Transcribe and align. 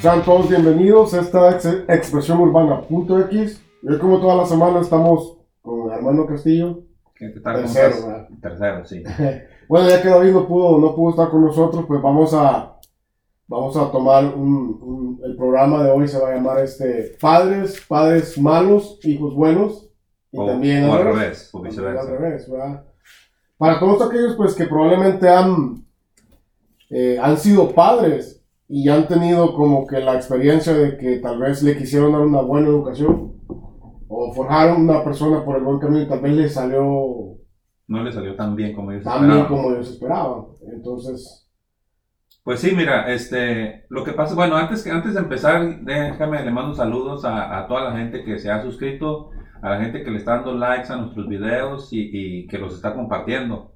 Sean 0.00 0.24
todos 0.24 0.48
bienvenidos 0.48 1.12
a 1.14 1.20
esta 1.20 1.50
ex 1.50 1.64
expresión 1.88 2.40
urbana.x. 2.40 3.62
Hoy 3.86 3.98
como 3.98 4.20
toda 4.20 4.36
la 4.36 4.46
semana 4.46 4.80
estamos 4.80 5.38
con 5.62 5.90
Armando 5.90 6.26
Castillo. 6.26 6.80
Tercero, 7.18 7.42
¿Cómo 7.42 7.74
¿verdad? 7.74 8.28
estás? 8.30 8.40
Tercero, 8.40 8.84
sí. 8.86 9.02
Bueno, 9.68 9.88
ya 9.88 10.02
que 10.02 10.08
David 10.08 10.32
no 10.32 10.48
pudo, 10.48 10.78
no 10.78 10.96
pudo 10.96 11.10
estar 11.10 11.30
con 11.30 11.44
nosotros, 11.44 11.84
pues 11.86 12.02
vamos 12.02 12.34
a, 12.34 12.76
vamos 13.46 13.76
a 13.76 13.88
tomar 13.92 14.24
un, 14.24 14.80
un- 14.82 15.20
el 15.24 15.36
programa 15.36 15.84
de 15.84 15.92
hoy 15.92 16.08
se 16.08 16.18
va 16.18 16.30
a 16.30 16.34
llamar 16.34 16.58
este 16.58 17.16
Padres, 17.20 17.80
Padres 17.86 18.36
Malos, 18.36 18.98
Hijos 19.04 19.32
Buenos. 19.34 19.88
Y 20.32 20.38
O, 20.40 20.46
también 20.46 20.88
o 20.88 20.94
al 20.94 21.04
revés. 21.04 21.50
o 21.52 21.60
viceversa. 21.62 22.00
al 22.02 22.08
revés, 22.18 22.50
¿verdad? 22.50 22.84
Para 23.58 23.78
todos 23.78 24.02
aquellos 24.08 24.34
pues 24.34 24.54
que 24.56 24.64
probablemente 24.66 25.28
han, 25.28 25.84
eh, 26.88 27.16
han 27.22 27.36
sido 27.36 27.70
padres 27.72 28.39
y 28.70 28.88
han 28.88 29.08
tenido 29.08 29.54
como 29.54 29.86
que 29.86 29.98
la 30.00 30.14
experiencia 30.14 30.72
de 30.74 30.96
que 30.96 31.18
tal 31.18 31.38
vez 31.40 31.62
le 31.62 31.76
quisieron 31.76 32.12
dar 32.12 32.22
una 32.22 32.40
buena 32.42 32.68
educación 32.68 33.32
o 34.08 34.32
forjaron 34.34 34.82
una 34.82 35.02
persona 35.04 35.44
por 35.44 35.56
el 35.56 35.64
buen 35.64 35.78
camino 35.80 36.02
y 36.02 36.08
tal 36.08 36.20
vez 36.20 36.32
le 36.34 36.48
salió 36.48 37.38
No 37.88 38.02
le 38.04 38.12
salió 38.12 38.36
tan 38.36 38.54
bien 38.56 38.74
como 38.74 38.92
ellos 38.92 39.04
tan 39.04 39.26
bien 39.26 39.40
esperaban. 39.40 39.48
como 39.48 39.72
ellos 39.72 39.90
esperaban. 39.90 40.44
Entonces, 40.72 41.48
Pues 42.44 42.60
sí, 42.60 42.72
mira, 42.74 43.12
este, 43.12 43.84
lo 43.90 44.02
que 44.04 44.12
pasa, 44.12 44.34
bueno, 44.34 44.56
antes 44.56 44.82
que 44.82 44.90
antes 44.90 45.14
de 45.14 45.20
empezar, 45.20 45.80
déjame, 45.82 46.44
le 46.44 46.50
mando 46.50 46.74
saludos 46.74 47.24
a, 47.24 47.58
a 47.58 47.66
toda 47.68 47.84
la 47.90 47.96
gente 47.98 48.24
que 48.24 48.38
se 48.38 48.50
ha 48.50 48.62
suscrito, 48.62 49.30
a 49.62 49.70
la 49.70 49.80
gente 49.80 50.02
que 50.02 50.10
le 50.10 50.18
está 50.18 50.36
dando 50.36 50.54
likes 50.54 50.90
a 50.92 50.96
nuestros 50.96 51.28
videos 51.28 51.92
y, 51.92 52.10
y 52.42 52.46
que 52.46 52.58
los 52.58 52.74
está 52.74 52.94
compartiendo. 52.94 53.74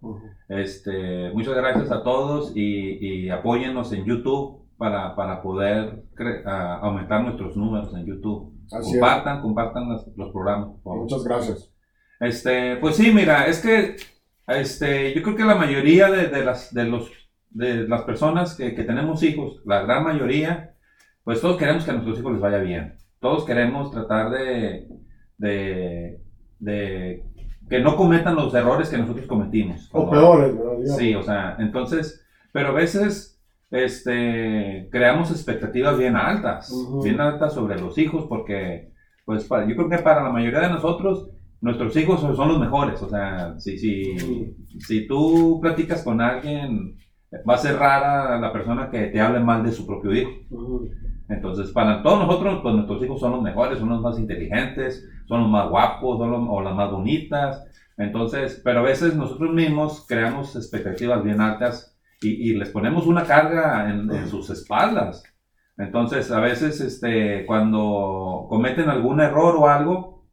Este, 0.49 1.31
muchas 1.33 1.55
gracias 1.55 1.91
a 1.91 2.03
todos 2.03 2.53
y, 2.57 3.25
y 3.27 3.31
apóyennos 3.31 3.93
en 3.93 4.05
YouTube 4.07 4.64
para, 4.77 5.15
para 5.17 5.43
poder 5.43 6.05
a- 6.47 6.77
aumentar 6.79 7.23
nuestros 7.23 7.57
números 7.57 7.95
en 7.95 8.07
YouTube. 8.07 8.53
así 8.73 8.77
es. 8.77 8.99
compartan, 9.01 9.41
compartan 9.43 9.89
los, 9.89 10.07
los 10.17 10.31
programas. 10.33 10.69
por 10.71 10.83
favor. 10.83 10.99
Muchas 11.03 11.25
gracias. 11.25 11.71
Este, 12.21 12.77
pues 12.77 12.97
sí, 12.97 13.11
mira, 13.13 13.47
es 13.47 13.61
que 13.61 13.97
este, 14.47 15.15
yo 15.15 15.23
creo 15.23 15.37
que 15.37 15.45
la 15.45 15.55
mayoría 15.57 16.11
de, 16.11 16.29
de 16.29 16.45
las, 16.45 16.73
de, 16.73 16.85
los, 16.85 17.11
de 17.51 17.89
las 17.89 18.03
personas 18.03 18.55
que, 18.57 18.75
que 18.75 18.85
tenemos 18.85 19.23
hijos, 19.23 19.61
la 19.65 19.83
gran 19.83 20.05
mayoría, 20.05 20.75
pues 21.25 21.41
todos 21.41 21.57
queremos 21.57 21.85
que 21.85 21.91
a 21.91 21.95
nuestros 21.95 22.19
hijos 22.19 22.33
les 22.33 22.41
vaya 22.41 22.59
bien. 22.59 22.97
Todos 23.21 23.45
queremos 23.45 23.91
tratar 23.91 24.31
de, 24.31 24.89
de, 25.39 26.21
de 26.59 27.25
que 27.69 27.81
no 27.81 27.97
cometan 27.97 28.37
los 28.37 28.55
errores 28.55 28.91
que 28.91 28.99
nosotros 28.99 29.27
cometimos. 29.27 29.89
O 29.93 30.11
peores, 30.11 30.57
¿verdad? 30.57 30.97
Sí, 30.99 31.15
o 31.15 31.23
sea, 31.23 31.57
entonces, 31.59 32.25
pero 32.53 32.69
a 32.69 32.73
veces 32.73 33.34
este, 33.75 34.89
creamos 34.91 35.31
expectativas 35.31 35.99
bien 35.99 36.17
altas, 36.17 36.71
bien 37.03 37.21
altas 37.21 37.55
sobre 37.55 37.79
los 37.81 37.99
hijos, 37.99 38.27
porque, 38.29 38.91
pues, 39.25 39.45
para- 39.45 39.67
yo 39.67 39.75
creo 39.75 39.89
que 39.89 39.99
para 39.99 40.23
la 40.23 40.31
mayoría 40.31 40.61
de 40.61 40.71
nosotros, 40.71 41.29
nuestros 41.61 41.97
hijos 41.97 42.21
son, 42.21 42.49
los 42.49 42.61
mejores, 42.61 43.03
o 43.03 43.09
sea, 43.09 43.59
si, 43.59 43.77
si, 43.79 44.55
si 44.79 45.07
tú 45.09 45.59
platicas 45.61 46.03
con 46.05 46.21
alguien, 46.21 46.97
va 47.49 47.55
a 47.55 47.59
ser 47.59 47.77
rara 47.77 48.39
la 48.39 48.53
persona 48.53 48.91
que 48.91 49.07
te 49.09 49.21
hable 49.21 49.41
mal 49.41 49.65
de 49.65 49.73
su 49.73 49.87
propio 49.87 50.13
hijo. 50.15 50.31
Entonces, 51.29 51.71
para 51.73 52.03
todos 52.03 52.19
nosotros, 52.27 52.61
pues 52.63 52.75
nuestros 52.75 53.03
hijos 53.03 53.19
son 53.19 53.33
los 53.33 53.43
mejores, 53.43 53.79
son 53.79 53.89
los 53.89 54.01
más 54.03 54.19
inteligentes, 54.19 55.09
son 55.27 55.41
los 55.41 55.51
más 55.51 55.69
guapos, 55.71 56.19
son 56.19 56.31
los- 56.31 56.47
o 56.49 56.61
las 56.61 56.75
más 56.75 56.91
bonitas. 56.93 57.65
Entonces, 57.97 58.61
pero 58.63 58.81
a 58.81 58.83
veces 58.83 59.17
nosotros 59.17 59.53
mismos 59.53 60.05
creamos 60.07 60.55
expectativas 60.55 61.25
bien 61.25 61.41
altas 61.41 61.94
y, 62.21 62.51
y 62.51 62.55
les 62.55 62.71
ponemos 62.71 63.07
una 63.07 63.25
carga 63.25 63.91
en, 63.91 64.11
en 64.13 64.29
sus 64.29 64.51
espaldas. 64.51 65.23
Entonces, 65.77 66.31
a 66.31 66.41
veces, 66.41 66.81
este, 66.81 67.45
cuando 67.47 68.47
cometen 68.49 68.89
algún 68.89 69.21
error 69.21 69.57
o 69.57 69.69
algo, 69.69 70.27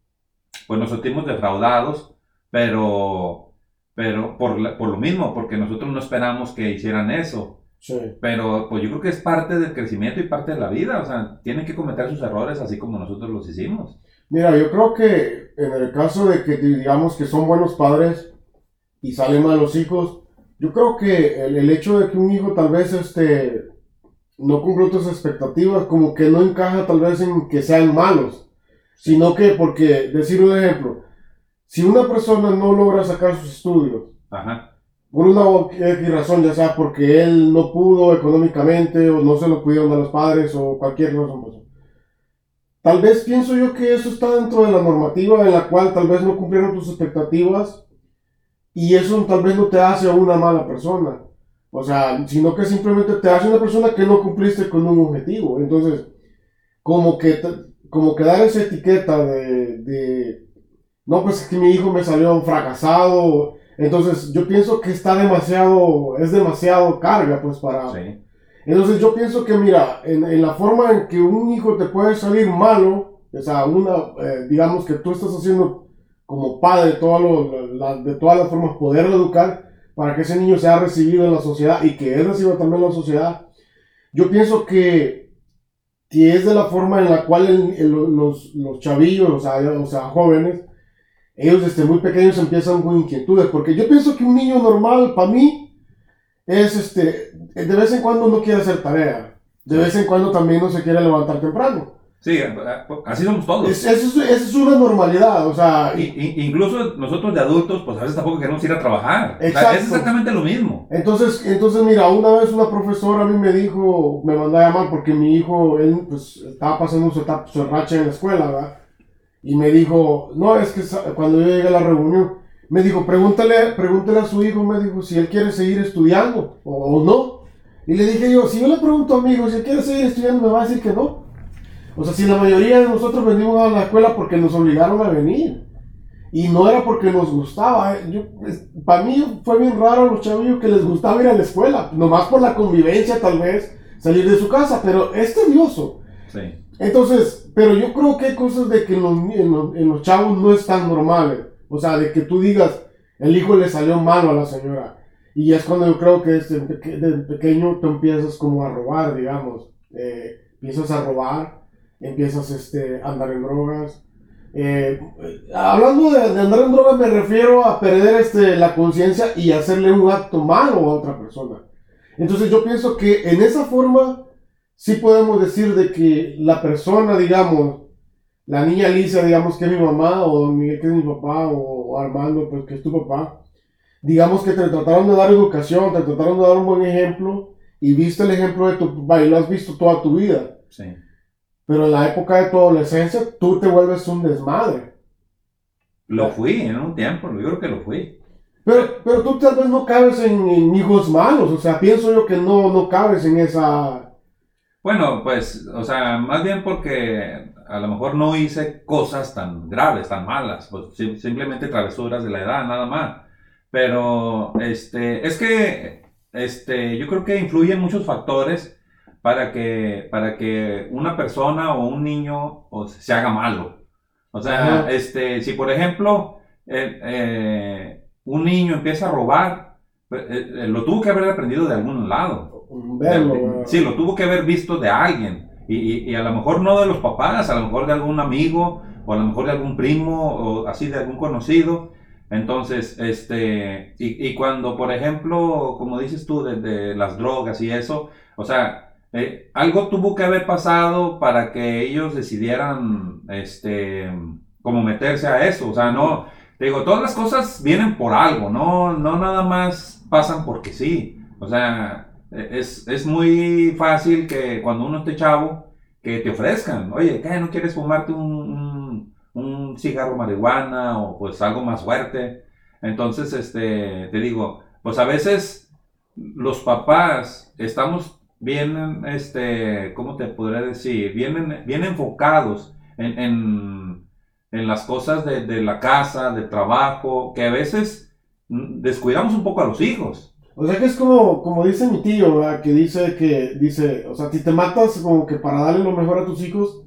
pues 0.68 0.80
nos 0.80 0.90
sentimos 0.90 1.26
defraudados, 1.26 2.16
pero, 2.50 3.54
pero 3.96 4.38
por, 4.38 4.78
por 4.78 4.90
lo 4.90 4.98
mismo, 4.98 5.34
porque 5.34 5.58
nosotros 5.58 5.92
no 5.92 6.00
esperamos 6.00 6.52
que 6.52 6.72
hicieran 6.72 7.10
eso. 7.10 7.58
Sí. 7.80 8.00
Pero 8.22 8.68
pues 8.70 8.84
yo 8.84 8.90
creo 8.90 9.02
que 9.02 9.10
es 9.10 9.22
parte 9.22 9.58
del 9.58 9.74
crecimiento 9.74 10.20
y 10.20 10.28
parte 10.28 10.52
de 10.54 10.60
la 10.60 10.70
vida. 10.70 11.02
O 11.02 11.06
sea, 11.06 11.42
tienen 11.44 11.66
que 11.66 11.76
cometer 11.76 12.10
sus 12.10 12.22
errores 12.22 12.60
así 12.62 12.78
como 12.78 13.00
nosotros 13.00 13.32
los 13.32 13.50
hicimos. 13.50 14.00
Mira, 14.30 14.56
yo 14.56 14.70
creo 14.70 14.94
que 14.94 15.54
en 15.58 15.74
el 15.74 15.92
caso 15.92 16.28
de 16.30 16.44
que 16.44 16.58
digamos 16.58 17.16
que 17.16 17.26
son 17.26 17.48
buenos 17.48 17.74
padres 17.74 18.32
y 19.02 19.14
salen 19.14 19.44
malos 19.44 19.76
hijos, 19.76 20.21
yo 20.62 20.72
creo 20.72 20.96
que 20.96 21.44
el, 21.44 21.58
el 21.58 21.70
hecho 21.72 22.00
de 22.00 22.12
que 22.12 22.18
un 22.20 22.32
hijo 22.32 22.54
tal 22.54 22.70
vez 22.70 22.94
este, 22.94 23.66
no 24.38 24.62
cumpla 24.62 24.92
tus 24.92 25.08
expectativas, 25.08 25.86
como 25.86 26.14
que 26.14 26.30
no 26.30 26.44
encaja 26.44 26.86
tal 26.86 27.00
vez 27.00 27.20
en 27.20 27.50
que 27.50 27.64
sean 27.64 27.96
malos, 27.96 28.48
sino 28.96 29.34
que 29.34 29.56
porque, 29.56 30.10
decir 30.10 30.44
un 30.44 30.56
ejemplo, 30.56 31.02
si 31.66 31.84
una 31.84 32.08
persona 32.08 32.52
no 32.52 32.74
logra 32.74 33.04
sacar 33.04 33.36
sus 33.38 33.56
estudios, 33.56 34.04
Ajá. 34.30 34.78
por 35.10 35.28
una 35.28 35.68
X 35.94 36.12
razón, 36.12 36.44
ya 36.44 36.54
sea 36.54 36.76
porque 36.76 37.24
él 37.24 37.52
no 37.52 37.74
pudo 37.74 38.14
económicamente 38.14 39.10
o 39.10 39.20
no 39.20 39.38
se 39.38 39.48
lo 39.48 39.64
pudieron 39.64 39.90
dar 39.90 39.98
los 39.98 40.10
padres 40.10 40.54
o 40.54 40.78
cualquier 40.78 41.16
razón. 41.16 41.42
pues. 41.42 41.56
Tal 42.84 43.02
vez 43.02 43.24
pienso 43.24 43.56
yo 43.58 43.74
que 43.74 43.96
eso 43.96 44.10
está 44.10 44.36
dentro 44.36 44.64
de 44.64 44.74
la 44.74 44.82
normativa 44.84 45.44
en 45.44 45.54
la 45.54 45.68
cual 45.68 45.92
tal 45.92 46.08
vez 46.08 46.22
no 46.22 46.38
cumplieron 46.38 46.76
tus 46.76 46.88
expectativas 46.90 47.88
y 48.74 48.96
eso 48.96 49.26
tal 49.26 49.44
vez 49.44 49.56
no 49.56 49.66
te 49.66 49.80
hace 49.80 50.10
a 50.10 50.14
una 50.14 50.36
mala 50.36 50.68
persona. 50.68 51.22
O 51.72 51.84
sea, 51.84 52.28
sino 52.28 52.54
que 52.54 52.66
simplemente 52.66 53.14
te 53.14 53.30
hace 53.30 53.48
una 53.48 53.60
persona 53.60 53.94
que 53.96 54.06
no 54.06 54.22
cumpliste 54.22 54.70
con 54.70 54.86
un 54.86 55.08
objetivo. 55.08 55.60
Entonces, 55.60 56.06
como 56.84 57.18
que, 57.18 57.42
como 57.90 58.16
que 58.16 58.24
dar 58.24 58.42
esa 58.42 58.64
etiqueta 58.64 59.24
de, 59.26 59.78
de, 59.78 60.46
no, 61.06 61.24
pues 61.24 61.42
es 61.42 61.48
que 61.48 61.58
mi 61.58 61.72
hijo 61.72 61.92
me 61.92 62.04
salió 62.04 62.42
fracasado, 62.42 63.56
entonces 63.78 64.32
yo 64.34 64.48
pienso 64.48 64.82
que 64.82 64.92
está 64.92 65.16
demasiado, 65.16 66.18
es 66.18 66.32
demasiado 66.32 67.00
carga 67.00 67.42
pues 67.42 67.58
para... 67.60 67.92
Sí. 67.94 68.22
Entonces 68.66 69.00
yo 69.00 69.16
pienso 69.16 69.44
que 69.44 69.58
mira, 69.58 70.02
en, 70.04 70.24
en 70.24 70.42
la 70.42 70.54
forma 70.54 70.92
en 70.92 71.08
que 71.08 71.20
un 71.20 71.52
hijo 71.52 71.78
te 71.78 71.86
puede 71.86 72.16
salir 72.16 72.48
malo, 72.48 73.22
o 73.34 73.42
sea, 73.42 73.66
una, 73.66 74.14
eh, 74.24 74.48
digamos 74.50 74.86
que 74.86 74.94
tú 74.96 75.12
estás 75.12 75.32
haciendo 75.36 75.81
como 76.32 76.62
padre 76.62 76.94
todo 76.94 77.20
lo- 77.20 77.68
la- 77.76 77.98
de 77.98 78.16
todas 78.16 78.38
las 78.40 78.48
formas 78.48 78.78
poderlo 78.78 79.18
educar 79.18 79.70
para 79.96 80.16
que 80.16 80.22
ese 80.22 80.38
niño 80.40 80.58
sea 80.58 80.80
recibido 80.80 81.26
en 81.26 81.34
la 81.34 81.42
sociedad 81.42 81.84
y 81.84 81.98
que 81.98 82.14
él 82.14 82.26
reciba 82.28 82.58
también 82.58 82.82
la 82.82 82.92
sociedad. 82.92 83.48
Yo 84.14 84.30
pienso 84.30 84.66
que, 84.66 85.30
que 86.10 86.34
es 86.34 86.46
de 86.46 86.54
la 86.56 86.66
forma 86.66 87.00
en 87.00 87.10
la 87.10 87.26
cual 87.26 87.48
el- 87.48 87.74
el- 87.74 87.92
los, 87.92 88.56
los 88.56 88.80
chavillos, 88.80 89.30
o 89.30 89.40
sea, 89.42 89.56
o 89.58 89.86
sea, 89.86 90.02
jóvenes, 90.04 90.62
ellos 91.36 91.62
desde 91.62 91.84
muy 91.84 92.00
pequeños 92.00 92.38
empiezan 92.38 92.82
con 92.82 92.98
inquietudes, 92.98 93.48
porque 93.48 93.76
yo 93.76 93.88
pienso 93.90 94.16
que 94.16 94.24
un 94.24 94.36
niño 94.36 94.60
normal, 94.64 95.14
para 95.14 95.32
mí, 95.32 95.76
es 96.48 96.76
este, 96.78 97.32
de 97.56 97.76
vez 97.76 97.92
en 97.92 98.02
cuando 98.02 98.28
no 98.30 98.42
quiere 98.42 98.62
hacer 98.62 98.82
tarea, 98.82 99.36
de 99.66 99.78
vez 99.78 99.96
en 99.96 100.06
cuando 100.06 100.32
también 100.32 100.62
no 100.62 100.70
se 100.70 100.82
quiere 100.82 101.02
levantar 101.02 101.42
temprano. 101.42 101.94
Sí, 102.24 102.38
así 103.08 103.26
somos 103.26 103.48
todos. 103.48 103.68
Es- 103.68 103.84
eso, 103.84 104.22
es, 104.22 104.30
es 104.44 104.54
una 104.54 104.78
normalidad, 104.78 105.48
o 105.48 105.56
sea, 105.56 105.94
i- 105.98 106.36
incluso 106.46 106.94
nosotros 106.96 107.34
de 107.34 107.40
adultos, 107.40 107.82
pues 107.84 107.98
a 107.98 108.02
veces 108.02 108.16
tampoco 108.16 108.40
queremos 108.40 108.64
ir 108.64 108.72
a 108.72 108.80
trabajar. 108.80 109.38
O 109.38 109.40
sea, 109.40 109.50
Exacto. 109.50 109.78
es 109.78 109.84
exactamente 109.86 110.32
lo 110.32 110.42
mismo. 110.42 110.88
Entonces, 110.92 111.44
entonces, 111.48 111.82
mira, 111.82 112.08
una 112.10 112.34
vez 112.40 112.52
una 112.54 112.70
profesora 112.70 113.24
a 113.24 113.26
mí 113.26 113.36
me 113.40 113.52
dijo, 113.52 114.22
me 114.24 114.36
mandó 114.36 114.56
a 114.56 114.62
llamar 114.70 114.92
porque 114.92 115.16
mi 115.16 115.36
hijo, 115.36 115.80
él, 115.80 116.06
pues, 116.08 116.38
estaba 116.48 116.78
pasando 116.78 117.10
su, 117.12 117.22
etapa, 117.22 117.48
su 117.48 117.64
racha 117.66 117.96
en 117.96 118.04
la 118.06 118.12
escuela, 118.12 118.46
¿verdad? 118.46 118.78
Y 119.42 119.56
me 119.56 119.72
dijo, 119.72 120.30
no, 120.36 120.58
es 120.58 120.74
que 120.74 120.82
cuando 121.16 121.40
yo 121.42 121.48
llegué 121.48 121.70
a 121.70 121.72
la 121.72 121.80
reunión, 121.80 122.34
me 122.70 122.84
dijo, 122.84 123.04
pregúntale, 123.04 123.72
pregúntale 123.76 124.20
a 124.20 124.26
su 124.26 124.44
hijo, 124.44 124.64
me 124.64 124.80
dijo, 124.80 125.02
si 125.02 125.18
él 125.18 125.28
quiere 125.28 125.52
seguir 125.52 125.80
estudiando 125.80 126.60
o, 126.64 126.72
o 127.00 127.04
no. 127.04 127.42
Y 127.88 127.96
le 127.98 128.06
dije 128.06 128.32
yo, 128.32 128.48
si 128.48 128.62
yo 128.62 128.68
le 128.68 128.78
pregunto 128.78 129.16
a 129.16 129.22
mi 129.24 129.32
hijo 129.34 129.50
si 129.50 129.56
él 129.58 129.64
quiere 129.64 129.82
seguir 129.82 130.06
estudiando, 130.06 130.44
me 130.48 130.54
va 130.54 130.62
a 130.62 130.68
decir 130.68 130.84
que 130.84 130.94
no. 130.94 131.21
O 131.96 132.04
sea, 132.04 132.14
si 132.14 132.26
la 132.26 132.38
mayoría 132.38 132.80
de 132.80 132.88
nosotros 132.88 133.26
venimos 133.26 133.60
a 133.60 133.70
la 133.70 133.84
escuela 133.84 134.16
porque 134.16 134.38
nos 134.38 134.54
obligaron 134.54 135.02
a 135.02 135.10
venir. 135.10 135.68
Y 136.34 136.48
no 136.48 136.70
era 136.70 136.84
porque 136.86 137.12
nos 137.12 137.30
gustaba. 137.30 137.96
eh, 137.98 138.10
Yo, 138.10 138.24
para 138.86 139.04
mí 139.04 139.42
fue 139.44 139.60
bien 139.60 139.78
raro 139.78 140.04
a 140.04 140.06
los 140.14 140.22
chavillos 140.22 140.60
que 140.62 140.70
les 140.70 140.86
gustaba 140.86 141.22
ir 141.22 141.28
a 141.28 141.34
la 141.34 141.44
escuela. 141.44 141.92
Nomás 141.94 142.28
por 142.30 142.42
la 142.42 142.56
convivencia, 142.56 143.20
tal 143.20 143.40
vez, 143.40 143.78
salir 144.00 144.30
de 144.30 144.38
su 144.38 144.48
casa. 144.48 144.82
Pero 144.84 145.14
es 145.14 145.36
tedioso. 145.36 146.00
Sí. 146.30 146.40
Entonces, 146.80 147.52
pero 147.54 147.74
yo 147.76 147.94
creo 147.94 148.18
que 148.18 148.28
hay 148.28 148.36
cosas 148.36 148.70
de 148.70 148.86
que 148.86 148.96
en 148.96 149.04
los, 149.04 149.12
en 149.36 149.52
los, 149.52 149.76
en 149.76 149.90
los 149.90 150.02
chavos 150.04 150.38
no 150.38 150.54
es 150.54 150.66
tan 150.66 150.88
normal. 150.88 151.50
O 151.68 151.78
sea, 151.78 151.98
de 151.98 152.14
que 152.14 152.22
tú 152.22 152.40
digas, 152.40 152.82
el 153.20 153.36
hijo 153.36 153.56
le 153.58 153.68
salió 153.68 153.98
malo 154.00 154.30
a 154.30 154.34
la 154.34 154.46
señora. 154.46 154.98
Y 155.36 155.54
es 155.54 155.64
cuando 155.64 155.88
yo 155.88 156.00
creo 156.00 156.22
que 156.24 156.32
desde 156.32 157.18
pequeño 157.28 157.80
tú 157.82 157.88
empiezas 157.88 158.38
como 158.38 158.64
a 158.64 158.70
robar, 158.74 159.16
digamos. 159.16 159.70
Eh, 159.94 160.38
empiezas 160.62 160.92
a 160.92 161.06
robar, 161.06 161.61
empiezas 162.02 162.50
este, 162.52 163.02
a 163.02 163.12
andar 163.12 163.32
en 163.32 163.44
drogas. 163.44 164.04
Eh, 164.54 165.00
hablando 165.54 166.12
de, 166.12 166.34
de 166.34 166.42
andar 166.42 166.60
en 166.64 166.72
drogas 166.74 167.00
me 167.00 167.08
refiero 167.08 167.64
a 167.64 167.80
perder 167.80 168.20
este, 168.20 168.58
la 168.58 168.76
conciencia 168.76 169.28
y 169.38 169.52
hacerle 169.52 169.94
un 169.94 170.12
acto 170.12 170.44
malo 170.44 170.80
a 170.80 170.96
otra 170.96 171.18
persona. 171.18 171.64
Entonces 172.18 172.52
yo 172.52 172.64
pienso 172.64 172.98
que 172.98 173.30
en 173.30 173.42
esa 173.42 173.66
forma 173.66 174.26
sí 174.76 174.96
podemos 174.96 175.42
decir 175.42 175.76
de 175.76 175.92
que 175.92 176.36
la 176.40 176.62
persona, 176.62 177.18
digamos, 177.18 177.82
la 178.48 178.66
niña 178.66 178.88
Alicia, 178.88 179.24
digamos 179.24 179.58
que 179.58 179.66
es 179.66 179.72
mi 179.72 179.80
mamá, 179.80 180.26
o 180.26 180.40
Don 180.40 180.58
Miguel 180.58 180.82
que 180.82 180.88
es 180.88 180.94
mi 180.94 181.04
papá, 181.04 181.48
o, 181.48 182.00
Armando, 182.00 182.50
pues 182.50 182.66
que 182.66 182.76
es 182.76 182.84
tu 182.84 182.92
papá, 182.92 183.42
digamos 184.02 184.44
que 184.44 184.52
te 184.52 184.68
trataron 184.70 185.08
de 185.08 185.16
dar 185.16 185.30
educación, 185.30 185.94
te 185.94 186.02
trataron 186.02 186.40
de 186.40 186.48
dar 186.48 186.58
un 186.58 186.66
buen 186.66 186.82
ejemplo, 186.82 187.54
y 187.80 187.94
viste 187.94 188.24
el 188.24 188.32
ejemplo 188.32 188.68
de 188.68 188.78
tu 188.78 189.02
papá 189.02 189.24
y 189.24 189.30
lo 189.30 189.38
has 189.38 189.48
visto 189.48 189.78
toda 189.78 190.02
tu 190.02 190.16
vida. 190.16 190.58
Sí. 190.70 190.84
Pero 191.72 191.86
en 191.86 191.92
la 191.94 192.10
época 192.10 192.36
de 192.36 192.50
tu 192.50 192.60
adolescencia, 192.60 193.22
tú 193.40 193.58
te 193.58 193.70
vuelves 193.70 194.06
un 194.06 194.24
desmadre. 194.24 194.94
Lo 196.08 196.28
fui 196.28 196.64
en 196.64 196.76
un 196.76 196.94
tiempo, 196.94 197.32
yo 197.32 197.48
creo 197.48 197.60
que 197.62 197.68
lo 197.70 197.80
fui. 197.80 198.20
Pero, 198.66 198.96
pero 199.06 199.22
tú 199.22 199.40
tal 199.40 199.56
vez 199.56 199.68
no 199.68 199.86
cabes 199.86 200.20
en, 200.20 200.76
hijos 200.76 201.08
malos, 201.10 201.50
o 201.50 201.58
sea, 201.58 201.80
pienso 201.80 202.14
yo 202.14 202.26
que 202.26 202.36
no, 202.36 202.74
no 202.74 202.90
cabes 202.90 203.24
en 203.24 203.38
esa... 203.38 204.12
Bueno, 204.84 205.24
pues, 205.24 205.66
o 205.74 205.82
sea, 205.86 206.18
más 206.18 206.44
bien 206.44 206.62
porque 206.62 207.54
a 207.70 207.80
lo 207.80 207.88
mejor 207.88 208.16
no 208.16 208.36
hice 208.36 208.84
cosas 208.84 209.34
tan 209.34 209.70
graves, 209.70 210.10
tan 210.10 210.26
malas, 210.26 210.68
pues 210.70 210.94
simplemente 211.22 211.70
travesuras 211.70 212.26
de 212.26 212.32
la 212.32 212.42
edad, 212.42 212.68
nada 212.68 212.86
más. 212.86 213.22
Pero, 213.70 214.52
este, 214.60 215.26
es 215.26 215.38
que, 215.38 216.04
este, 216.34 216.98
yo 216.98 217.08
creo 217.08 217.24
que 217.24 217.40
influyen 217.40 217.80
muchos 217.80 218.06
factores 218.06 218.78
para 219.22 219.52
que, 219.52 220.08
para 220.10 220.38
que 220.38 220.88
una 220.92 221.16
persona 221.16 221.74
o 221.76 221.88
un 221.88 222.04
niño 222.04 222.68
o 222.70 222.88
se 222.88 223.14
haga 223.14 223.30
malo. 223.30 223.78
O 224.32 224.42
sea, 224.42 224.90
este, 224.90 225.42
si 225.42 225.54
por 225.54 225.70
ejemplo, 225.70 226.40
eh, 226.66 227.00
eh, 227.04 228.04
un 228.26 228.46
niño 228.46 228.76
empieza 228.76 229.10
a 229.10 229.12
robar, 229.12 229.78
pues, 230.08 230.24
eh, 230.30 230.68
lo 230.68 230.84
tuvo 230.86 231.02
que 231.02 231.10
haber 231.10 231.30
aprendido 231.30 231.66
de 231.66 231.76
algún 231.76 232.10
lado. 232.10 232.68
sí, 233.66 233.82
lo 233.82 233.96
tuvo 233.96 234.16
que 234.16 234.24
haber 234.24 234.46
visto 234.46 234.78
de 234.78 234.90
alguien. 234.90 235.50
Y, 235.68 236.10
y, 236.10 236.16
a 236.16 236.24
lo 236.24 236.34
mejor 236.34 236.62
no 236.62 236.80
de 236.82 236.88
los 236.88 236.98
papás, 236.98 237.50
a 237.50 237.56
lo 237.56 237.68
mejor 237.68 237.86
de 237.86 237.94
algún 237.94 238.20
amigo, 238.20 238.82
o 239.06 239.14
a 239.14 239.16
lo 239.16 239.24
mejor 239.24 239.46
de 239.46 239.52
algún 239.52 239.78
primo, 239.78 240.36
o 240.36 240.68
así 240.68 240.88
de 240.88 240.98
algún 240.98 241.18
conocido. 241.18 241.94
Entonces, 242.30 242.98
este, 243.00 243.96
y, 244.00 244.28
y 244.28 244.36
cuando, 244.36 244.76
por 244.78 244.92
ejemplo, 244.92 245.76
como 245.78 246.00
dices 246.00 246.26
tú, 246.26 246.44
de, 246.44 246.56
de, 246.56 246.96
las 246.96 247.18
drogas 247.18 247.62
y 247.62 247.72
eso, 247.72 248.10
o 248.36 248.46
sea, 248.46 248.91
eh, 249.14 249.52
algo 249.54 249.90
tuvo 249.90 250.16
que 250.16 250.24
haber 250.24 250.46
pasado 250.46 251.20
para 251.20 251.52
que 251.52 251.82
ellos 251.82 252.16
decidieran, 252.16 253.22
este, 253.30 254.10
como 254.62 254.82
meterse 254.82 255.28
a 255.28 255.48
eso. 255.48 255.70
O 255.70 255.74
sea, 255.74 255.92
no, 255.92 256.28
te 256.58 256.66
digo, 256.66 256.84
todas 256.84 257.02
las 257.02 257.16
cosas 257.16 257.62
vienen 257.64 257.98
por 257.98 258.14
algo, 258.14 258.50
no, 258.50 258.94
no 258.94 259.18
nada 259.18 259.44
más 259.44 260.06
pasan 260.10 260.46
porque 260.46 260.72
sí. 260.74 261.20
O 261.40 261.48
sea, 261.48 262.12
e, 262.32 262.60
es, 262.60 262.88
es 262.88 263.06
muy 263.06 263.76
fácil 263.78 264.28
que 264.28 264.62
cuando 264.62 264.86
uno 264.86 265.00
esté 265.00 265.16
chavo, 265.16 265.74
que 266.02 266.20
te 266.20 266.30
ofrezcan, 266.32 266.92
oye, 266.94 267.22
¿qué? 267.22 267.40
¿No 267.40 267.50
quieres 267.50 267.76
fumarte 267.76 268.12
un, 268.12 269.14
un, 269.34 269.78
cigarro 269.78 270.16
marihuana 270.16 271.00
o 271.00 271.18
pues 271.20 271.42
algo 271.42 271.64
más 271.64 271.84
fuerte? 271.84 272.44
Entonces, 272.82 273.34
este, 273.34 274.08
te 274.12 274.18
digo, 274.20 274.64
pues 274.82 274.98
a 274.98 275.06
veces 275.06 275.72
los 276.16 276.62
papás 276.62 277.54
estamos 277.58 278.21
bien, 278.42 279.06
este, 279.06 279.94
¿cómo 279.94 280.18
te 280.18 280.26
podría 280.28 280.62
decir? 280.62 281.14
Bien, 281.14 281.64
bien 281.66 281.84
enfocados 281.84 282.76
en, 282.98 283.18
en, 283.18 284.08
en 284.52 284.68
las 284.68 284.84
cosas 284.84 285.24
de, 285.24 285.46
de, 285.46 285.62
la 285.62 285.80
casa, 285.80 286.32
de 286.32 286.44
trabajo, 286.44 287.34
que 287.34 287.46
a 287.46 287.52
veces 287.52 288.14
descuidamos 288.50 289.34
un 289.34 289.44
poco 289.44 289.62
a 289.62 289.68
los 289.68 289.80
hijos. 289.80 290.36
O 290.56 290.68
sea 290.68 290.78
que 290.78 290.86
es 290.86 290.96
como, 290.96 291.42
como 291.42 291.66
dice 291.66 291.90
mi 291.90 292.02
tío, 292.02 292.40
¿verdad? 292.40 292.62
que 292.62 292.74
dice 292.74 293.16
que, 293.16 293.54
dice, 293.60 294.06
o 294.08 294.16
sea, 294.16 294.30
si 294.30 294.44
te 294.44 294.52
matas 294.52 294.98
como 294.98 295.26
que 295.26 295.36
para 295.36 295.62
darle 295.62 295.84
lo 295.84 295.96
mejor 295.96 296.20
a 296.20 296.26
tus 296.26 296.42
hijos, 296.44 296.84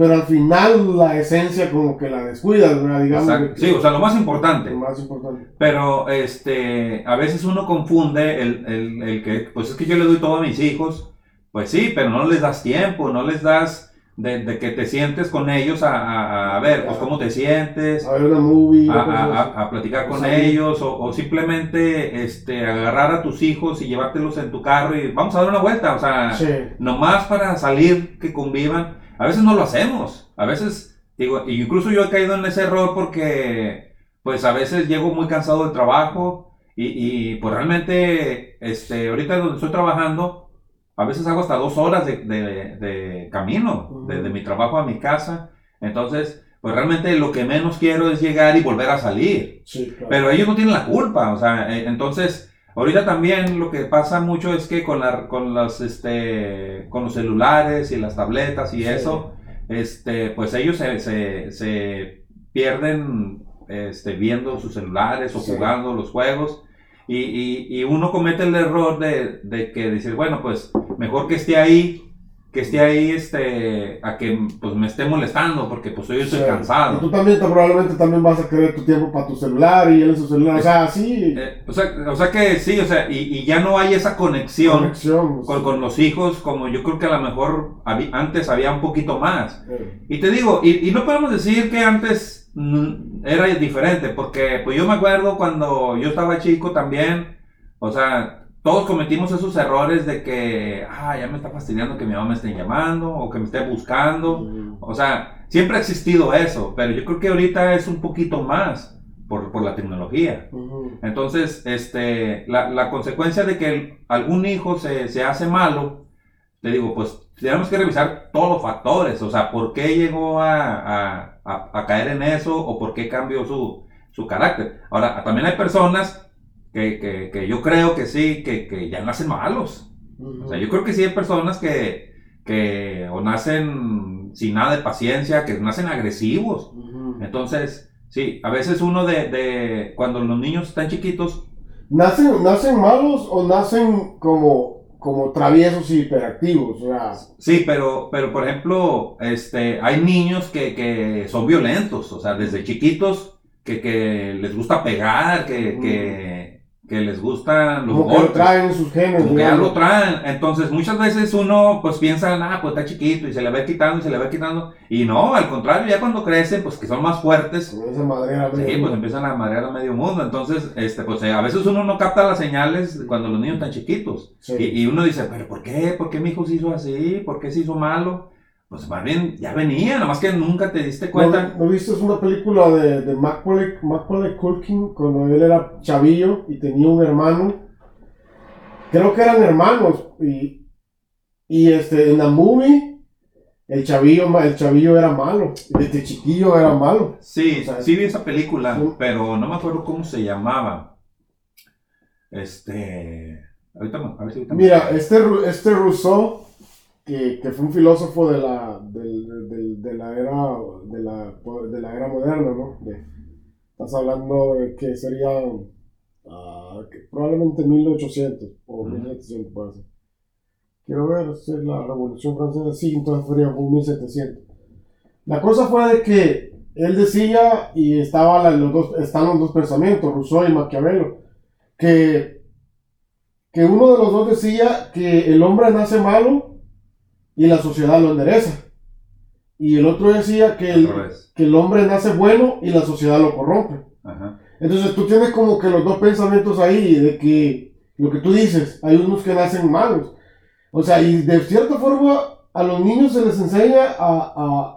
pero 0.00 0.14
al 0.14 0.22
final 0.22 0.96
la 0.96 1.18
esencia 1.18 1.70
como 1.70 1.98
que 1.98 2.08
la 2.08 2.24
descuidas, 2.24 2.82
¿verdad? 2.82 3.02
Digamos. 3.02 3.50
sí, 3.56 3.70
o 3.70 3.82
sea, 3.82 3.90
lo 3.90 3.98
más 3.98 4.16
importante. 4.16 4.70
Lo 4.70 4.78
más 4.78 4.98
importante. 4.98 5.46
Pero, 5.58 6.08
este, 6.08 7.04
a 7.06 7.16
veces 7.16 7.44
uno 7.44 7.66
confunde 7.66 8.40
el, 8.40 8.64
el, 8.66 9.02
el, 9.02 9.22
que, 9.22 9.40
pues 9.52 9.68
es 9.68 9.76
que 9.76 9.84
yo 9.84 9.96
le 9.96 10.06
doy 10.06 10.16
todo 10.16 10.36
a 10.36 10.40
mis 10.40 10.58
hijos, 10.58 11.12
pues 11.52 11.68
sí, 11.68 11.92
pero 11.94 12.08
no 12.08 12.26
les 12.26 12.40
das 12.40 12.62
tiempo, 12.62 13.10
no 13.10 13.24
les 13.26 13.42
das 13.42 13.94
de, 14.16 14.42
de 14.42 14.58
que 14.58 14.70
te 14.70 14.86
sientes 14.86 15.28
con 15.28 15.50
ellos 15.50 15.82
a, 15.82 16.56
a, 16.56 16.60
ver, 16.60 16.86
pues 16.86 16.96
cómo 16.96 17.18
te 17.18 17.30
sientes. 17.30 18.06
A 18.06 18.12
ver 18.12 18.22
una 18.24 18.40
movie. 18.40 18.88
A, 18.90 19.42
a 19.54 19.68
platicar 19.68 20.08
con 20.08 20.24
ellos, 20.24 20.80
o, 20.80 20.98
o, 20.98 21.12
simplemente, 21.12 22.24
este, 22.24 22.64
agarrar 22.64 23.16
a 23.16 23.22
tus 23.22 23.42
hijos 23.42 23.82
y 23.82 23.88
llevártelos 23.88 24.38
en 24.38 24.50
tu 24.50 24.62
carro 24.62 24.96
y 24.96 25.12
vamos 25.12 25.34
a 25.34 25.42
dar 25.42 25.50
una 25.50 25.60
vuelta, 25.60 25.94
o 25.94 25.98
sea, 25.98 26.32
Sí. 26.32 26.46
nomás 26.78 27.24
para 27.26 27.54
salir, 27.58 28.18
que 28.18 28.32
convivan. 28.32 28.99
A 29.20 29.26
veces 29.26 29.42
no 29.42 29.54
lo 29.54 29.62
hacemos. 29.62 30.32
A 30.34 30.46
veces, 30.46 30.98
digo, 31.18 31.44
incluso 31.46 31.90
yo 31.90 32.04
he 32.04 32.08
caído 32.08 32.34
en 32.36 32.44
ese 32.46 32.62
error 32.62 32.94
porque, 32.94 33.92
pues 34.22 34.46
a 34.46 34.52
veces 34.54 34.88
llego 34.88 35.12
muy 35.14 35.28
cansado 35.28 35.64
del 35.64 35.74
trabajo 35.74 36.56
y, 36.74 37.32
y 37.32 37.36
pues 37.36 37.52
realmente, 37.52 38.56
este, 38.66 39.10
ahorita 39.10 39.36
donde 39.36 39.56
estoy 39.56 39.68
trabajando, 39.68 40.50
a 40.96 41.04
veces 41.04 41.26
hago 41.26 41.40
hasta 41.40 41.56
dos 41.56 41.76
horas 41.76 42.06
de, 42.06 42.16
de, 42.16 42.76
de 42.76 43.28
camino, 43.30 44.06
desde 44.08 44.30
mi 44.30 44.42
trabajo 44.42 44.78
a 44.78 44.86
mi 44.86 44.98
casa. 44.98 45.50
Entonces, 45.82 46.42
pues 46.62 46.74
realmente 46.74 47.14
lo 47.18 47.30
que 47.30 47.44
menos 47.44 47.76
quiero 47.76 48.10
es 48.10 48.22
llegar 48.22 48.56
y 48.56 48.62
volver 48.62 48.88
a 48.88 48.96
salir. 48.96 49.62
Sí, 49.66 49.90
claro. 49.90 50.06
Pero 50.08 50.30
ellos 50.30 50.48
no 50.48 50.54
tienen 50.54 50.72
la 50.72 50.86
culpa, 50.86 51.34
o 51.34 51.38
sea, 51.38 51.76
eh, 51.76 51.84
entonces, 51.86 52.49
ahorita 52.74 53.04
también 53.04 53.58
lo 53.58 53.70
que 53.70 53.80
pasa 53.80 54.20
mucho 54.20 54.52
es 54.54 54.66
que 54.68 54.82
con, 54.84 55.00
la, 55.00 55.28
con, 55.28 55.54
los, 55.54 55.80
este, 55.80 56.86
con 56.88 57.04
los 57.04 57.14
celulares 57.14 57.90
y 57.92 57.96
las 57.96 58.16
tabletas 58.16 58.72
y 58.74 58.78
Sí. 58.82 58.88
eso, 58.88 59.32
este, 59.68 60.30
pues 60.30 60.54
ellos 60.54 60.76
se, 60.76 60.98
se, 60.98 61.52
se 61.52 62.24
pierden 62.52 63.44
este, 63.68 64.12
viendo 64.14 64.58
sus 64.58 64.74
celulares 64.74 65.34
o 65.36 65.40
Sí. 65.40 65.52
jugando 65.52 65.94
los 65.94 66.10
juegos. 66.10 66.62
Y, 67.06 67.16
y, 67.18 67.66
y 67.80 67.84
uno 67.84 68.12
comete 68.12 68.44
el 68.44 68.54
error 68.54 68.98
de, 69.00 69.40
de 69.42 69.72
que 69.72 69.90
decir, 69.90 70.14
bueno, 70.14 70.42
pues 70.42 70.70
mejor 70.98 71.26
que 71.26 71.34
esté 71.36 71.56
ahí, 71.56 72.09
que 72.52 72.62
esté 72.62 72.80
ahí 72.80 73.12
este, 73.12 74.00
a 74.02 74.18
que 74.18 74.36
pues, 74.60 74.74
me 74.74 74.88
esté 74.88 75.04
molestando, 75.04 75.68
porque 75.68 75.90
pues 75.90 76.08
yo 76.08 76.14
estoy 76.14 76.40
Sí. 76.40 76.44
cansado. 76.46 76.96
Y 76.96 77.00
tú 77.00 77.10
también 77.10 77.38
te- 77.38 77.44
probablemente 77.46 77.94
también 77.94 78.22
vas 78.24 78.40
a 78.40 78.48
querer 78.48 78.74
tu 78.74 78.82
tiempo 78.84 79.12
para 79.12 79.28
tu 79.28 79.36
celular 79.36 79.90
y 79.92 80.02
él 80.02 80.10
en 80.10 80.16
su 80.16 80.26
celular. 80.26 80.58
O 80.58 80.62
sea, 80.62 80.88
sí. 80.88 81.34
Eh, 81.38 81.62
o, 81.66 81.72
sea, 81.72 81.84
o 82.08 82.16
sea 82.16 82.30
que 82.32 82.56
sí, 82.58 82.80
o 82.80 82.84
sea, 82.86 83.08
y, 83.10 83.18
y 83.18 83.44
ya 83.44 83.60
no 83.60 83.78
hay 83.78 83.94
esa 83.94 84.16
conexión 84.16 84.78
conexión. 84.80 85.42
con, 85.44 85.62
con 85.62 85.80
los 85.80 85.98
hijos 86.00 86.38
como 86.38 86.66
yo 86.68 86.82
creo 86.82 86.98
que 86.98 87.06
a 87.06 87.16
lo 87.18 87.20
mejor 87.20 87.74
habí- 87.84 88.10
antes 88.12 88.48
había 88.48 88.72
un 88.72 88.80
poquito 88.80 89.18
más. 89.20 89.64
Eh, 89.70 90.00
Y 90.08 90.18
te 90.18 90.30
digo, 90.30 90.60
y, 90.64 90.88
y 90.88 90.90
no 90.90 91.04
podemos 91.04 91.30
decir 91.30 91.70
que 91.70 91.78
antes 91.78 92.50
era 93.24 93.46
diferente, 93.46 94.08
porque 94.08 94.60
pues 94.64 94.76
yo 94.76 94.84
me 94.86 94.94
acuerdo 94.94 95.36
cuando 95.36 95.96
yo 95.96 96.08
estaba 96.08 96.40
chico 96.40 96.72
también, 96.72 97.36
o 97.78 97.92
sea, 97.92 98.39
todos 98.62 98.86
cometimos 98.86 99.32
esos 99.32 99.56
errores 99.56 100.04
de 100.06 100.22
que, 100.22 100.86
ah, 100.90 101.16
ya 101.18 101.26
me 101.26 101.36
está 101.38 101.50
fastidiando 101.50 101.96
que 101.96 102.04
mi 102.04 102.12
mamá 102.12 102.28
me 102.28 102.34
esté 102.34 102.54
llamando 102.54 103.10
o 103.14 103.30
que 103.30 103.38
me 103.38 103.44
esté 103.46 103.60
buscando. 103.66 104.40
mm, 104.40 104.76
O 104.80 104.94
sea, 104.94 105.44
siempre 105.48 105.76
ha 105.76 105.80
existido 105.80 106.34
eso, 106.34 106.74
pero 106.76 106.92
yo 106.92 107.04
creo 107.04 107.18
que 107.20 107.28
ahorita 107.28 107.74
es 107.74 107.88
un 107.88 108.00
poquito 108.00 108.42
más 108.42 109.00
por, 109.28 109.50
por 109.52 109.62
la 109.62 109.74
tecnología. 109.76 110.48
ujú. 110.52 110.98
Entonces, 111.02 111.62
este, 111.64 112.44
la, 112.48 112.68
la 112.70 112.90
consecuencia 112.90 113.44
de 113.44 113.56
que 113.58 113.68
el- 113.74 113.98
algún 114.08 114.44
hijo 114.44 114.78
se, 114.78 115.08
se 115.08 115.22
hace 115.24 115.46
malo, 115.46 116.06
te 116.60 116.70
digo, 116.70 116.94
pues 116.94 117.18
tenemos 117.40 117.68
que 117.68 117.78
revisar 117.78 118.28
todos 118.32 118.50
los 118.50 118.62
factores, 118.62 119.22
o 119.22 119.30
sea, 119.30 119.50
por 119.50 119.72
qué 119.72 119.96
llegó 119.96 120.40
a, 120.42 120.74
a- 120.74 121.40
a- 121.44 121.70
a 121.72 121.86
caer 121.86 122.08
en 122.08 122.22
eso 122.22 122.54
o 122.58 122.78
por 122.78 122.92
qué 122.92 123.08
cambió 123.08 123.46
su, 123.46 123.86
su 124.10 124.26
carácter. 124.26 124.82
Ahora, 124.90 125.24
también 125.24 125.46
hay 125.46 125.56
personas 125.56 126.29
que, 126.72 126.98
que- 126.98 127.30
que 127.32 127.48
yo 127.48 127.62
creo 127.62 127.94
que 127.94 128.06
sí, 128.06 128.42
que, 128.42 128.66
que 128.68 128.88
ya 128.90 129.02
nacen 129.04 129.28
malos. 129.28 129.92
Ujú. 130.18 130.44
O 130.44 130.48
sea, 130.48 130.58
yo 130.58 130.68
creo 130.68 130.84
que 130.84 130.92
sí 130.92 131.02
hay 131.04 131.10
personas 131.10 131.58
que, 131.58 132.10
que 132.44 133.08
o 133.10 133.20
nacen 133.20 134.30
sin 134.34 134.54
nada 134.54 134.76
de 134.76 134.82
paciencia, 134.82 135.44
que 135.44 135.54
nacen 135.58 135.86
agresivos. 135.86 136.72
Ujú. 136.74 137.16
Entonces, 137.20 137.90
sí, 138.08 138.40
a 138.42 138.50
veces 138.50 138.80
uno 138.80 139.04
de, 139.06 139.28
de 139.28 139.92
cuando 139.96 140.20
los 140.20 140.38
niños 140.38 140.68
están 140.68 140.88
chiquitos, 140.88 141.46
¿Nacen, 141.88 142.42
¿Nacen 142.44 142.80
malos 142.80 143.26
o 143.28 143.46
nacen 143.48 144.18
como, 144.20 144.82
como 144.98 145.32
traviesos 145.32 145.90
y 145.90 146.00
hiperactivos? 146.02 146.80
O 146.82 146.86
sea, 146.86 147.12
sí, 147.38 147.64
pero, 147.66 148.08
pero 148.12 148.32
por 148.32 148.46
ejemplo, 148.48 149.16
este, 149.20 149.80
hay 149.80 150.00
niños 150.00 150.50
que, 150.50 150.74
que 150.76 151.26
son 151.28 151.46
violentos, 151.46 152.12
o 152.12 152.20
sea, 152.20 152.34
desde 152.34 152.62
chiquitos 152.62 153.40
que, 153.64 153.80
que 153.80 154.34
les 154.40 154.54
gusta 154.56 154.84
pegar, 154.84 155.46
que, 155.46 155.80
que, 155.80 156.49
que 156.90 157.00
les 157.00 157.22
gustan 157.22 157.86
los 157.86 157.96
Como 157.96 158.08
que 158.08 158.12
lo 158.12 158.18
golpes. 158.18 158.32
traen 158.34 158.66
en 158.66 158.74
sus 158.74 158.92
genes. 158.92 159.22
Como 159.22 159.36
que 159.36 159.36
digamos. 159.36 159.58
algo 159.60 159.72
traen. 159.72 160.14
Entonces, 160.26 160.70
muchas 160.72 160.98
veces 160.98 161.32
uno 161.32 161.78
pues 161.80 161.98
piensa, 161.98 162.34
ah, 162.34 162.58
pues 162.60 162.74
está 162.76 162.84
chiquito 162.84 163.28
y 163.28 163.32
se 163.32 163.40
le 163.40 163.48
va 163.50 163.64
quitando 163.64 164.00
y 164.00 164.02
se 164.02 164.10
le 164.10 164.18
va 164.18 164.28
quitando. 164.28 164.74
Y 164.88 165.04
no, 165.04 165.34
al 165.34 165.48
contrario, 165.48 165.88
ya 165.88 166.00
cuando 166.00 166.24
crecen, 166.24 166.64
pues 166.64 166.76
que 166.76 166.88
son 166.88 167.00
más 167.00 167.22
fuertes, 167.22 167.74
madera, 168.04 168.50
Sí, 168.54 168.76
pues 168.80 168.92
empiezan 168.92 169.24
a 169.24 169.36
marear 169.36 169.64
a 169.64 169.70
medio 169.70 169.94
mundo. 169.94 170.22
Entonces, 170.24 170.72
este, 170.74 171.04
pues 171.04 171.22
eh, 171.22 171.32
a 171.32 171.40
veces 171.40 171.64
uno 171.64 171.84
no 171.84 171.96
capta 171.96 172.26
las 172.26 172.38
señales 172.38 173.00
cuando 173.06 173.28
los 173.28 173.40
niños 173.40 173.54
están 173.54 173.70
chiquitos. 173.70 174.32
Sí. 174.40 174.56
Y, 174.58 174.82
y 174.82 174.86
uno 174.86 175.04
dice, 175.04 175.28
pero 175.30 175.46
¿por 175.46 175.62
qué? 175.62 175.94
¿Por 175.96 176.10
qué 176.10 176.18
mi 176.18 176.30
hijo 176.30 176.44
se 176.44 176.56
hizo 176.56 176.74
así? 176.74 177.22
¿Por 177.24 177.38
qué 177.38 177.52
se 177.52 177.60
hizo 177.60 177.76
malo? 177.76 178.30
Pues 178.70 178.88
más 178.88 179.02
bien 179.02 179.36
ya 179.36 179.52
venía, 179.52 179.94
nada 179.96 180.06
más 180.06 180.20
que 180.20 180.32
nunca 180.32 180.70
te 180.72 180.78
diste 180.84 181.10
cuenta. 181.10 181.48
¿No, 181.58 181.64
¿no 181.64 181.70
viste 181.72 181.90
una 181.92 182.20
película 182.20 182.70
de, 182.70 183.00
de 183.02 183.16
Macaulay, 183.16 183.74
Macaulay 183.82 184.36
Culkin 184.36 184.94
cuando 184.94 185.26
él 185.26 185.42
era 185.42 185.72
chavillo 185.82 186.44
y 186.46 186.56
tenía 186.60 186.86
un 186.88 187.02
hermano? 187.04 187.54
Creo 188.92 189.12
que 189.12 189.22
eran 189.22 189.42
hermanos 189.42 190.04
y, 190.20 190.68
y 191.48 191.72
este, 191.72 192.12
en 192.12 192.18
la 192.18 192.28
movie 192.28 192.98
el 193.66 193.84
chavillo, 193.84 194.38
el 194.40 194.54
chavillo 194.56 194.96
era 194.96 195.10
malo, 195.10 195.52
desde 195.70 196.04
chiquillo 196.04 196.56
era 196.56 196.72
malo. 196.74 197.16
Sí, 197.20 197.58
O 197.62 197.64
sea, 197.64 197.82
sí 197.82 197.96
vi 197.96 198.04
esa 198.04 198.24
película, 198.24 198.76
sí. 198.76 198.82
pero 198.98 199.36
no 199.36 199.48
me 199.48 199.56
acuerdo 199.56 199.84
cómo 199.84 200.04
se 200.04 200.22
llamaba. 200.22 200.96
Este... 202.30 203.44
Ahorita, 203.74 203.98
a 203.98 204.24
ver 204.24 204.32
si 204.32 204.38
ahorita 204.40 204.54
me- 204.54 204.62
Mira, 204.62 204.90
este, 204.90 205.18
este 205.46 205.70
Rousseau, 205.70 206.46
que, 207.04 207.40
que 207.40 207.50
fue 207.52 207.66
un 207.66 207.72
filósofo 207.72 208.30
de 208.30 208.38
la, 208.38 208.80
del- 208.92 209.48
del- 209.48 209.82
de, 209.82 209.94
la 209.94 210.18
era, 210.18 210.58
de, 210.84 211.00
la, 211.02 211.34
de 211.70 211.80
la 211.80 211.94
era 211.94 212.08
moderna, 212.08 212.52
¿no? 212.52 212.78
De- 212.80 213.04
estás 213.72 213.94
hablando 213.94 214.54
de 214.54 214.76
que 214.76 214.96
sería 214.96 215.30
ah, 216.30 216.82
que 216.90 216.98
probablemente 217.10 217.64
1800 217.66 218.48
o 218.66 218.80
Ujú. 218.82 218.90
1700 218.90 219.52
puede 219.52 219.72
ser. 219.74 219.84
Quiero 220.86 221.08
ver, 221.08 221.36
si 221.36 221.52
es 221.52 221.58
la 221.64 221.82
Revolución 221.86 222.36
Francesa, 222.36 222.72
sí, 222.74 222.94
entonces 222.94 223.28
sería 223.28 223.52
como 223.54 223.70
1700. 223.70 224.44
La 225.26 225.40
cosa 225.40 225.66
fue 225.68 225.96
de 225.96 226.02
que 226.02 226.52
él 226.74 226.96
decía, 226.96 227.70
y 227.74 227.98
estaba 228.00 228.42
la- 228.42 228.50
los 228.56 228.72
dos, 228.72 228.98
están 228.98 229.26
los 229.26 229.38
dos 229.38 229.52
pensamientos, 229.52 230.12
Rousseau 230.12 230.44
y 230.48 230.52
Maquiavelo, 230.52 231.18
que 231.78 232.40
que 233.52 233.64
uno 233.64 233.92
de 233.92 233.98
los 233.98 234.12
dos 234.12 234.28
decía 234.30 234.90
que 234.92 235.32
el 235.32 235.42
hombre 235.42 235.70
nace 235.70 236.00
malo 236.00 236.49
y 237.40 237.46
la 237.46 237.58
sociedad 237.58 237.98
lo 238.00 238.10
endereza. 238.10 238.50
Y 239.58 239.76
el 239.78 239.86
otro 239.86 240.12
decía 240.12 240.56
que 240.58 240.70
el, 240.72 240.86
que 241.34 241.44
el 241.44 241.54
hombre 241.54 241.86
nace 241.86 242.12
bueno 242.12 242.58
y 242.62 242.68
la 242.70 242.82
sociedad 242.82 243.18
lo 243.18 243.34
corrompe. 243.34 243.80
Ajá. 244.04 244.38
Entonces 244.60 244.94
tú 244.94 245.06
tienes 245.06 245.30
como 245.30 245.58
que 245.58 245.70
los 245.70 245.82
dos 245.84 245.96
pensamientos 245.98 246.58
ahí 246.58 246.96
de 246.96 247.16
que 247.18 247.74
lo 247.96 248.10
que 248.10 248.18
tú 248.18 248.32
dices, 248.32 248.78
hay 248.82 248.96
unos 248.96 249.22
que 249.22 249.32
nacen 249.32 249.70
malos. 249.70 250.12
O 250.70 250.82
sea, 250.82 251.00
y 251.00 251.22
de 251.22 251.40
cierta 251.40 251.76
forma 251.78 252.20
a 252.52 252.62
los 252.62 252.80
niños 252.84 253.12
se 253.14 253.24
les 253.24 253.38
enseña 253.40 253.84
a, 253.98 254.32
a- 254.36 254.76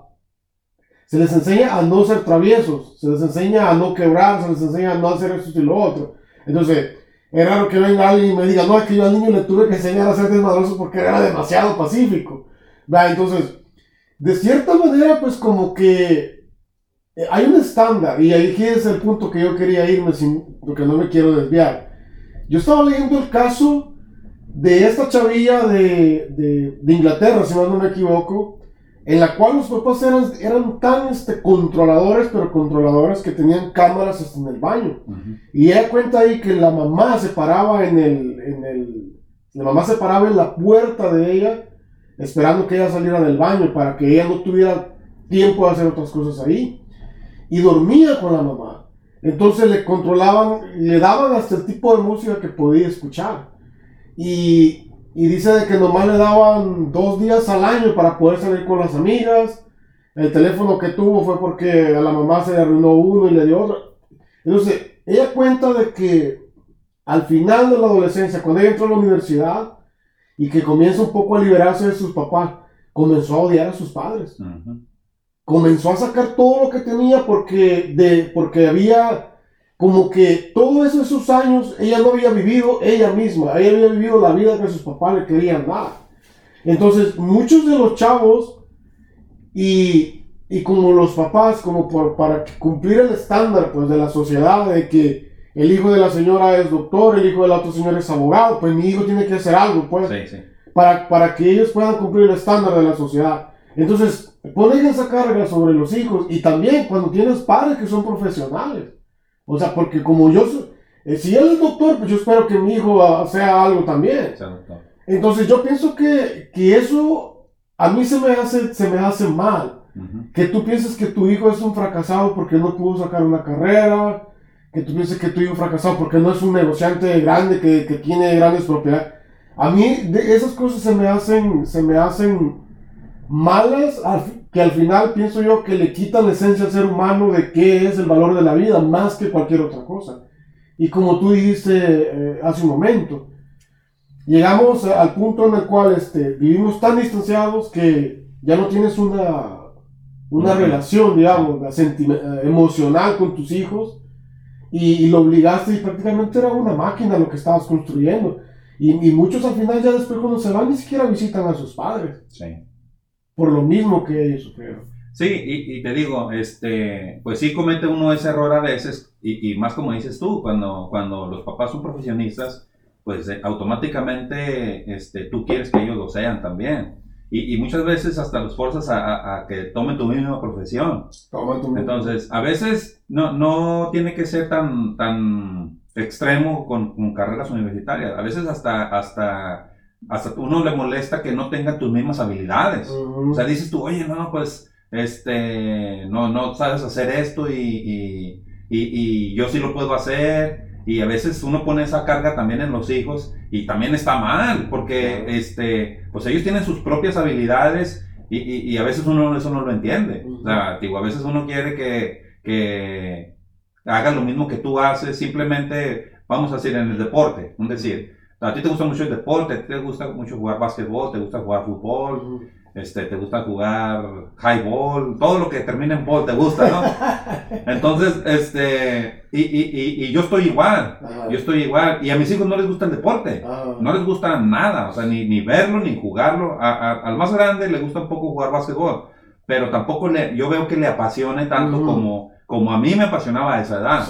se 1.06 1.20
les 1.20 1.32
enseña 1.34 1.78
a 1.78 1.82
no 1.82 2.06
ser 2.06 2.24
traviesos, 2.24 2.98
se 3.00 3.08
les 3.10 3.22
enseña 3.22 3.70
a 3.70 3.74
no 3.76 3.94
quebrar, 3.94 4.42
se 4.42 4.50
les 4.50 4.62
enseña 4.62 4.94
a 4.94 4.98
no 4.98 5.10
hacer 5.10 5.32
esto 5.34 5.60
y 5.60 5.64
lo 5.64 5.76
otro. 5.76 6.16
Entonces, 6.48 6.92
es 7.32 7.46
raro 7.50 7.68
que 7.68 7.78
venga 7.80 8.10
alguien 8.10 8.32
y 8.32 8.36
me 8.36 8.48
diga, 8.48 8.66
no, 8.66 8.78
es 8.80 8.86
que 8.86 8.96
yo 8.96 9.04
al 9.04 9.14
niño 9.14 9.32
le 9.32 9.42
tuve 9.42 9.68
que 9.68 9.76
enseñar 9.76 10.08
a 10.08 10.16
ser 10.16 10.30
desmadroso 10.30 10.78
porque 10.78 11.00
era 11.00 11.20
demasiado 11.22 11.78
pacífico. 11.78 12.48
¿Va? 12.92 13.10
Entonces, 13.10 13.60
de 14.20 14.36
cierta 14.36 14.76
manera, 14.76 15.20
pues 15.20 15.36
como 15.36 15.74
que 15.74 16.48
eh, 17.16 17.26
hay 17.30 17.46
un 17.46 17.56
estándar, 17.56 18.22
y 18.22 18.34
ahí 18.34 18.56
es 18.58 18.86
el 18.86 19.02
punto 19.02 19.30
que 19.30 19.42
yo 19.42 19.56
quería 19.56 19.90
irme, 19.90 20.14
sin, 20.14 20.58
porque 20.60 20.86
no 20.86 20.98
me 20.98 21.10
quiero 21.10 21.36
desviar. 21.36 21.92
Yo 22.50 22.60
estaba 22.60 22.84
leyendo 22.84 23.20
el 23.20 23.30
caso 23.30 23.96
de 24.48 24.86
esta 24.86 25.10
chavilla 25.10 25.68
de, 25.68 26.28
de, 26.30 26.80
de 26.82 26.94
Inglaterra, 26.94 27.44
si 27.44 27.56
mal 27.56 27.70
no 27.70 27.80
me 27.80 27.90
equivoco, 27.90 28.60
en 29.06 29.20
la 29.20 29.36
cual 29.36 29.58
los 29.58 29.68
papás 29.68 30.02
eran, 30.04 30.32
eran 30.40 30.80
tan 30.80 31.10
este, 31.10 31.42
controladores, 31.42 32.30
pero 32.32 32.52
controladores 32.52 33.22
que 33.22 33.32
tenían 33.32 33.72
cámaras 33.72 34.22
hasta 34.22 34.40
en 34.40 34.48
el 34.48 34.60
baño. 34.62 35.04
Ujú. 35.06 35.20
Y 35.52 35.72
ella 35.72 35.90
cuenta 35.90 36.20
ahí 36.20 36.40
que 36.40 36.54
la 36.54 36.72
mamá 36.72 37.18
se 37.18 37.30
paraba 37.30 37.86
en 37.86 38.00
el, 38.00 38.40
en 38.40 38.64
el, 38.64 39.20
la 39.54 39.64
mamá 39.66 39.84
se 39.84 39.98
paraba 39.98 40.28
en 40.30 40.38
la 40.38 40.56
puerta 40.56 41.14
de 41.14 41.32
ella, 41.34 41.70
esperando 42.18 42.68
que 42.68 42.76
ella 42.76 42.90
saliera 42.90 43.22
del 43.22 43.38
baño 43.38 43.74
para 43.74 43.98
que 43.98 44.12
ella 44.12 44.28
no 44.28 44.42
tuviera 44.42 44.96
tiempo 45.30 45.66
de 45.66 45.72
hacer 45.72 45.88
otras 45.88 46.12
cosas 46.12 46.46
ahí. 46.46 46.86
Y 47.50 47.62
dormía 47.62 48.20
con 48.20 48.34
la 48.34 48.42
mamá. 48.42 48.88
Entonces 49.22 49.70
le 49.70 49.86
controlaban, 49.86 50.86
le 50.86 51.00
daban 51.00 51.36
hasta 51.36 51.56
el 51.56 51.66
tipo 51.66 51.96
de 51.96 52.04
música 52.04 52.40
que 52.40 52.50
podía 52.50 52.88
escuchar. 52.88 53.50
Y, 54.18 54.92
y 55.16 55.28
dice 55.28 55.54
de 55.54 55.66
que 55.66 55.76
nomás 55.76 56.08
le 56.08 56.18
daban 56.18 56.92
dos 56.92 57.22
días 57.22 57.48
al 57.50 57.64
año 57.64 57.96
para 57.96 58.18
poder 58.18 58.40
salir 58.40 58.66
con 58.66 58.80
las 58.80 58.94
amigas. 58.96 59.64
El 60.16 60.32
teléfono 60.32 60.78
que 60.78 60.90
tuvo 60.90 61.24
fue 61.24 61.40
porque 61.40 61.96
a 61.96 62.02
la 62.02 62.12
mamá 62.12 62.44
se 62.44 62.52
le 62.52 62.58
arruinó 62.58 62.94
uno 62.94 63.28
y 63.28 63.32
le 63.32 63.46
dio 63.46 63.62
otro. 63.62 63.96
Entonces, 64.44 64.92
ella 65.06 65.34
cuenta 65.34 65.74
de 65.74 65.94
que 65.94 66.44
al 67.06 67.24
final 67.24 67.70
de 67.70 67.78
la 67.78 67.88
adolescencia, 67.88 68.42
cuando 68.42 68.62
ella 68.62 68.72
entró 68.72 68.86
a 68.86 68.90
la 68.90 68.98
universidad 68.98 69.78
y 70.38 70.50
que 70.50 70.64
comienza 70.64 71.02
un 71.02 71.12
poco 71.12 71.36
a 71.36 71.44
liberarse 71.44 71.88
de 71.88 71.96
sus 71.96 72.12
papás, 72.12 72.52
comenzó 72.92 73.36
a 73.36 73.40
odiar 73.40 73.68
a 73.70 73.74
sus 73.74 73.90
padres. 73.90 74.38
Comenzó 75.46 75.92
a 75.92 75.98
sacar 75.98 76.36
todo 76.36 76.64
lo 76.64 76.70
que 76.70 76.80
tenía 76.80 77.26
porque, 77.26 77.94
de, 77.96 78.32
porque 78.34 78.68
había 78.68 79.30
como 79.78 80.10
que 80.10 80.52
todos 80.54 80.88
esos, 80.88 81.08
esos 81.08 81.30
años 81.30 81.76
ella 81.80 82.00
no 82.00 82.12
había 82.12 82.30
vivido 82.30 82.80
ella 82.82 83.12
misma, 83.12 83.60
ella 83.60 83.78
había 83.78 83.90
vivido 83.90 84.22
la 84.22 84.32
vida 84.32 84.62
que 84.62 84.70
sus 84.70 84.82
papás 84.82 85.16
le 85.16 85.26
querían 85.26 85.68
dar. 85.68 86.04
Entonces, 86.64 87.18
muchos 87.18 87.66
de 87.66 87.78
los 87.78 87.96
chavos 87.96 88.60
y, 89.54 90.26
y 90.48 90.64
como 90.64 90.94
los 90.94 91.12
papás, 91.12 91.62
como 91.62 91.90
por, 91.90 92.16
para 92.16 92.46
cumplir 92.58 93.00
el 93.00 93.10
estándar 93.10 93.72
pues, 93.74 93.90
de 93.90 93.98
la 93.98 94.10
sociedad, 94.10 94.74
de 94.74 94.88
que 94.88 95.33
el 95.56 95.72
hijo 95.72 95.92
de 95.92 96.00
la 96.00 96.10
señora 96.10 96.58
es 96.58 96.70
doctor, 96.72 97.20
el 97.20 97.28
hijo 97.30 97.44
de 97.44 97.48
la 97.50 97.58
otra 97.58 97.72
señora 97.72 98.00
es 98.00 98.10
abogado, 98.10 98.60
pues 98.60 98.74
mi 98.74 98.88
hijo 98.88 99.04
tiene 99.04 99.26
que 99.26 99.36
hacer 99.36 99.54
algo, 99.56 99.88
pues, 99.90 100.10
Sí, 100.10 100.36
sí. 100.38 100.44
para, 100.74 101.08
para 101.08 101.36
que 101.36 101.50
ellos 101.52 101.70
puedan 101.72 101.96
cumplir 101.98 102.30
el 102.30 102.36
estándar 102.36 102.76
de 102.76 102.84
la 102.84 102.96
sociedad. 102.96 103.50
Entonces, 103.76 104.40
ponen 104.54 104.86
esa 104.86 105.08
carga 105.10 105.46
sobre 105.48 105.74
los 105.74 105.96
hijos 105.96 106.26
y 106.30 106.42
también 106.42 106.86
cuando 106.88 107.10
tienes 107.10 107.40
padres 107.40 107.78
que 107.78 107.88
son 107.88 108.04
profesionales. 108.04 108.86
O 109.46 109.58
sea, 109.58 109.74
porque 109.74 110.02
como 110.04 110.30
yo, 110.30 110.46
eh, 111.06 111.18
si 111.18 111.36
él 111.36 111.54
es 111.54 111.60
doctor, 111.60 111.98
pues 111.98 112.10
yo 112.10 112.16
espero 112.18 112.48
que 112.48 112.58
mi 112.60 112.76
hijo 112.76 113.28
sea 113.28 113.64
algo 113.64 113.84
también. 113.84 114.36
Entonces 115.06 115.48
yo 115.48 115.62
pienso 115.64 115.96
que, 115.96 116.50
que 116.54 116.76
eso 116.78 117.48
a 117.78 117.90
mí 117.90 118.06
se 118.06 118.20
me 118.20 118.32
hace, 118.34 118.74
se 118.74 118.90
me 118.90 119.00
hace 119.00 119.28
mal. 119.28 119.82
Que 120.34 120.46
tú 120.46 120.64
pienses 120.64 120.96
que 120.96 121.08
tu 121.08 121.28
hijo 121.28 121.50
es 121.52 121.62
un 121.62 121.76
fracasado 121.76 122.34
porque 122.34 122.56
no 122.56 122.76
pudo 122.76 123.04
sacar 123.04 123.22
una 123.24 123.44
carrera. 123.44 124.28
Que 124.74 124.82
tú 124.82 124.94
pienses 124.94 125.20
que 125.20 125.30
tu 125.30 125.42
hijo 125.42 125.54
es 125.54 125.60
fracasado 125.60 125.98
porque 125.98 126.18
no 126.18 126.32
es 126.32 126.42
un 126.42 126.54
negociante 126.54 127.20
grande 127.22 127.60
que, 127.60 127.86
que 127.86 127.96
tiene 127.96 128.36
grandes 128.36 128.64
propiedades. 128.64 129.14
A 129.56 129.70
mí 129.70 130.08
de 130.10 130.36
esas 130.36 130.52
cosas 130.52 130.82
se 130.82 130.96
me 130.96 131.08
hacen, 131.08 131.66
se 131.68 131.84
me 131.84 131.96
hacen 131.98 132.64
malas, 133.30 134.02
que 134.52 134.62
al 134.62 134.72
final 134.72 135.14
pienso 135.14 135.42
yo 135.42 135.64
que 135.64 135.76
le 135.76 135.94
quitan 135.94 136.26
la 136.26 136.34
esencia 136.34 136.66
al 136.66 136.72
ser 136.72 136.86
humano 136.86 137.32
de 137.32 137.52
qué 137.52 137.88
es 137.88 137.98
el 137.98 138.06
valor 138.06 138.36
de 138.36 138.42
la 138.42 138.54
vida, 138.54 138.80
más 138.80 139.16
que 139.16 139.30
cualquier 139.30 139.62
otra 139.62 139.86
cosa. 139.86 140.24
Y 140.78 140.90
como 140.90 141.20
tú 141.20 141.32
dijiste 141.32 141.72
eh, 141.76 142.40
hace 142.44 142.64
un 142.64 142.70
momento, 142.70 143.28
llegamos 144.26 144.86
al 144.86 145.14
punto 145.14 145.48
en 145.48 145.56
el 145.56 145.66
cual 145.66 145.94
este, 145.96 146.32
vivimos 146.32 146.80
tan 146.80 146.98
distanciados 146.98 147.70
que 147.70 148.28
ya 148.42 148.58
no 148.58 148.68
tienes 148.68 148.98
una, 148.98 149.58
una 150.30 150.52
Ujú. 150.52 150.60
relación, 150.60 151.16
digamos, 151.16 151.80
eh, 151.80 152.42
emocional 152.44 153.18
con 153.18 153.36
tus 153.36 153.52
hijos 153.52 154.03
y, 154.74 155.06
y 155.06 155.08
lo 155.08 155.20
obligaste 155.22 155.76
y 155.76 155.78
prácticamente 155.78 156.40
era 156.40 156.48
una 156.52 156.74
máquina 156.74 157.18
lo 157.20 157.30
que 157.30 157.36
estabas 157.38 157.66
construyendo. 157.68 158.40
Y, 158.80 158.90
y 159.08 159.12
muchos 159.12 159.46
al 159.46 159.54
final 159.54 159.82
ya 159.84 159.92
después 159.92 160.20
cuando 160.20 160.40
se 160.40 160.52
van 160.52 160.70
ni 160.70 160.76
siquiera 160.76 161.06
visitan 161.06 161.48
a 161.48 161.54
sus 161.54 161.74
padres, 161.76 162.24
Sí. 162.28 162.46
por 163.36 163.52
lo 163.52 163.62
mismo 163.62 164.04
que 164.04 164.26
ellos 164.26 164.44
sufrieron. 164.44 164.86
Sí, 165.14 165.26
y, 165.28 165.78
y 165.78 165.84
te 165.84 165.94
digo, 165.94 166.32
este, 166.32 167.22
pues 167.24 167.38
sí 167.38 167.54
comete 167.54 167.86
uno 167.86 168.12
ese 168.12 168.30
error 168.30 168.52
a 168.52 168.62
veces, 168.62 169.16
y, 169.22 169.52
y 169.52 169.58
más 169.60 169.76
como 169.76 169.92
dices 169.94 170.18
tú, 170.20 170.42
cuando, 170.42 170.88
cuando 170.90 171.28
los 171.28 171.44
papás 171.44 171.70
son 171.72 171.84
profesionistas, 171.84 172.68
pues 173.04 173.30
eh, 173.30 173.40
automáticamente 173.44 174.92
este, 174.96 175.26
tú 175.26 175.46
quieres 175.46 175.70
que 175.72 175.84
ellos 175.84 175.98
lo 175.98 176.08
sean 176.10 176.42
también. 176.42 176.96
Y, 177.30 177.54
y 177.54 177.58
muchas 177.58 177.84
veces 177.84 178.18
hasta 178.20 178.40
los 178.40 178.56
forzas 178.56 178.90
a, 178.90 179.04
a- 179.06 179.40
a 179.42 179.48
que 179.48 179.64
tomen 179.66 179.98
tu 179.98 180.06
misma 180.08 180.40
profesión. 180.40 181.06
Toma 181.32 181.60
tu- 181.62 181.76
Entonces, 181.78 182.32
a 182.32 182.42
veces 182.42 183.03
no, 183.14 183.32
no 183.34 183.90
tiene 183.92 184.14
que 184.16 184.26
ser 184.26 184.50
tan, 184.50 184.98
tan 184.98 185.80
extremo 185.96 186.66
con, 186.66 186.96
con 186.96 187.14
carreras 187.14 187.52
universitarias. 187.52 188.18
A 188.18 188.22
veces 188.22 188.48
hasta, 188.48 188.84
hasta, 188.98 189.72
hasta 190.10 190.34
uno 190.38 190.64
le 190.64 190.76
molesta 190.76 191.22
que 191.24 191.32
no 191.34 191.50
tenga 191.50 191.78
tus 191.80 191.92
mismas 191.92 192.20
habilidades. 192.20 192.90
O 193.32 193.34
sea, 193.36 193.46
dices 193.46 193.70
tú, 193.70 193.84
oye, 193.84 194.06
no, 194.08 194.32
pues, 194.32 194.72
este, 194.92 196.06
no, 196.10 196.30
no 196.30 196.54
sabes 196.56 196.84
hacer 196.84 197.10
esto 197.10 197.50
y, 197.50 197.54
y, 197.56 198.44
y- 198.70 199.32
y 199.32 199.36
yo 199.36 199.48
sí 199.50 199.60
lo 199.60 199.74
puedo 199.74 199.94
hacer. 199.94 200.64
y 200.86 201.00
a 201.02 201.06
veces 201.06 201.42
uno 201.44 201.64
pone 201.64 201.84
esa 201.84 202.04
carga 202.06 202.36
también 202.36 202.60
en 202.62 202.72
los 202.72 202.90
hijos 202.90 203.34
y 203.52 203.66
también 203.66 203.96
está 203.96 204.18
mal, 204.20 204.68
porque 204.70 205.24
este, 205.38 206.02
pues 206.12 206.26
ellos 206.26 206.44
tienen 206.44 206.66
sus 206.66 206.80
propias 206.82 207.16
habilidades 207.18 208.06
y, 208.30 208.40
y, 208.74 208.78
a 208.78 208.84
veces 208.84 209.06
uno 209.06 209.36
eso 209.38 209.50
no 209.52 209.62
lo 209.62 209.72
entiende. 209.72 210.26
O 210.40 210.42
sea, 210.44 210.80
digo, 210.80 210.98
a 210.98 211.02
veces 211.02 211.22
uno 211.24 211.46
quiere 211.46 211.76
que, 211.76 212.24
que 212.44 213.36
haga 213.86 214.12
lo 214.12 214.22
mismo 214.22 214.48
que 214.48 214.58
tú 214.58 214.80
haces, 214.80 215.18
simplemente, 215.18 216.12
vamos 216.28 216.52
a 216.52 216.56
decir, 216.56 216.76
en 216.76 216.92
el 216.92 216.98
deporte, 216.98 217.56
un 217.58 217.68
decir, 217.68 218.18
a 218.40 218.54
ti 218.54 218.62
te 218.62 218.70
gusta 218.70 218.86
mucho 218.86 219.04
el 219.04 219.10
deporte, 219.10 219.58
te 219.58 219.78
gusta 219.78 220.10
mucho 220.10 220.38
jugar 220.38 220.60
básquetbol, 220.60 221.12
te 221.12 221.20
gusta 221.20 221.40
jugar 221.40 221.66
fútbol, 221.66 222.50
este, 222.74 223.06
te 223.06 223.16
gusta 223.16 223.44
jugar 223.44 224.04
highball, 224.42 225.18
todo 225.20 225.40
lo 225.40 225.50
que 225.50 225.60
termina 225.62 225.96
en 225.96 226.06
ball 226.06 226.26
te 226.26 226.34
gusta, 226.34 226.68
¿no? 226.70 226.84
Entonces, 227.72 228.22
este, 228.26 229.26
y, 229.32 229.42
y, 229.42 230.06
y, 230.06 230.12
yo 230.12 230.22
estoy 230.22 230.48
igual, 230.48 231.00
yo 231.30 231.38
estoy 231.38 231.64
igual, 231.64 232.00
y 232.02 232.10
a 232.10 232.18
mis 232.18 232.32
hijos 232.32 232.48
no 232.48 232.58
les 232.58 232.68
gusta 232.68 232.86
el 232.86 232.92
deporte, 232.92 233.44
no 233.80 233.94
les 233.94 234.04
gusta 234.04 234.40
nada, 234.40 234.90
o 234.90 234.94
sea, 234.94 235.06
ni, 235.06 235.26
ni 235.26 235.42
verlo, 235.42 235.80
ni 235.80 236.00
jugarlo, 236.00 236.58
al 236.60 237.16
más 237.16 237.34
grande 237.34 237.70
le 237.70 237.80
gusta 237.80 238.02
un 238.02 238.10
poco 238.10 238.32
jugar 238.32 238.52
básquetbol, 238.52 239.06
pero 239.46 239.70
tampoco 239.70 240.10
le, 240.10 240.36
yo 240.36 240.50
veo 240.50 240.68
que 240.68 240.76
le 240.76 240.88
apasione 240.88 241.46
tanto 241.46 241.82
como, 241.86 242.33
como 242.54 242.72
a 242.72 242.78
mí 242.78 242.94
me 242.94 243.06
apasionaba 243.06 243.56
a 243.56 243.62
esa 243.64 243.80
edad. 243.80 244.08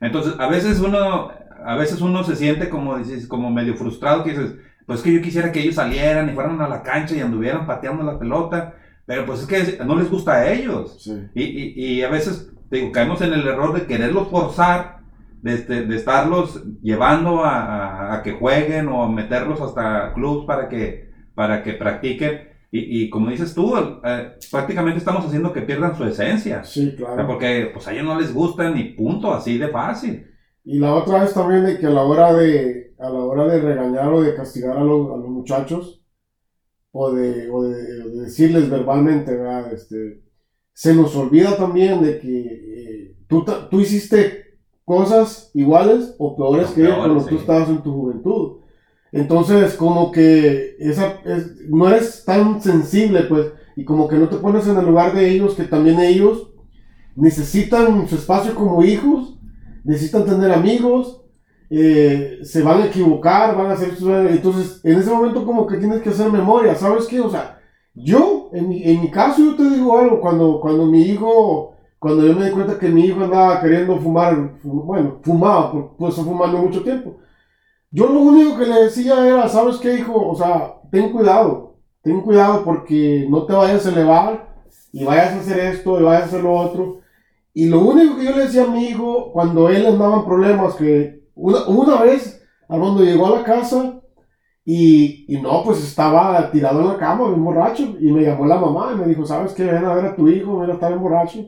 Entonces, 0.00 0.34
a 0.40 0.48
veces 0.48 0.80
uno, 0.80 1.30
a 1.64 1.76
veces 1.76 2.00
uno 2.00 2.24
se 2.24 2.34
siente 2.34 2.68
como, 2.68 2.98
dices, 2.98 3.28
como 3.28 3.52
medio 3.52 3.76
frustrado, 3.76 4.24
que 4.24 4.30
dices, 4.30 4.56
pues 4.84 5.00
que 5.00 5.12
yo 5.12 5.22
quisiera 5.22 5.52
que 5.52 5.60
ellos 5.60 5.76
salieran 5.76 6.28
y 6.28 6.32
fueran 6.32 6.60
a 6.60 6.66
la 6.66 6.82
cancha 6.82 7.14
y 7.14 7.20
anduvieran 7.20 7.68
pateando 7.68 8.02
la 8.02 8.18
pelota, 8.18 8.74
pero 9.06 9.24
pues 9.24 9.42
es 9.42 9.46
que 9.46 9.84
no 9.84 9.94
les 9.94 10.10
gusta 10.10 10.32
a 10.32 10.50
ellos. 10.50 11.08
Y, 11.36 11.44
y, 11.44 11.74
y, 11.76 12.02
a 12.02 12.10
veces, 12.10 12.50
digo, 12.68 12.90
caemos 12.90 13.20
en 13.20 13.32
el 13.32 13.46
error 13.46 13.72
de 13.72 13.86
quererlos 13.86 14.26
forzar, 14.26 14.98
de, 15.42 15.54
este, 15.54 15.82
de 15.86 15.94
estarlos 15.94 16.64
llevando 16.82 17.44
a, 17.44 18.12
a, 18.12 18.22
que 18.24 18.32
jueguen 18.32 18.88
o 18.88 19.08
meterlos 19.08 19.60
hasta 19.60 20.14
clubs 20.14 20.46
para 20.46 20.68
que, 20.68 21.12
para 21.36 21.62
que 21.62 21.74
practiquen. 21.74 22.47
Y, 22.70 23.04
y, 23.04 23.10
como 23.10 23.30
dices 23.30 23.54
tú, 23.54 23.74
eh, 23.76 24.32
prácticamente 24.50 24.98
estamos 24.98 25.24
haciendo 25.24 25.52
que 25.52 25.62
pierdan 25.62 25.96
su 25.96 26.04
esencia. 26.04 26.62
Sí, 26.64 26.94
claro. 26.96 27.26
porque 27.26 27.70
pues 27.72 27.88
a 27.88 27.92
ellos 27.92 28.04
no 28.04 28.20
les 28.20 28.34
gusta 28.34 28.70
ni 28.70 28.84
punto, 28.84 29.32
así 29.32 29.56
de 29.56 29.68
fácil. 29.68 30.26
Y 30.64 30.78
la 30.78 30.94
otra 30.94 31.22
vez 31.22 31.32
también 31.32 31.64
de 31.64 31.78
que 31.78 31.86
a 31.86 31.90
la 31.90 32.02
hora 32.02 32.34
de, 32.34 32.94
a 32.98 33.08
la 33.08 33.20
hora 33.20 33.46
de 33.46 33.60
regañar 33.62 34.12
o 34.12 34.20
de 34.20 34.34
castigar 34.34 34.76
a 34.76 34.84
los, 34.84 35.10
a 35.10 35.16
los 35.16 35.28
muchachos, 35.28 36.04
o 36.92 37.12
de, 37.12 37.50
o 37.50 37.62
de, 37.62 38.20
decirles 38.20 38.68
verbalmente, 38.68 39.34
¿verdad? 39.34 39.72
Este, 39.72 40.22
se 40.72 40.94
nos 40.94 41.14
olvida 41.16 41.56
también 41.56 42.02
de 42.02 42.18
que 42.18 42.40
eh, 42.40 43.16
tú, 43.26 43.44
tú 43.70 43.80
hiciste 43.80 44.58
cosas 44.84 45.50
iguales 45.54 46.14
o 46.18 46.36
peores 46.36 46.70
que 46.70 46.86
cuando 46.86 47.24
tú 47.24 47.36
estabas 47.36 47.68
en 47.68 47.82
tu 47.82 47.92
juventud. 47.92 48.57
Entonces, 49.12 49.74
como 49.74 50.12
que 50.12 50.76
esa, 50.78 51.20
es, 51.24 51.68
no 51.68 51.88
eres 51.88 52.24
tan 52.24 52.60
sensible, 52.60 53.22
pues, 53.22 53.52
y 53.76 53.84
como 53.84 54.08
que 54.08 54.16
no 54.16 54.28
te 54.28 54.36
pones 54.36 54.66
en 54.66 54.76
el 54.76 54.86
lugar 54.86 55.14
de 55.14 55.30
ellos, 55.30 55.54
que 55.54 55.64
también 55.64 56.00
ellos 56.00 56.50
necesitan 57.16 58.06
su 58.08 58.16
espacio 58.16 58.54
como 58.54 58.84
hijos, 58.84 59.38
necesitan 59.84 60.24
tener 60.24 60.52
amigos, 60.52 61.22
eh, 61.70 62.38
se 62.42 62.62
van 62.62 62.82
a 62.82 62.86
equivocar, 62.86 63.56
van 63.56 63.70
a 63.70 63.74
hacer... 63.74 63.90
Entonces, 64.30 64.80
en 64.84 64.98
ese 64.98 65.10
momento 65.10 65.44
como 65.44 65.66
que 65.66 65.78
tienes 65.78 66.02
que 66.02 66.10
hacer 66.10 66.30
memoria, 66.30 66.74
¿sabes 66.74 67.06
qué? 67.06 67.20
O 67.20 67.30
sea, 67.30 67.60
yo, 67.94 68.50
en 68.52 68.68
mi, 68.68 68.82
en 68.84 69.00
mi 69.00 69.10
caso, 69.10 69.42
yo 69.42 69.56
te 69.56 69.68
digo 69.70 69.98
algo, 69.98 70.20
cuando, 70.20 70.60
cuando 70.60 70.86
mi 70.86 71.02
hijo, 71.02 71.74
cuando 71.98 72.26
yo 72.26 72.34
me 72.34 72.46
di 72.46 72.52
cuenta 72.52 72.78
que 72.78 72.88
mi 72.88 73.06
hijo 73.06 73.24
andaba 73.24 73.60
queriendo 73.60 73.98
fumar, 73.98 74.58
bueno, 74.62 75.18
fumaba, 75.22 75.96
pues 75.96 76.14
fumando 76.14 76.58
mucho 76.58 76.82
tiempo. 76.82 77.16
Yo 77.90 78.06
lo 78.06 78.20
único 78.20 78.58
que 78.58 78.66
le 78.66 78.84
decía 78.84 79.26
era, 79.26 79.48
¿sabes 79.48 79.76
qué, 79.76 79.94
hijo? 79.94 80.28
O 80.28 80.34
sea, 80.34 80.74
ten 80.90 81.10
cuidado, 81.10 81.76
ten 82.02 82.20
cuidado 82.20 82.62
porque 82.64 83.26
no 83.30 83.46
te 83.46 83.54
vayas 83.54 83.86
a 83.86 83.90
elevar 83.90 84.54
y 84.92 85.04
vayas 85.04 85.32
a 85.32 85.40
hacer 85.40 85.58
esto 85.60 85.98
y 85.98 86.02
vayas 86.02 86.24
a 86.24 86.26
hacer 86.26 86.42
lo 86.42 86.54
otro. 86.54 87.00
Y 87.54 87.66
lo 87.66 87.80
único 87.80 88.16
que 88.16 88.24
yo 88.24 88.36
le 88.36 88.44
decía 88.44 88.64
a 88.64 88.68
mi 88.68 88.86
hijo 88.86 89.32
cuando 89.32 89.70
él 89.70 89.86
andaba 89.86 90.16
en 90.16 90.24
problemas, 90.26 90.74
que 90.74 91.22
una, 91.34 91.66
una 91.66 92.02
vez, 92.02 92.44
Armando 92.68 93.02
llegó 93.02 93.26
a 93.26 93.38
la 93.38 93.44
casa 93.44 94.00
y, 94.64 95.24
y, 95.26 95.40
no, 95.40 95.64
pues 95.64 95.82
estaba 95.82 96.50
tirado 96.50 96.82
en 96.82 96.88
la 96.88 96.98
cama, 96.98 97.28
bien 97.28 97.42
borracho, 97.42 97.96
y 97.98 98.12
me 98.12 98.22
llamó 98.22 98.46
la 98.46 98.58
mamá 98.58 98.92
y 98.92 98.98
me 98.98 99.06
dijo, 99.06 99.24
¿sabes 99.24 99.54
qué? 99.54 99.64
Ven 99.64 99.84
a 99.86 99.94
ver 99.94 100.04
a 100.04 100.14
tu 100.14 100.28
hijo, 100.28 100.58
ven 100.58 100.70
a 100.70 100.74
estar 100.74 100.92
en 100.92 101.00
borracho. 101.00 101.38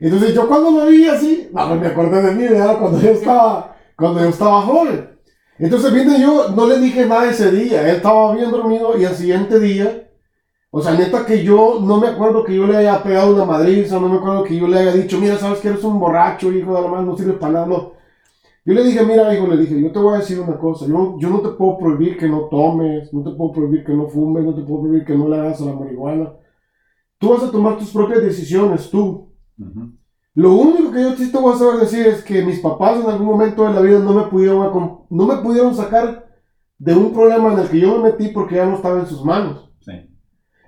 Entonces 0.00 0.34
yo 0.34 0.48
cuando 0.48 0.72
me 0.72 0.90
vi 0.90 1.06
así, 1.06 1.48
no, 1.52 1.76
me 1.76 1.86
acordé 1.86 2.22
de 2.22 2.32
mí, 2.32 2.48
¿verdad? 2.48 2.78
Cuando 2.80 2.98
yo 2.98 3.10
estaba, 3.10 3.76
cuando 3.96 4.20
yo 4.20 4.28
estaba 4.30 4.62
joven. 4.62 5.19
Entonces, 5.60 5.92
viene 5.92 6.18
yo 6.18 6.48
no 6.56 6.66
le 6.66 6.78
dije 6.78 7.04
nada 7.04 7.28
ese 7.28 7.52
día, 7.52 7.82
él 7.82 7.96
estaba 7.96 8.34
bien 8.34 8.50
dormido 8.50 8.98
y 8.98 9.04
al 9.04 9.14
siguiente 9.14 9.60
día, 9.60 10.08
o 10.70 10.80
sea, 10.80 10.94
neta 10.94 11.26
que 11.26 11.44
yo 11.44 11.80
no 11.82 11.98
me 11.98 12.08
acuerdo 12.08 12.44
que 12.44 12.54
yo 12.56 12.66
le 12.66 12.78
haya 12.78 13.02
pegado 13.02 13.34
una 13.34 13.44
madriza, 13.44 14.00
no 14.00 14.08
me 14.08 14.16
acuerdo 14.16 14.42
que 14.44 14.56
yo 14.56 14.66
le 14.66 14.78
haya 14.78 14.92
dicho, 14.94 15.18
mira, 15.20 15.36
sabes 15.36 15.60
que 15.60 15.68
eres 15.68 15.84
un 15.84 16.00
borracho, 16.00 16.50
hijo 16.50 16.74
de 16.74 16.80
la 16.80 16.88
madre, 16.88 17.04
no 17.04 17.16
sirve 17.16 17.34
para 17.34 17.52
nada, 17.52 17.66
no. 17.66 17.92
Yo 18.64 18.72
le 18.72 18.84
dije, 18.84 19.04
mira, 19.04 19.34
hijo, 19.34 19.46
le 19.48 19.58
dije, 19.58 19.78
yo 19.78 19.92
te 19.92 19.98
voy 19.98 20.14
a 20.14 20.20
decir 20.20 20.40
una 20.40 20.56
cosa, 20.56 20.86
yo, 20.86 21.16
yo 21.18 21.28
no 21.28 21.40
te 21.40 21.50
puedo 21.50 21.76
prohibir 21.76 22.16
que 22.16 22.26
no 22.28 22.48
tomes, 22.48 23.12
no 23.12 23.22
te 23.22 23.36
puedo 23.36 23.52
prohibir 23.52 23.84
que 23.84 23.92
no 23.92 24.08
fumes, 24.08 24.42
no 24.42 24.54
te 24.54 24.62
puedo 24.62 24.80
prohibir 24.82 25.04
que 25.04 25.14
no 25.14 25.28
le 25.28 25.40
hagas 25.40 25.60
la 25.60 25.74
marihuana. 25.74 26.32
Tú 27.18 27.28
vas 27.28 27.42
a 27.42 27.50
tomar 27.50 27.76
tus 27.76 27.90
propias 27.90 28.22
decisiones, 28.22 28.88
tú. 28.88 29.28
Lo 30.34 30.52
único 30.52 30.92
que 30.92 31.02
yo 31.02 31.16
sí 31.16 31.32
te 31.32 31.38
voy 31.38 31.54
a 31.54 31.58
saber 31.58 31.80
decir 31.80 32.06
es 32.06 32.22
que 32.22 32.44
mis 32.44 32.60
papás 32.60 33.00
en 33.00 33.10
algún 33.10 33.26
momento 33.26 33.64
de 33.64 33.74
la 33.74 33.80
vida 33.80 33.98
no 33.98 34.14
me 34.14 34.22
pudieron, 34.24 35.00
no 35.10 35.26
me 35.26 35.36
pudieron 35.38 35.74
sacar 35.74 36.28
de 36.78 36.94
un 36.94 37.12
problema 37.12 37.52
en 37.52 37.58
el 37.58 37.68
que 37.68 37.80
yo 37.80 37.98
me 37.98 38.10
metí 38.10 38.28
porque 38.28 38.56
ya 38.56 38.66
no 38.66 38.76
estaba 38.76 39.00
en 39.00 39.06
sus 39.06 39.24
manos. 39.24 39.70
Sí. 39.80 39.92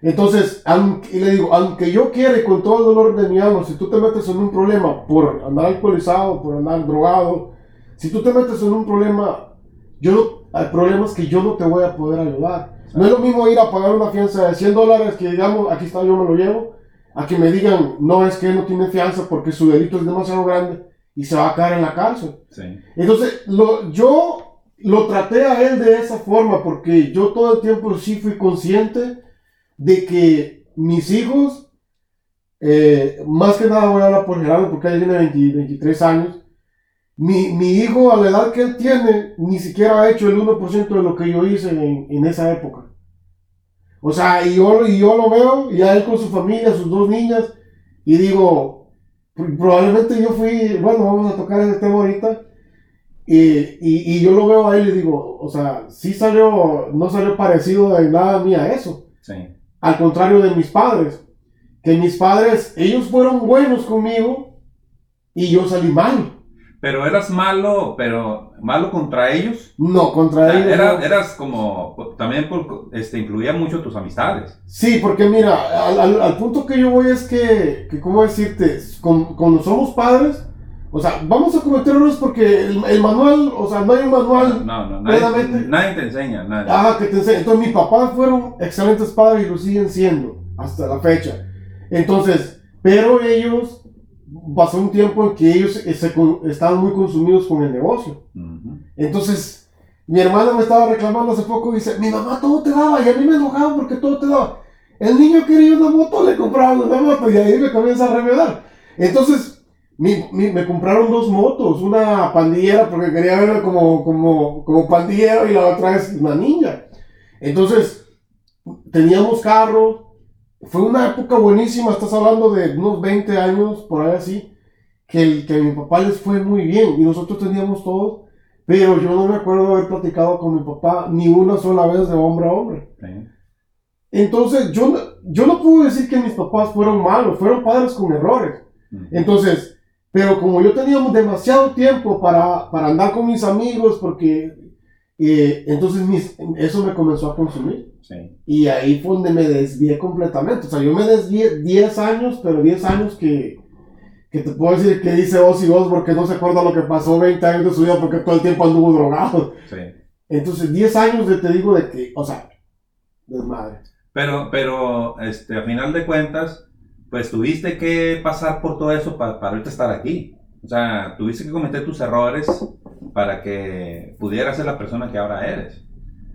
Entonces, 0.03 0.65
y 1.13 1.21
le 1.21 1.31
digo, 1.31 1.55
aunque 1.55 1.93
yo 1.93 2.11
quiera 2.11 2.43
con 2.45 2.63
todo 2.63 2.79
el 2.81 2.95
dolor 2.95 3.17
de 3.17 3.29
mi 3.29 3.39
alma, 3.39 3.65
si 3.65 3.75
tú 3.75 3.89
te 3.89 3.99
metes 3.99 4.29
en 4.29 4.37
un 4.37 4.51
problema 4.51 5.07
por 5.07 5.43
andar 5.47 5.67
alcoholizado, 5.67 6.43
por 6.43 6.57
andar 6.57 6.85
drogado, 6.87 7.53
si 7.97 8.11
tú 8.11 8.21
te 8.21 8.33
metes 8.33 8.61
en 8.63 8.73
un 8.73 8.85
problema, 8.85 9.55
yo 10.01 10.13
no, 10.13 10.23
hay 10.59 10.67
problemas 10.67 11.15
que 11.15 11.29
yo 11.29 11.41
no 11.41 11.55
te 11.55 11.65
voy 11.65 11.85
a 11.85 11.97
poder 11.97 12.27
ayudar. 12.27 12.83
No 12.95 13.05
es 13.05 13.11
lo 13.13 13.19
mismo 13.21 13.47
ir 13.47 13.59
a 13.61 13.71
pagar 13.71 13.95
una 13.95 14.11
fianza 14.11 14.49
de 14.49 14.55
100 14.57 14.75
dólares 14.75 15.15
que 15.15 15.31
digamos, 15.31 15.71
aquí 15.71 15.85
está, 15.85 16.03
yo 16.03 16.17
me 16.17 16.29
lo 16.29 16.35
llevo, 16.35 16.75
a 17.15 17.27
que 17.27 17.39
me 17.39 17.53
digan, 17.53 17.97
no, 18.01 18.27
es 18.27 18.37
que 18.37 18.49
él 18.49 18.57
no 18.57 18.65
tiene 18.65 18.89
fianza 18.89 19.29
porque 19.29 19.53
su 19.53 19.71
delito 19.71 19.99
es 19.99 20.07
demasiado 20.07 20.45
grande 20.45 20.85
y 21.15 21.25
se 21.25 21.37
va 21.37 21.51
a 21.51 21.55
caer 21.55 21.75
en 21.75 21.83
la 21.83 21.95
cárcel. 21.95 22.37
Entonces, 22.97 23.43
lo, 23.47 23.91
yo 23.91 24.63
lo 24.79 25.07
traté 25.07 25.45
a 25.45 25.61
él 25.63 25.79
de 25.79 25.99
esa 25.99 26.19
forma 26.19 26.63
porque 26.63 27.13
yo 27.13 27.29
todo 27.29 27.55
el 27.55 27.61
tiempo 27.61 27.97
sí 27.99 28.17
fui 28.17 28.37
consciente 28.37 29.23
de 29.77 30.07
que 30.07 30.67
mis 30.77 31.11
hijos, 31.11 31.71
eh, 32.61 33.23
más 33.27 33.57
que 33.57 33.67
nada 33.67 33.91
voy 33.91 34.03
a 34.03 34.07
hablar 34.07 34.27
por 34.27 34.41
Gerardo 34.41 34.71
porque 34.71 34.89
él 34.89 34.99
tiene 35.01 35.19
23 35.19 36.03
años, 36.03 36.39
mi, 37.17 37.53
mi, 37.53 37.73
hijo, 37.73 38.11
a 38.11 38.17
la 38.17 38.31
edad 38.31 38.53
que 38.53 38.63
él 38.63 38.77
tiene, 38.77 39.35
ni 39.37 39.59
siquiera 39.59 40.01
ha 40.01 40.11
hecho 40.11 40.29
el 40.29 40.37
1% 40.37 40.89
de 40.89 41.03
lo 41.03 41.15
que 41.15 41.31
yo 41.31 41.45
hice 41.45 41.69
en, 41.69 42.07
en, 42.11 42.27
esa 42.27 42.51
época. 42.51 42.87
O 44.05 44.13
sea, 44.13 44.45
y 44.45 44.57
yo, 44.57 44.85
y 44.85 44.99
yo 44.99 45.17
lo 45.17 45.31
veo, 45.31 45.71
y 45.71 45.81
a 45.81 45.95
él 45.95 46.05
con 46.05 46.19
su 46.19 46.29
familia, 46.29 46.75
sus 46.75 46.91
dos 46.91 47.09
niñas, 47.09 47.55
y 48.05 48.19
digo, 48.19 48.91
probablemente 49.35 50.21
yo 50.21 50.31
fui, 50.31 50.77
bueno, 50.83 51.05
vamos 51.05 51.33
a 51.33 51.37
tocar 51.37 51.61
ese 51.61 51.79
tema 51.79 51.95
ahorita, 51.95 52.43
y, 53.25 53.39
y, 53.39 53.79
y, 53.81 54.21
yo 54.21 54.33
lo 54.33 54.49
veo 54.49 54.69
a 54.69 54.77
él 54.77 54.89
y 54.89 54.93
digo, 54.93 55.39
o 55.41 55.49
sea, 55.49 55.87
sí 55.89 56.13
salió, 56.13 56.89
no 56.93 57.09
salió 57.09 57.37
parecido 57.37 57.95
de 57.95 58.11
nada 58.11 58.41
a 58.41 58.45
mí 58.45 58.53
a 58.57 58.73
eso. 58.73 59.07
Sí. 59.21 59.35
Al 59.81 59.97
contrario 59.97 60.41
de 60.41 60.57
mis 60.57 60.67
padres, 60.67 61.25
que 61.85 61.97
mis 61.97 62.17
padres, 62.17 62.75
ellos 62.77 63.07
fueron 63.07 63.47
buenos 63.47 63.85
conmigo 63.85 64.59
y 65.35 65.47
yo 65.47 65.69
salí 65.69 65.93
mal. 65.93 66.32
Pero 66.83 67.07
eras 67.07 67.31
malo, 67.31 67.95
pero 67.97 68.55
malo 68.61 68.91
contra 68.91 69.31
ellos. 69.31 69.73
No, 69.79 70.13
contra 70.13 70.53
ellos. 70.53 70.67
Eras 71.01 71.35
como, 71.39 71.95
también 72.19 72.49
por, 72.49 72.89
este, 72.91 73.21
influía 73.21 73.53
mucho 73.53 73.83
tus 73.83 73.95
amistades. 73.95 74.61
Sí, 74.67 74.99
porque 75.01 75.29
mira, 75.29 75.87
al, 75.87 76.21
al, 76.21 76.37
punto 76.39 76.67
que 76.67 76.81
yo 76.81 76.91
voy 76.91 77.07
es 77.07 77.29
que, 77.29 77.87
que 77.89 78.01
¿cómo 78.01 78.25
decirte? 78.25 78.81
cuando 79.01 79.63
somos 79.63 79.91
padres, 79.95 80.45
o 80.91 80.99
sea, 80.99 81.21
vamos 81.23 81.55
a 81.55 81.61
cometer 81.61 81.95
errores 81.95 82.17
porque 82.17 82.67
el, 82.67 82.85
el, 82.85 83.01
manual, 83.01 83.53
o 83.57 83.69
sea, 83.69 83.83
no 83.83 83.93
hay 83.93 84.03
un 84.03 84.11
manual. 84.11 84.67
No, 84.67 84.87
no, 84.89 85.03
nadie, 85.03 85.47
nadie 85.69 85.95
te 85.95 86.03
enseña, 86.03 86.43
nadie. 86.43 86.67
Ah, 86.69 86.97
que 86.99 87.05
te 87.05 87.19
enseña. 87.19 87.39
Entonces, 87.39 87.69
mi 87.69 87.73
papá 87.73 88.09
fueron 88.09 88.57
excelentes 88.59 89.11
padres 89.11 89.47
y 89.47 89.51
lo 89.51 89.57
siguen 89.57 89.89
siendo 89.89 90.43
hasta 90.59 90.89
la 90.89 90.99
fecha. 90.99 91.47
Entonces, 91.93 92.61
pero 92.83 93.23
ellos 93.23 93.82
pasó 94.55 94.79
un 94.79 94.91
tiempo 94.91 95.25
en 95.25 95.35
que 95.35 95.51
ellos 95.51 95.77
eh, 95.87 95.95
se, 95.95 96.13
estaban 96.51 96.79
muy 96.79 96.93
consumidos 96.93 97.47
con 97.47 97.63
el 97.63 97.73
negocio. 97.73 98.23
Entonces, 98.97 99.69
mi 100.07 100.21
hermana 100.21 100.53
me 100.53 100.63
estaba 100.63 100.87
reclamando 100.87 101.33
hace 101.33 101.43
poco 101.43 101.73
y 101.73 101.77
dice, 101.77 101.99
mi 101.99 102.11
mamá 102.11 102.41
todo 102.41 102.63
te 102.63 102.71
daba 102.71 103.01
y 103.03 103.09
a 103.09 103.15
mí 103.15 103.27
me 103.27 103.37
enojaba 103.37 103.77
porque 103.77 103.97
todo 103.97 104.19
te 104.19 104.27
daba. 104.27 104.61
El 104.99 105.19
niño 105.19 105.45
quería 105.47 105.77
una 105.77 105.91
moto, 105.91 106.25
le 106.29 106.37
compraba 106.37 106.73
una 106.73 107.01
moto 107.01 107.31
y 107.31 107.37
ahí 107.37 107.59
me 107.59 107.73
comienza 107.73 108.05
a 108.05 108.17
remedar. 108.17 108.65
Entonces, 108.97 109.65
me 109.99 110.67
compraron 110.67 111.11
dos 111.11 111.29
motos, 111.29 111.83
una 111.83 112.33
pandillera 112.33 112.89
porque 112.89 113.13
quería 113.13 113.41
verla 113.41 113.63
como, 113.63 114.05
como, 114.05 114.65
como 114.65 114.89
pandillero 114.89 115.49
y 115.49 115.55
la 115.55 115.67
otra 115.67 115.97
es 115.97 116.15
una 116.19 116.35
niña. 116.35 116.87
Entonces, 117.41 118.07
teníamos 118.93 119.41
carro, 119.41 120.12
fue 120.65 120.83
una 120.83 121.11
época 121.11 121.39
buenísima, 121.39 121.91
estás 121.91 122.13
hablando 122.13 122.51
de 122.51 122.77
unos 122.77 123.01
20 123.01 123.37
años, 123.37 123.83
por 123.83 124.07
ahí 124.07 124.17
así, 124.17 124.57
que, 125.07 125.23
el, 125.23 125.47
que 125.47 125.55
a 125.55 125.63
mi 125.63 125.73
papá 125.73 126.01
les 126.01 126.21
fue 126.21 126.43
muy 126.43 126.67
bien 126.67 127.01
y 127.01 127.05
nosotros 127.05 127.39
teníamos 127.39 127.83
todo, 127.83 128.27
pero 128.65 129.01
yo 129.01 129.11
no 129.11 129.27
me 129.27 129.37
acuerdo 129.37 129.75
haber 129.75 129.89
platicado 129.89 130.39
con 130.39 130.55
mi 130.55 130.63
papá 130.63 131.09
ni 131.11 131.29
una 131.29 131.57
sola 131.57 131.87
vez 131.87 132.09
de 132.09 132.15
hombre 132.15 132.47
a 132.47 132.53
hombre. 132.53 132.89
Entonces, 134.11 134.73
yo, 134.73 134.95
yo 135.25 135.47
no 135.47 135.61
puedo 135.61 135.85
decir 135.85 136.09
que 136.09 136.19
mis 136.19 136.33
papás 136.35 136.71
fueron 136.71 137.03
malos, 137.03 137.39
fueron 137.39 137.65
padres 137.65 137.93
con 137.95 138.13
errores. 138.13 138.63
Entonces, 139.11 139.79
pero 140.13 140.39
como 140.39 140.61
yo 140.61 140.73
tenía 140.73 141.01
demasiado 141.11 141.71
tiempo 141.71 142.21
para, 142.21 142.71
para 142.71 142.89
andar 142.89 143.13
con 143.13 143.27
mis 143.27 143.43
amigos, 143.43 143.99
porque 144.01 144.55
eh, 145.31 145.65
entonces 145.69 146.37
eso 146.57 146.85
me 146.85 146.95
comenzó 146.95 147.31
a 147.31 147.37
consumir. 147.37 147.93
Y 148.47 148.67
ahí 148.67 149.01
fue 149.01 149.15
donde 149.15 149.33
me 149.33 149.49
desvié 149.49 149.99
completamente. 149.99 150.67
O 150.67 150.71
sea, 150.71 150.83
yo 150.83 150.93
me 150.93 151.07
desvié 151.07 151.61
10 151.61 151.99
años, 151.99 152.41
pero 152.43 152.63
10 152.63 152.85
años 152.85 153.15
que, 153.17 153.59
que 154.31 154.41
te 154.41 154.51
puedo 154.53 154.77
decir 154.77 155.01
que 155.01 155.13
dice 155.13 155.39
Ozzy 155.39 155.69
porque 155.89 156.13
no 156.13 156.27
se 156.27 156.35
acuerda 156.35 156.63
lo 156.63 156.75
que 156.75 156.83
pasó 156.83 157.19
20 157.19 157.47
años 157.47 157.65
de 157.65 157.71
su 157.71 157.83
vida 157.83 158.01
porque 158.01 158.19
todo 158.19 158.35
el 158.35 158.43
tiempo 158.43 158.65
anduvo 158.65 158.93
drogado. 158.93 159.55
Sí. 159.69 159.77
Entonces, 160.29 160.73
10 160.73 160.97
años 160.97 161.29
de, 161.29 161.37
te 161.37 161.53
digo 161.53 161.75
de 161.75 161.91
que, 161.91 162.13
o 162.17 162.25
sea, 162.25 162.49
desmadre. 163.27 163.81
Pero, 164.13 164.49
pero, 164.51 165.21
este, 165.21 165.57
a 165.57 165.63
final 165.63 165.93
de 165.93 166.05
cuentas, 166.05 166.69
pues 167.11 167.31
tuviste 167.31 167.79
que 167.79 168.21
pasar 168.23 168.61
por 168.61 168.79
todo 168.79 168.93
eso 168.93 169.17
para, 169.17 169.39
para 169.39 169.53
ahorita 169.53 169.71
estar 169.71 169.91
aquí. 169.91 170.37
O 170.63 170.69
sea, 170.69 171.15
tuviste 171.19 171.45
que 171.45 171.51
cometer 171.51 171.85
tus 171.85 172.01
errores 172.01 172.47
para 173.13 173.43
que 173.43 174.17
pudieras 174.19 174.57
ser 174.57 174.67
la 174.67 174.79
persona 174.79 175.11
que 175.11 175.19
ahora 175.19 175.47
eres. 175.47 175.85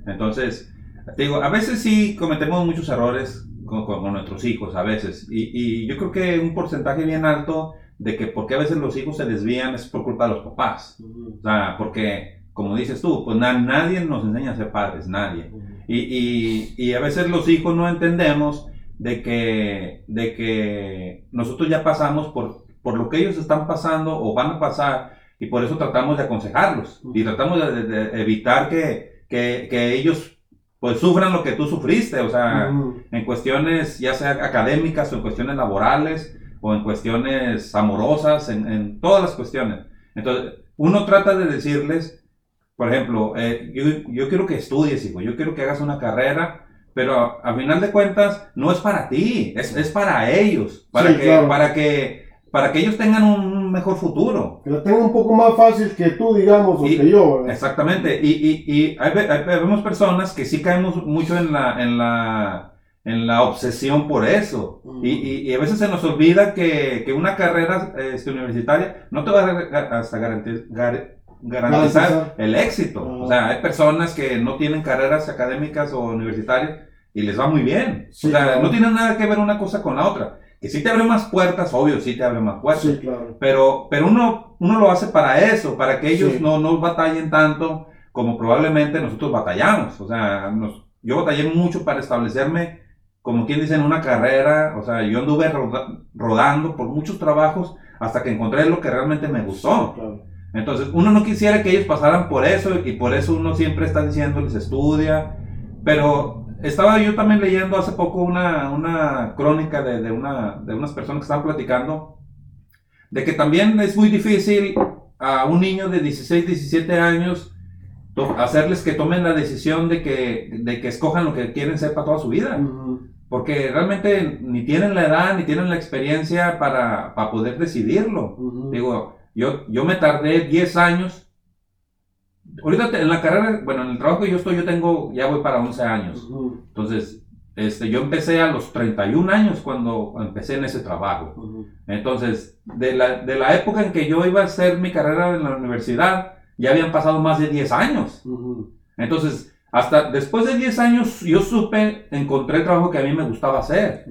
Entonces, 0.06 0.74
te 1.16 1.24
digo, 1.24 1.42
a 1.42 1.50
veces 1.50 1.80
sí 1.80 2.16
cometemos 2.16 2.66
muchos 2.66 2.90
errores 2.90 3.48
con, 3.66 3.86
con, 3.86 4.14
nuestros 4.14 4.44
hijos, 4.46 4.76
a 4.76 4.84
veces. 4.84 5.28
Y, 5.30 5.52
y, 5.54 5.88
yo 5.88 5.98
creo 5.98 6.12
que 6.12 6.40
un 6.40 6.54
porcentaje 6.54 7.04
bien 7.04 7.26
alto 7.26 7.74
de 7.98 8.16
que 8.16 8.28
porque 8.28 8.56
a 8.56 8.60
veces 8.60 8.78
los 8.78 8.96
hijos 8.96 9.18
se 9.18 9.26
desvían 9.26 9.76
es 9.76 9.88
por 9.88 10.04
culpa 10.04 10.28
de 10.28 10.36
los 10.36 10.44
papás. 10.44 11.02
O 11.02 11.42
sea, 11.42 11.76
porque, 11.78 12.42
como 12.54 12.76
dices 12.76 13.02
tú, 13.02 13.26
pues 13.26 13.38
nadie 13.38 14.02
nos 14.02 14.24
enseña 14.24 14.52
a 14.52 14.56
ser 14.56 14.72
padres, 14.72 15.08
nadie. 15.08 15.52
y, 15.88 15.98
y, 16.00 16.74
y, 16.78 16.94
a 16.94 17.00
veces 17.00 17.30
los 17.30 17.48
hijos 17.50 17.76
no 17.76 17.88
entendemos 17.88 18.68
de 18.98 19.22
que, 19.22 20.04
de 20.08 20.36
que 20.36 21.26
nosotros 21.32 21.70
ya 21.70 21.84
pasamos 21.84 22.28
por, 22.28 22.66
por 22.82 22.98
lo 22.98 23.10
que 23.10 23.18
ellos 23.20 23.38
están 23.38 23.68
pasando 23.68 24.20
o 24.20 24.34
van 24.34 24.52
a 24.52 24.60
pasar 24.60 25.17
y 25.40 25.48
por 25.48 25.64
eso 25.64 25.78
tratamos 25.78 26.18
de 26.18 26.24
aconsejarlos. 26.24 27.02
Y 27.14 27.24
tratamos 27.24 27.60
de, 27.60 28.22
evitar 28.22 28.70
que, 28.70 29.24
que, 29.30 29.68
que, 29.70 29.94
ellos 29.94 30.38
pues 30.80 31.00
sufran 31.00 31.34
lo 31.34 31.44
que 31.44 31.54
tú 31.54 31.68
sufriste, 31.68 32.20
o 32.20 32.30
sea, 32.30 32.72
en 33.12 33.26
cuestiones 33.26 34.00
ya 34.00 34.14
sea 34.14 34.32
académicas 34.32 35.12
o 35.12 35.16
en 35.16 35.22
cuestiones 35.22 35.56
laborales 35.56 36.38
o 36.62 36.74
en 36.74 36.84
cuestiones 36.84 37.74
amorosas, 37.74 38.50
en, 38.50 38.72
en 38.72 39.00
todas 39.00 39.22
las 39.22 39.32
cuestiones. 39.32 39.86
Entonces, 40.16 40.54
uno 40.76 41.06
trata 41.06 41.36
de 41.36 41.46
decirles, 41.46 42.24
por 42.76 42.94
ejemplo, 42.94 43.34
eh, 43.36 43.72
yo, 43.74 43.84
yo, 44.12 44.30
quiero 44.30 44.46
que 44.46 44.56
estudies, 44.56 45.06
hijo, 45.06 45.22
yo 45.22 45.36
quiero 45.36 45.56
que 45.56 45.64
hagas 45.64 45.82
una 45.82 45.98
carrera 45.98 46.68
pero 46.98 47.40
a, 47.46 47.54
final 47.54 47.80
de 47.80 47.92
cuentas 47.92 48.50
no 48.56 48.72
es 48.72 48.80
para 48.80 49.08
ti, 49.08 49.54
es, 49.56 49.76
es 49.78 49.90
para 49.90 50.32
ellos, 50.32 50.88
para, 50.92 51.16
que, 51.16 51.46
para, 51.48 51.72
que, 51.72 52.26
para 52.50 52.72
que 52.72 52.80
ellos 52.80 52.98
tengan 52.98 53.24
un 53.24 53.57
mejor 53.72 53.98
futuro. 53.98 54.62
Que 54.64 54.70
lo 54.70 54.84
tengan 54.84 55.04
un 55.04 55.14
poco 55.14 55.34
más 55.36 55.56
fácil 55.56 55.92
que 55.96 56.12
tú, 56.12 56.36
digamos, 56.36 56.80
o 56.80 56.84
que 56.84 57.10
yo. 57.10 57.46
Exactamente, 57.48 58.20
y, 58.22 58.30
y, 58.30 58.64
y 58.68 58.98
hay, 59.00 59.12
vemos 59.46 59.82
personas 59.82 60.34
que 60.34 60.46
sí 60.46 60.62
caemos 60.62 61.06
mucho 61.06 61.38
en 61.38 61.52
la, 61.52 61.82
en 61.82 61.98
la, 61.98 62.74
en 63.04 63.28
la 63.28 63.44
obsesión 63.44 64.08
por 64.08 64.26
eso. 64.26 64.82
y, 65.04 65.50
y, 65.50 65.54
a 65.54 65.60
veces 65.60 65.80
se 65.80 65.88
nos 65.88 66.04
olvida 66.04 66.54
que, 66.54 67.04
que 67.06 67.14
una 67.14 67.36
carrera 67.36 67.94
este, 68.14 68.32
universitaria 68.32 69.08
no 69.12 69.24
te 69.24 69.32
va 69.32 69.42
a 69.42 70.00
hasta 70.00 70.18
garantizar 70.18 71.18
garantizar 71.42 72.36
el 72.38 72.56
éxito. 72.56 73.04
O 73.04 73.26
ah. 73.26 73.28
sea, 73.28 73.48
hay 73.50 73.62
personas 73.62 74.14
que 74.14 74.38
no 74.38 74.56
tienen 74.58 74.82
carreras 74.82 75.30
académicas 75.30 75.94
o 75.94 76.02
universitarias 76.02 76.80
y 77.14 77.22
les 77.24 77.40
va 77.40 77.48
muy 77.48 77.62
bien. 77.62 78.10
o 78.10 78.14
sea, 78.14 78.60
no 78.62 78.70
tiene 78.70 78.92
nada 78.92 79.18
que 79.18 79.26
ver 79.26 79.40
una 79.40 79.58
cosa 79.58 79.82
con 79.82 79.96
la 79.96 80.08
otra. 80.08 80.40
Que 80.60 80.70
sí 80.70 80.82
te 80.82 80.90
abre 80.90 81.04
más 81.04 81.26
puertas, 81.26 81.74
obvio, 81.74 82.00
sí 82.00 82.18
te 82.18 82.24
abre 82.24 82.40
más 82.40 82.62
puertas. 82.62 82.84
Sí, 82.84 82.98
claro. 83.00 83.38
Pero, 83.40 83.88
pero 83.90 84.08
uno, 84.08 84.56
uno 84.60 84.80
lo 84.80 84.90
hace 84.90 85.08
para 85.08 85.40
eso, 85.40 85.78
para 85.78 86.00
que 86.00 86.12
ellos 86.12 86.42
no, 86.42 86.60
no 86.60 86.80
batallen 86.80 87.30
tanto 87.30 87.88
como 88.12 88.38
probablemente 88.38 89.00
nosotros 89.00 89.32
batallamos. 89.32 90.02
O 90.02 90.08
sea, 90.08 90.50
nos, 90.50 90.84
yo 91.04 91.18
batallé 91.18 91.52
mucho 91.54 91.86
para 91.86 92.00
establecerme, 92.00 92.82
como 93.22 93.46
quien 93.46 93.62
dice, 93.62 93.76
en 93.76 93.84
una 93.84 94.02
carrera. 94.02 94.76
O 94.80 94.84
sea, 94.84 95.04
yo 95.04 95.20
anduve 95.20 95.54
rodando 96.16 96.76
por 96.76 96.88
muchos 96.88 97.20
trabajos 97.20 97.76
hasta 98.00 98.24
que 98.24 98.32
encontré 98.32 98.66
lo 98.66 98.82
que 98.82 98.90
realmente 98.90 99.28
me 99.28 99.42
gustó. 99.44 99.94
claro. 99.94 100.24
Entonces, 100.54 100.90
uno 100.94 101.12
no 101.12 101.24
quisiera 101.24 101.62
que 101.62 101.70
ellos 101.70 101.86
pasaran 101.86 102.30
por 102.30 102.46
eso 102.46 102.80
y 102.84 102.94
por 102.94 103.14
eso 103.14 103.36
uno 103.36 103.54
siempre 103.54 103.86
está 103.86 104.04
diciendo, 104.04 104.42
les 104.42 104.56
estudia. 104.56 105.36
Pero 105.84 106.47
estaba 106.64 107.00
yo 107.00 107.16
también 107.16 107.42
leyendo 107.42 107.78
hace 107.78 107.92
poco 107.92 108.22
una, 108.22 108.72
una 108.72 109.34
crónica 109.36 109.82
de, 109.82 110.02
de, 110.02 110.12
una, 110.12 110.62
de 110.64 110.74
unas 110.74 110.92
personas 110.92 111.22
que 111.22 111.24
estaban 111.24 111.44
platicando 111.44 112.18
de 113.10 113.24
que 113.24 113.34
también 113.34 113.80
es 113.80 113.96
muy 113.96 114.10
difícil 114.10 114.76
a 115.20 115.46
un 115.46 115.62
niño 115.62 115.90
de 115.90 116.00
16, 116.00 116.46
17 116.46 117.00
años 117.00 117.54
hacerles 118.38 118.82
que 118.82 118.94
tomen 118.94 119.24
la 119.24 119.34
decisión 119.34 119.90
de 119.90 120.02
que, 120.02 120.50
de 120.52 120.82
que 120.82 120.88
escojan 120.88 121.26
lo 121.26 121.34
que 121.34 121.54
quieren 121.54 121.78
ser 121.78 121.94
para 121.94 122.06
toda 122.06 122.20
su 122.20 122.30
vida. 122.30 122.60
Porque 123.30 123.70
realmente 123.72 124.40
ni 124.42 124.64
tienen 124.64 124.96
la 124.96 125.06
edad 125.06 125.38
ni 125.38 125.44
tienen 125.44 125.70
la 125.70 125.76
experiencia 125.76 126.58
para, 126.60 127.14
para 127.14 127.32
poder 127.32 127.60
decidirlo. 127.60 128.38
Digo, 128.72 129.18
yo, 129.36 129.68
yo 129.68 129.86
me 129.86 129.96
tardé 129.96 130.42
10 130.42 130.78
años. 130.78 131.27
Ahorita 132.64 132.90
en 133.00 133.10
la 133.10 133.22
carrera, 133.22 133.62
bueno, 133.64 133.84
en 133.84 133.92
el 133.92 133.98
trabajo 133.98 134.24
que 134.24 134.32
yo 134.32 134.38
estoy, 134.38 134.56
yo 134.56 134.66
tengo, 134.66 135.12
ya 135.14 135.28
voy 135.28 135.42
para 135.42 135.60
11 135.60 135.84
años. 135.84 136.28
Entonces, 136.70 137.24
este, 137.56 137.90
yo 137.90 138.02
empecé 138.02 138.40
a 138.40 138.52
los 138.52 138.72
31 138.72 139.32
años 139.32 139.62
cuando 139.62 140.16
empecé 140.20 140.58
en 140.58 140.66
ese 140.66 140.82
trabajo. 140.82 141.66
Entonces, 141.88 142.60
de 142.66 142.94
la, 142.94 143.20
de 143.20 143.38
la, 143.38 143.56
época 143.56 143.84
en 143.84 143.92
que 143.92 144.08
yo 144.08 144.26
iba 144.26 144.42
a 144.42 144.46
hacer 144.46 144.78
mi 144.78 144.92
carrera 144.92 145.36
en 145.36 145.44
la 145.44 145.56
universidad, 145.56 146.34
ya 146.58 146.72
habían 146.72 146.92
pasado 146.92 147.20
más 147.20 147.40
de 147.40 147.48
10 147.48 147.72
años. 147.72 148.24
Entonces, 148.96 149.56
hasta 149.72 150.12
después 150.12 150.46
de 150.46 150.56
10 150.56 150.80
años, 150.80 151.22
yo 151.22 151.42
supe, 151.42 152.08
encontré 152.12 152.58
el 152.58 152.64
trabajo 152.64 152.92
que 152.92 153.00
a 153.00 153.04
mí 153.04 153.14
me 153.14 153.28
gustaba 153.28 153.60
hacer. 153.60 154.06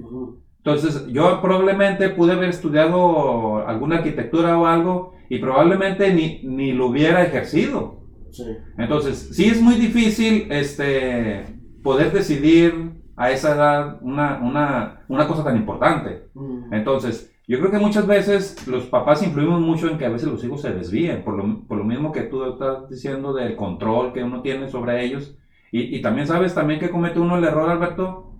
Entonces, 0.57 1.07
yo 1.07 1.41
probablemente 1.41 2.09
pude 2.09 2.33
haber 2.33 2.49
estudiado 2.49 3.65
alguna 3.65 3.99
arquitectura 3.99 4.57
o 4.57 4.65
algo 4.65 5.13
y 5.29 5.39
probablemente 5.39 6.13
ni, 6.13 6.41
ni 6.43 6.73
lo 6.73 6.87
hubiera 6.87 7.23
ejercido. 7.23 7.96
Entonces, 8.77 9.29
sí 9.33 9.45
es 9.45 9.61
muy 9.61 9.75
difícil 9.75 10.47
este, 10.51 11.45
poder 11.83 12.11
decidir 12.11 12.91
a 13.15 13.31
esa 13.31 13.55
edad 13.55 13.97
una, 14.01 14.39
una, 14.41 15.01
una 15.07 15.27
cosa 15.27 15.43
tan 15.43 15.57
importante. 15.57 16.27
Mm. 16.33 16.73
Entonces, 16.73 17.33
yo 17.47 17.59
creo 17.59 17.71
que 17.71 17.79
muchas 17.79 18.05
veces 18.05 18.67
los 18.67 18.85
papás 18.87 19.23
influimos 19.23 19.61
mucho 19.61 19.89
en 19.89 19.97
que 19.97 20.05
a 20.05 20.09
veces 20.09 20.27
los 20.27 20.43
hijos 20.43 20.61
se 20.61 20.73
desvíen, 20.73 21.23
por 21.23 21.35
lo, 21.35 21.65
por 21.65 21.77
lo 21.77 21.83
mismo 21.83 22.11
que 22.11 22.23
tú 22.23 22.43
estás 22.43 22.89
diciendo 22.89 23.33
del 23.33 23.55
control 23.55 24.13
que 24.13 24.23
uno 24.23 24.41
tiene 24.41 24.69
sobre 24.69 25.05
ellos. 25.05 25.35
Y, 25.71 25.95
y 25.95 26.01
también 26.01 26.27
sabes 26.27 26.53
también 26.53 26.79
que 26.79 26.89
comete 26.89 27.19
uno 27.19 27.37
el 27.37 27.43
error, 27.43 27.69
Alberto, 27.69 28.33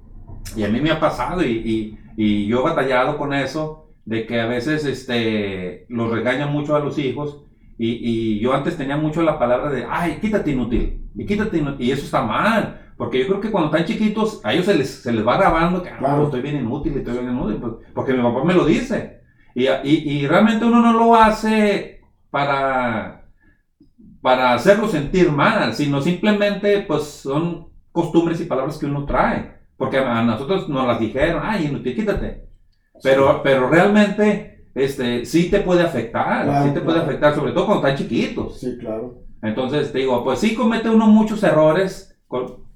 y 0.56 0.64
a 0.64 0.70
mí 0.70 0.82
me 0.82 0.92
ha 0.92 1.00
pasado 1.00 1.44
y, 1.44 1.52
y, 1.52 2.00
y 2.18 2.48
yo 2.48 2.60
he 2.60 2.64
batallado 2.64 3.18
con 3.18 3.34
eso 3.34 3.90
de 4.06 4.26
que 4.26 4.40
a 4.40 4.48
veces 4.48 4.86
este, 4.86 5.86
los 5.90 6.12
regañan 6.12 6.52
mucho 6.52 6.76
a 6.76 6.80
los 6.80 6.98
hijos 6.98 7.47
y, 7.78 7.90
y, 7.90 8.40
yo 8.40 8.54
antes 8.54 8.76
tenía 8.76 8.98
mucho 8.98 9.22
la 9.22 9.38
palabra 9.38 9.70
de, 9.70 9.86
ay, 9.88 10.18
quítate 10.20 10.52
inútil, 10.52 11.02
y 11.16 11.26
quítate 11.26 11.60
inútil, 11.60 11.88
y 11.88 11.92
eso 11.92 12.06
está 12.06 12.24
mal, 12.24 12.92
porque 12.98 13.20
yo 13.20 13.28
creo 13.28 13.40
que 13.40 13.52
cuando 13.52 13.70
están 13.70 13.86
chiquitos, 13.86 14.42
a 14.44 14.54
ellos 14.54 14.66
se 14.66 14.74
les, 14.76 14.90
se 14.90 15.14
les 15.14 15.26
va 15.26 15.38
grabando 15.38 15.84
que, 15.84 15.90
ah, 15.90 15.98
claro. 16.00 16.26
estoy 16.26 16.42
bien 16.42 16.58
inútil, 16.58 16.98
estoy 16.98 17.14
bien 17.20 17.32
inútil, 17.32 17.58
pues, 17.58 17.74
porque 17.94 18.14
mi 18.14 18.24
papá 18.24 18.44
me 18.44 18.56
lo 18.56 18.66
dice, 18.66 19.22
y, 19.54 19.68
y, 19.68 19.72
y, 19.84 20.28
realmente 20.28 20.66
uno 20.66 20.82
no 20.82 20.94
lo 20.94 21.16
hace 21.16 22.02
para, 22.32 23.26
para 24.22 24.54
hacerlo 24.54 24.88
sentir 24.88 25.32
mal, 25.32 25.74
sino 25.74 26.02
simplemente, 26.02 26.82
pues, 26.82 27.04
son 27.04 27.68
costumbres 27.92 28.42
y 28.42 28.46
palabras 28.46 28.78
que 28.78 28.88
uno 28.88 29.06
trae, 29.06 29.58
porque 29.78 29.98
a 29.98 30.24
nosotros 30.24 30.68
nos 30.68 30.88
las 30.88 31.00
dijeron, 31.00 31.44
ay, 31.44 31.66
inútil, 31.66 31.96
quítate, 31.96 32.48
pero, 33.04 33.42
pero 33.44 33.70
realmente, 33.70 34.57
este, 34.78 35.26
sí 35.26 35.50
te 35.50 35.60
puede 35.60 35.84
afectar, 35.84 36.64
sí 36.64 36.72
te 36.72 36.82
puede 36.82 37.00
afectar, 37.00 37.36
sobre 37.36 37.52
todo 37.52 37.66
cuando 37.66 37.88
están 37.88 37.98
chiquitos. 37.98 38.60
Sí, 38.60 38.78
claro. 38.78 39.16
Entonces, 39.42 39.92
te 39.92 40.00
digo, 40.00 40.24
pues 40.24 40.40
sí 40.40 40.56
comete 40.56 40.90
uno 40.90 41.08
muchos 41.08 41.44
errores, 41.44 42.18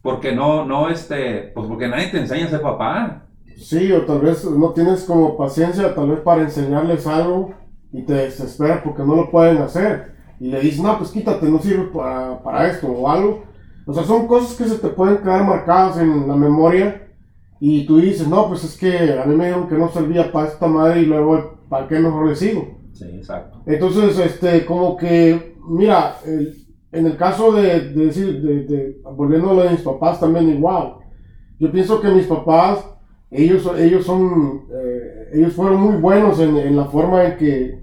porque 0.01 0.33
no, 0.33 0.65
no, 0.65 0.89
este, 0.89 1.51
pues 1.53 1.67
porque 1.67 1.87
nadie 1.87 2.07
te 2.07 2.19
enseña 2.19 2.45
a 2.45 2.49
ser 2.49 2.61
papá. 2.61 3.25
Sí, 3.57 3.91
o 3.91 4.01
tal 4.05 4.21
vez 4.21 4.43
no 4.45 4.71
tienes 4.71 5.03
como 5.03 5.37
paciencia, 5.37 5.93
tal 5.93 6.09
vez 6.09 6.19
para 6.21 6.41
enseñarles 6.41 7.05
algo 7.05 7.53
y 7.93 8.01
te 8.03 8.13
desespera 8.13 8.81
porque 8.83 9.03
no 9.03 9.15
lo 9.15 9.29
pueden 9.29 9.57
hacer. 9.57 10.13
Y 10.39 10.47
le 10.47 10.59
dices, 10.59 10.81
no, 10.81 10.97
pues 10.97 11.11
quítate, 11.11 11.47
no 11.47 11.59
sirve 11.59 11.85
para, 11.93 12.41
para 12.41 12.67
esto 12.67 12.87
o 12.87 13.07
algo. 13.09 13.43
O 13.85 13.93
sea, 13.93 14.03
son 14.03 14.27
cosas 14.27 14.55
que 14.57 14.63
se 14.63 14.77
te 14.79 14.87
pueden 14.87 15.17
quedar 15.17 15.43
marcadas 15.43 15.97
en 15.97 16.27
la 16.27 16.35
memoria 16.35 17.07
y 17.59 17.85
tú 17.85 17.97
dices, 17.97 18.27
no, 18.27 18.47
pues 18.47 18.63
es 18.63 18.75
que 18.75 19.19
a 19.19 19.25
mí 19.25 19.35
me 19.35 19.45
dijeron 19.45 19.67
que 19.67 19.75
no 19.75 19.89
servía 19.89 20.31
para 20.31 20.47
esta 20.47 20.65
madre 20.65 21.01
y 21.01 21.05
luego, 21.05 21.59
¿para 21.71 21.87
qué 21.87 21.97
mejor 21.99 22.27
le 22.27 22.35
sigo? 22.35 22.79
Sí, 22.91 23.05
exacto. 23.05 23.63
Entonces, 23.65 24.19
este, 24.19 24.65
como 24.65 24.97
que, 24.97 25.55
mira, 25.69 26.17
en 26.91 27.05
el 27.05 27.15
caso 27.15 27.53
de, 27.53 27.79
de 27.91 28.05
decir, 28.07 28.41
de, 28.41 28.63
de, 28.65 29.01
volviendo 29.15 29.51
a 29.51 29.53
lo 29.53 29.63
de 29.63 29.69
mis 29.69 29.79
papás 29.79 30.19
también 30.19 30.49
igual, 30.49 30.95
yo 31.57 31.71
pienso 31.71 32.01
que 32.01 32.09
mis 32.09 32.25
papás, 32.25 32.85
ellos, 33.29 33.71
ellos 33.77 34.05
son, 34.05 34.65
eh, 34.69 35.29
ellos 35.33 35.53
fueron 35.53 35.79
muy 35.79 35.95
buenos 35.95 36.41
en, 36.41 36.57
en, 36.57 36.75
la 36.75 36.85
forma 36.85 37.23
en 37.23 37.37
que 37.37 37.79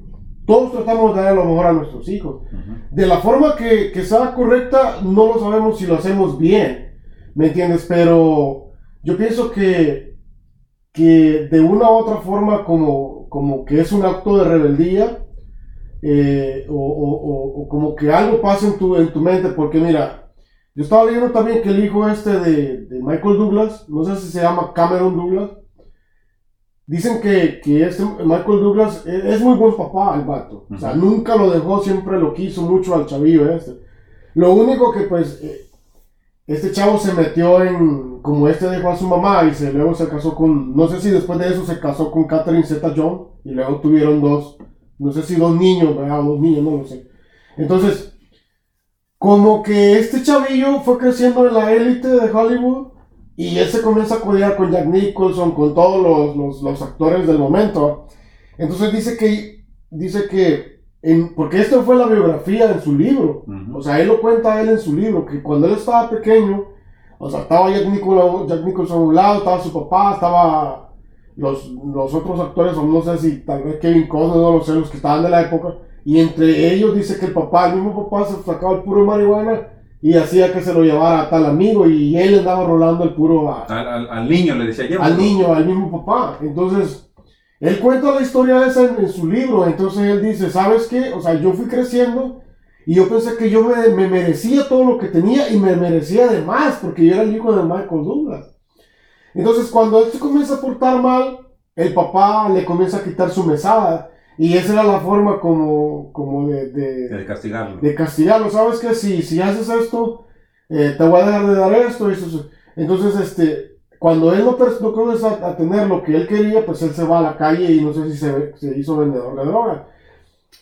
todos 0.47 0.73
tratamos 0.73 1.17
de 1.17 1.23
dar 1.23 1.35
lo 1.35 1.47
mejor 1.47 1.67
a 1.67 1.73
nuestros 1.73 2.07
hijos. 2.11 2.43
De 2.91 3.07
la 3.07 3.21
forma 3.21 3.57
que, 3.57 3.91
que 3.91 4.03
sea 4.03 4.35
correcta, 4.35 4.99
no 5.03 5.29
lo 5.29 5.41
sabemos 5.41 5.79
si 5.79 5.87
lo 5.87 5.95
hacemos 5.95 6.39
bien, 6.39 6.93
¿me 7.35 7.47
entiendes? 7.47 7.87
Pero 7.89 8.73
yo 9.03 9.17
pienso 9.17 9.51
que, 9.51 10.19
que 10.93 11.49
de 11.51 11.61
una 11.61 11.91
u 11.91 11.95
otra 11.95 12.17
forma 12.17 12.67
como, 12.67 13.18
como 13.29 13.65
que 13.65 13.81
es 13.81 13.93
un 13.93 14.05
acto 14.05 14.39
de 14.39 14.45
rebeldía 14.45 15.25
eh, 16.03 16.67
o, 16.69 16.75
o, 16.75 17.63
o, 17.63 17.69
como 17.69 17.95
que 17.95 18.11
algo 18.13 18.41
pasa 18.41 18.67
en 18.67 18.79
tu, 18.79 18.97
en 18.97 19.13
tu 19.13 19.21
mente, 19.21 19.49
porque 19.49 19.79
mira, 19.79 20.31
yo 20.75 20.85
estaba 20.85 21.05
leyendo 21.05 21.31
también 21.31 21.61
que 21.63 21.71
el 21.71 21.85
hijo 21.85 22.09
este 22.09 22.31
de, 22.39 22.87
de 22.87 23.03
Michael 23.03 23.39
Douglas, 23.39 23.89
no 23.89 24.05
sé 24.05 24.17
si 24.17 24.31
se 24.31 24.43
llama 24.43 24.73
Cameron 24.75 25.17
Douglas, 25.17 25.51
dicen 26.87 27.21
que, 27.21 27.61
que 27.61 27.85
este 27.85 28.05
Michael 28.05 28.61
Douglas 28.61 29.05
es, 29.07 29.25
es 29.25 29.41
muy 29.41 29.57
buen 29.57 29.77
papá, 29.77 30.17
el 30.17 30.25
vato, 30.25 30.67
uh 30.69 30.73
-huh. 30.73 30.77
o 30.77 30.79
sea, 30.79 30.95
nunca 30.95 31.37
lo 31.37 31.51
dejó, 31.51 31.83
siempre 31.83 32.19
lo 32.19 32.33
quiso 32.33 32.63
mucho 32.63 32.95
al 32.95 33.07
chavillo 33.07 33.51
este. 33.53 33.73
Lo 34.35 34.53
único 34.53 34.93
que 34.93 35.01
pues... 35.03 35.41
Eh, 35.43 35.68
este 36.49 36.73
chavo 36.73 36.99
se 36.99 37.13
metió 37.13 37.63
en, 37.63 38.21
como 38.23 38.49
este 38.49 38.69
dejó 38.71 38.89
a 38.89 38.97
su 38.97 39.07
mamá 39.07 39.45
y 39.45 39.55
se, 39.55 39.71
luego 39.71 39.95
se 39.95 40.09
casó 40.09 40.35
con, 40.35 40.75
no 40.75 40.89
sé 40.89 40.99
si 40.99 41.11
después 41.11 41.39
de 41.39 41.51
eso 41.51 41.65
se 41.67 41.79
casó 41.79 42.11
con 42.11 42.25
Catherine 42.25 42.65
Zeta 42.65 42.95
John 42.97 43.29
y 43.45 43.51
luego 43.51 43.77
tuvieron 43.81 44.23
dos, 44.23 44.57
no 44.99 45.13
sé 45.13 45.23
si 45.23 45.37
dos 45.37 45.55
niños, 45.55 45.95
¿verdad? 45.95 46.23
dos 46.23 46.41
niños, 46.41 46.65
no 46.65 46.79
lo 46.79 46.87
sé. 46.87 47.07
Entonces, 47.59 48.15
como 49.19 49.63
que 49.63 49.99
este 49.99 50.23
chavillo 50.23 50.81
fue 50.81 50.97
creciendo 50.97 51.47
en 51.47 51.53
la 51.53 51.71
élite 51.71 52.09
de 52.09 52.31
Hollywood 52.31 52.93
y 53.37 53.59
él 53.59 53.69
se 53.69 53.83
comienza 53.83 54.15
a 54.15 54.21
codear 54.21 54.57
con 54.57 54.73
Jack 54.73 54.87
Nicholson, 54.87 55.53
con 55.53 55.75
todos 55.75 56.03
los, 56.03 56.37
los, 56.37 56.63
los 56.63 56.81
actores 56.81 57.27
del 57.27 57.39
momento. 57.39 58.07
Entonces 58.57 58.91
dice 58.91 59.19
que, 59.19 59.67
dice 59.91 60.29
que 60.29 60.78
en, 61.03 61.35
porque 61.35 61.61
esto 61.61 61.83
fue 61.83 61.97
la 61.97 62.07
biografía 62.07 62.73
en 62.73 62.81
su 62.81 62.97
libro. 62.97 63.45
Uh 63.47 63.51
-huh. 63.53 63.77
O 63.77 63.83
sea, 63.83 64.01
él 64.01 64.09
lo 64.09 64.21
cuenta 64.21 64.61
él 64.61 64.71
en 64.71 64.79
su 64.79 64.95
libro, 64.97 65.25
que 65.27 65.43
cuando 65.43 65.67
él 65.67 65.75
estaba 65.75 66.11
pequeño, 66.11 66.65
o 67.19 67.31
sea, 67.31 67.41
estaba 67.41 67.71
Jack 67.71 67.89
Nicholson, 67.89 68.49
Jack 68.49 68.65
Nicholson 68.65 68.99
a 68.99 69.01
un 69.01 69.15
lado, 69.15 69.39
estaba 69.39 69.61
su 69.61 69.73
papá, 69.73 70.15
estaba 70.15 70.91
los, 71.37 71.71
los 71.71 72.15
otros 72.15 72.41
actores, 72.41 72.77
o 72.77 72.83
no 72.85 73.03
sé 73.03 73.19
si 73.19 73.39
tal 73.41 73.63
vez 73.63 73.77
Kevin 73.81 74.09
Costner, 74.09 74.43
no 74.43 74.53
lo 74.59 74.65
sé, 74.65 74.75
los 74.75 74.91
que 74.91 74.97
estaban 74.97 75.23
de 75.23 75.31
la 75.31 75.43
época, 75.43 75.75
y 76.05 76.21
entre 76.21 76.73
ellos 76.73 76.95
dice 76.95 77.19
que 77.19 77.27
el 77.27 77.33
papá, 77.33 77.69
el 77.69 77.77
mismo 77.77 78.09
papá 78.09 78.27
se 78.27 78.43
sacaba 78.43 78.75
el 78.75 78.83
puro 78.83 79.05
marihuana 79.05 79.69
y 80.01 80.15
hacía 80.15 80.53
que 80.53 80.61
se 80.61 80.73
lo 80.73 80.83
llevara 80.83 81.23
a 81.23 81.31
tal 81.31 81.45
amigo 81.47 81.89
y 81.89 82.17
él 82.17 82.39
andaba 82.39 82.65
rolando 82.65 83.05
el 83.05 83.15
puro 83.15 83.51
a, 83.51 83.65
al, 83.65 83.89
al, 83.89 84.11
al, 84.11 84.29
niño, 84.29 84.55
le 84.55 84.67
decía 84.67 84.87
Al 85.01 85.19
niño, 85.19 85.53
al 85.53 85.67
mismo 85.67 85.91
papá. 86.05 86.39
Entonces, 86.41 87.08
él 87.61 87.81
cuenta 87.81 88.15
la 88.15 88.23
historia 88.23 88.67
esa 88.67 88.85
en, 88.85 89.05
en, 89.05 89.09
su 89.09 89.27
libro, 89.27 89.67
entonces 89.67 90.03
él 90.03 90.23
dice, 90.23 90.51
¿sabes 90.51 90.87
qué? 90.87 91.13
O 91.13 91.21
sea, 91.21 91.35
yo 91.35 91.53
fui 91.53 91.67
creciendo 91.67 92.43
y 92.87 92.95
yo 92.95 93.09
pensé 93.09 93.37
que 93.37 93.51
yo 93.51 93.63
me, 93.65 93.89
me, 93.89 94.09
merecía 94.09 94.69
todo 94.69 94.85
lo 94.85 94.99
que 94.99 95.09
tenía 95.09 95.51
y 95.51 95.59
me 95.59 95.75
merecía 95.77 96.29
de 96.29 96.41
más, 96.41 96.77
porque 96.77 97.05
yo 97.05 97.15
era 97.15 97.23
el 97.23 97.35
hijo 97.35 97.55
de 97.55 97.63
Michael 97.63 98.05
Douglas. 98.05 98.55
Entonces 99.35 99.71
cuando 99.71 100.05
él 100.05 100.11
se 100.11 100.19
comienza 100.19 100.55
a 100.55 100.61
portar 100.61 101.03
mal, 101.03 101.41
el 101.75 101.95
papá 101.95 102.49
le 102.49 102.65
comienza 102.65 102.99
a 102.99 103.05
quitar 103.05 103.31
su 103.31 103.45
mesada 103.45 104.11
y 104.39 104.57
esa 104.57 104.73
era 104.73 104.85
la 104.85 105.01
forma 105.01 105.41
como, 105.41 106.13
como 106.13 106.49
de, 106.49 106.71
de, 106.71 107.09
de 107.09 107.27
castigarlo. 107.27 107.81
De 107.81 107.95
castigarlo, 107.95 108.49
¿sabes 108.51 108.79
qué? 108.79 108.95
Si, 108.95 109.21
si 109.23 109.41
haces 109.41 109.69
esto, 109.69 110.27
eh, 110.69 110.95
te 110.97 111.05
voy 111.05 111.21
a 111.21 111.27
dejar 111.27 111.47
de 111.47 111.55
dar 111.55 111.73
esto, 111.75 112.11
eso, 112.11 112.49
Entonces, 112.77 113.21
este, 113.21 113.78
cuando 113.99 114.33
él 114.33 114.45
no, 114.45 114.57
no 114.57 114.93
comienza 114.93 115.29
a, 115.29 115.49
a, 115.49 115.57
tener 115.57 115.89
lo 115.89 116.03
que 116.03 116.15
él 116.15 116.27
quería, 116.27 116.65
pues 116.65 116.83
él 116.83 116.91
se 116.91 117.05
va 117.05 117.19
a 117.19 117.23
la 117.23 117.37
calle 117.37 117.73
y 117.73 117.81
no 117.81 117.93
sé 117.93 118.11
si 118.11 118.17
se, 118.17 118.57
se 118.57 118.79
hizo 118.79 118.97
vendedor 118.97 119.37
de 119.37 119.45
droga. 119.45 119.87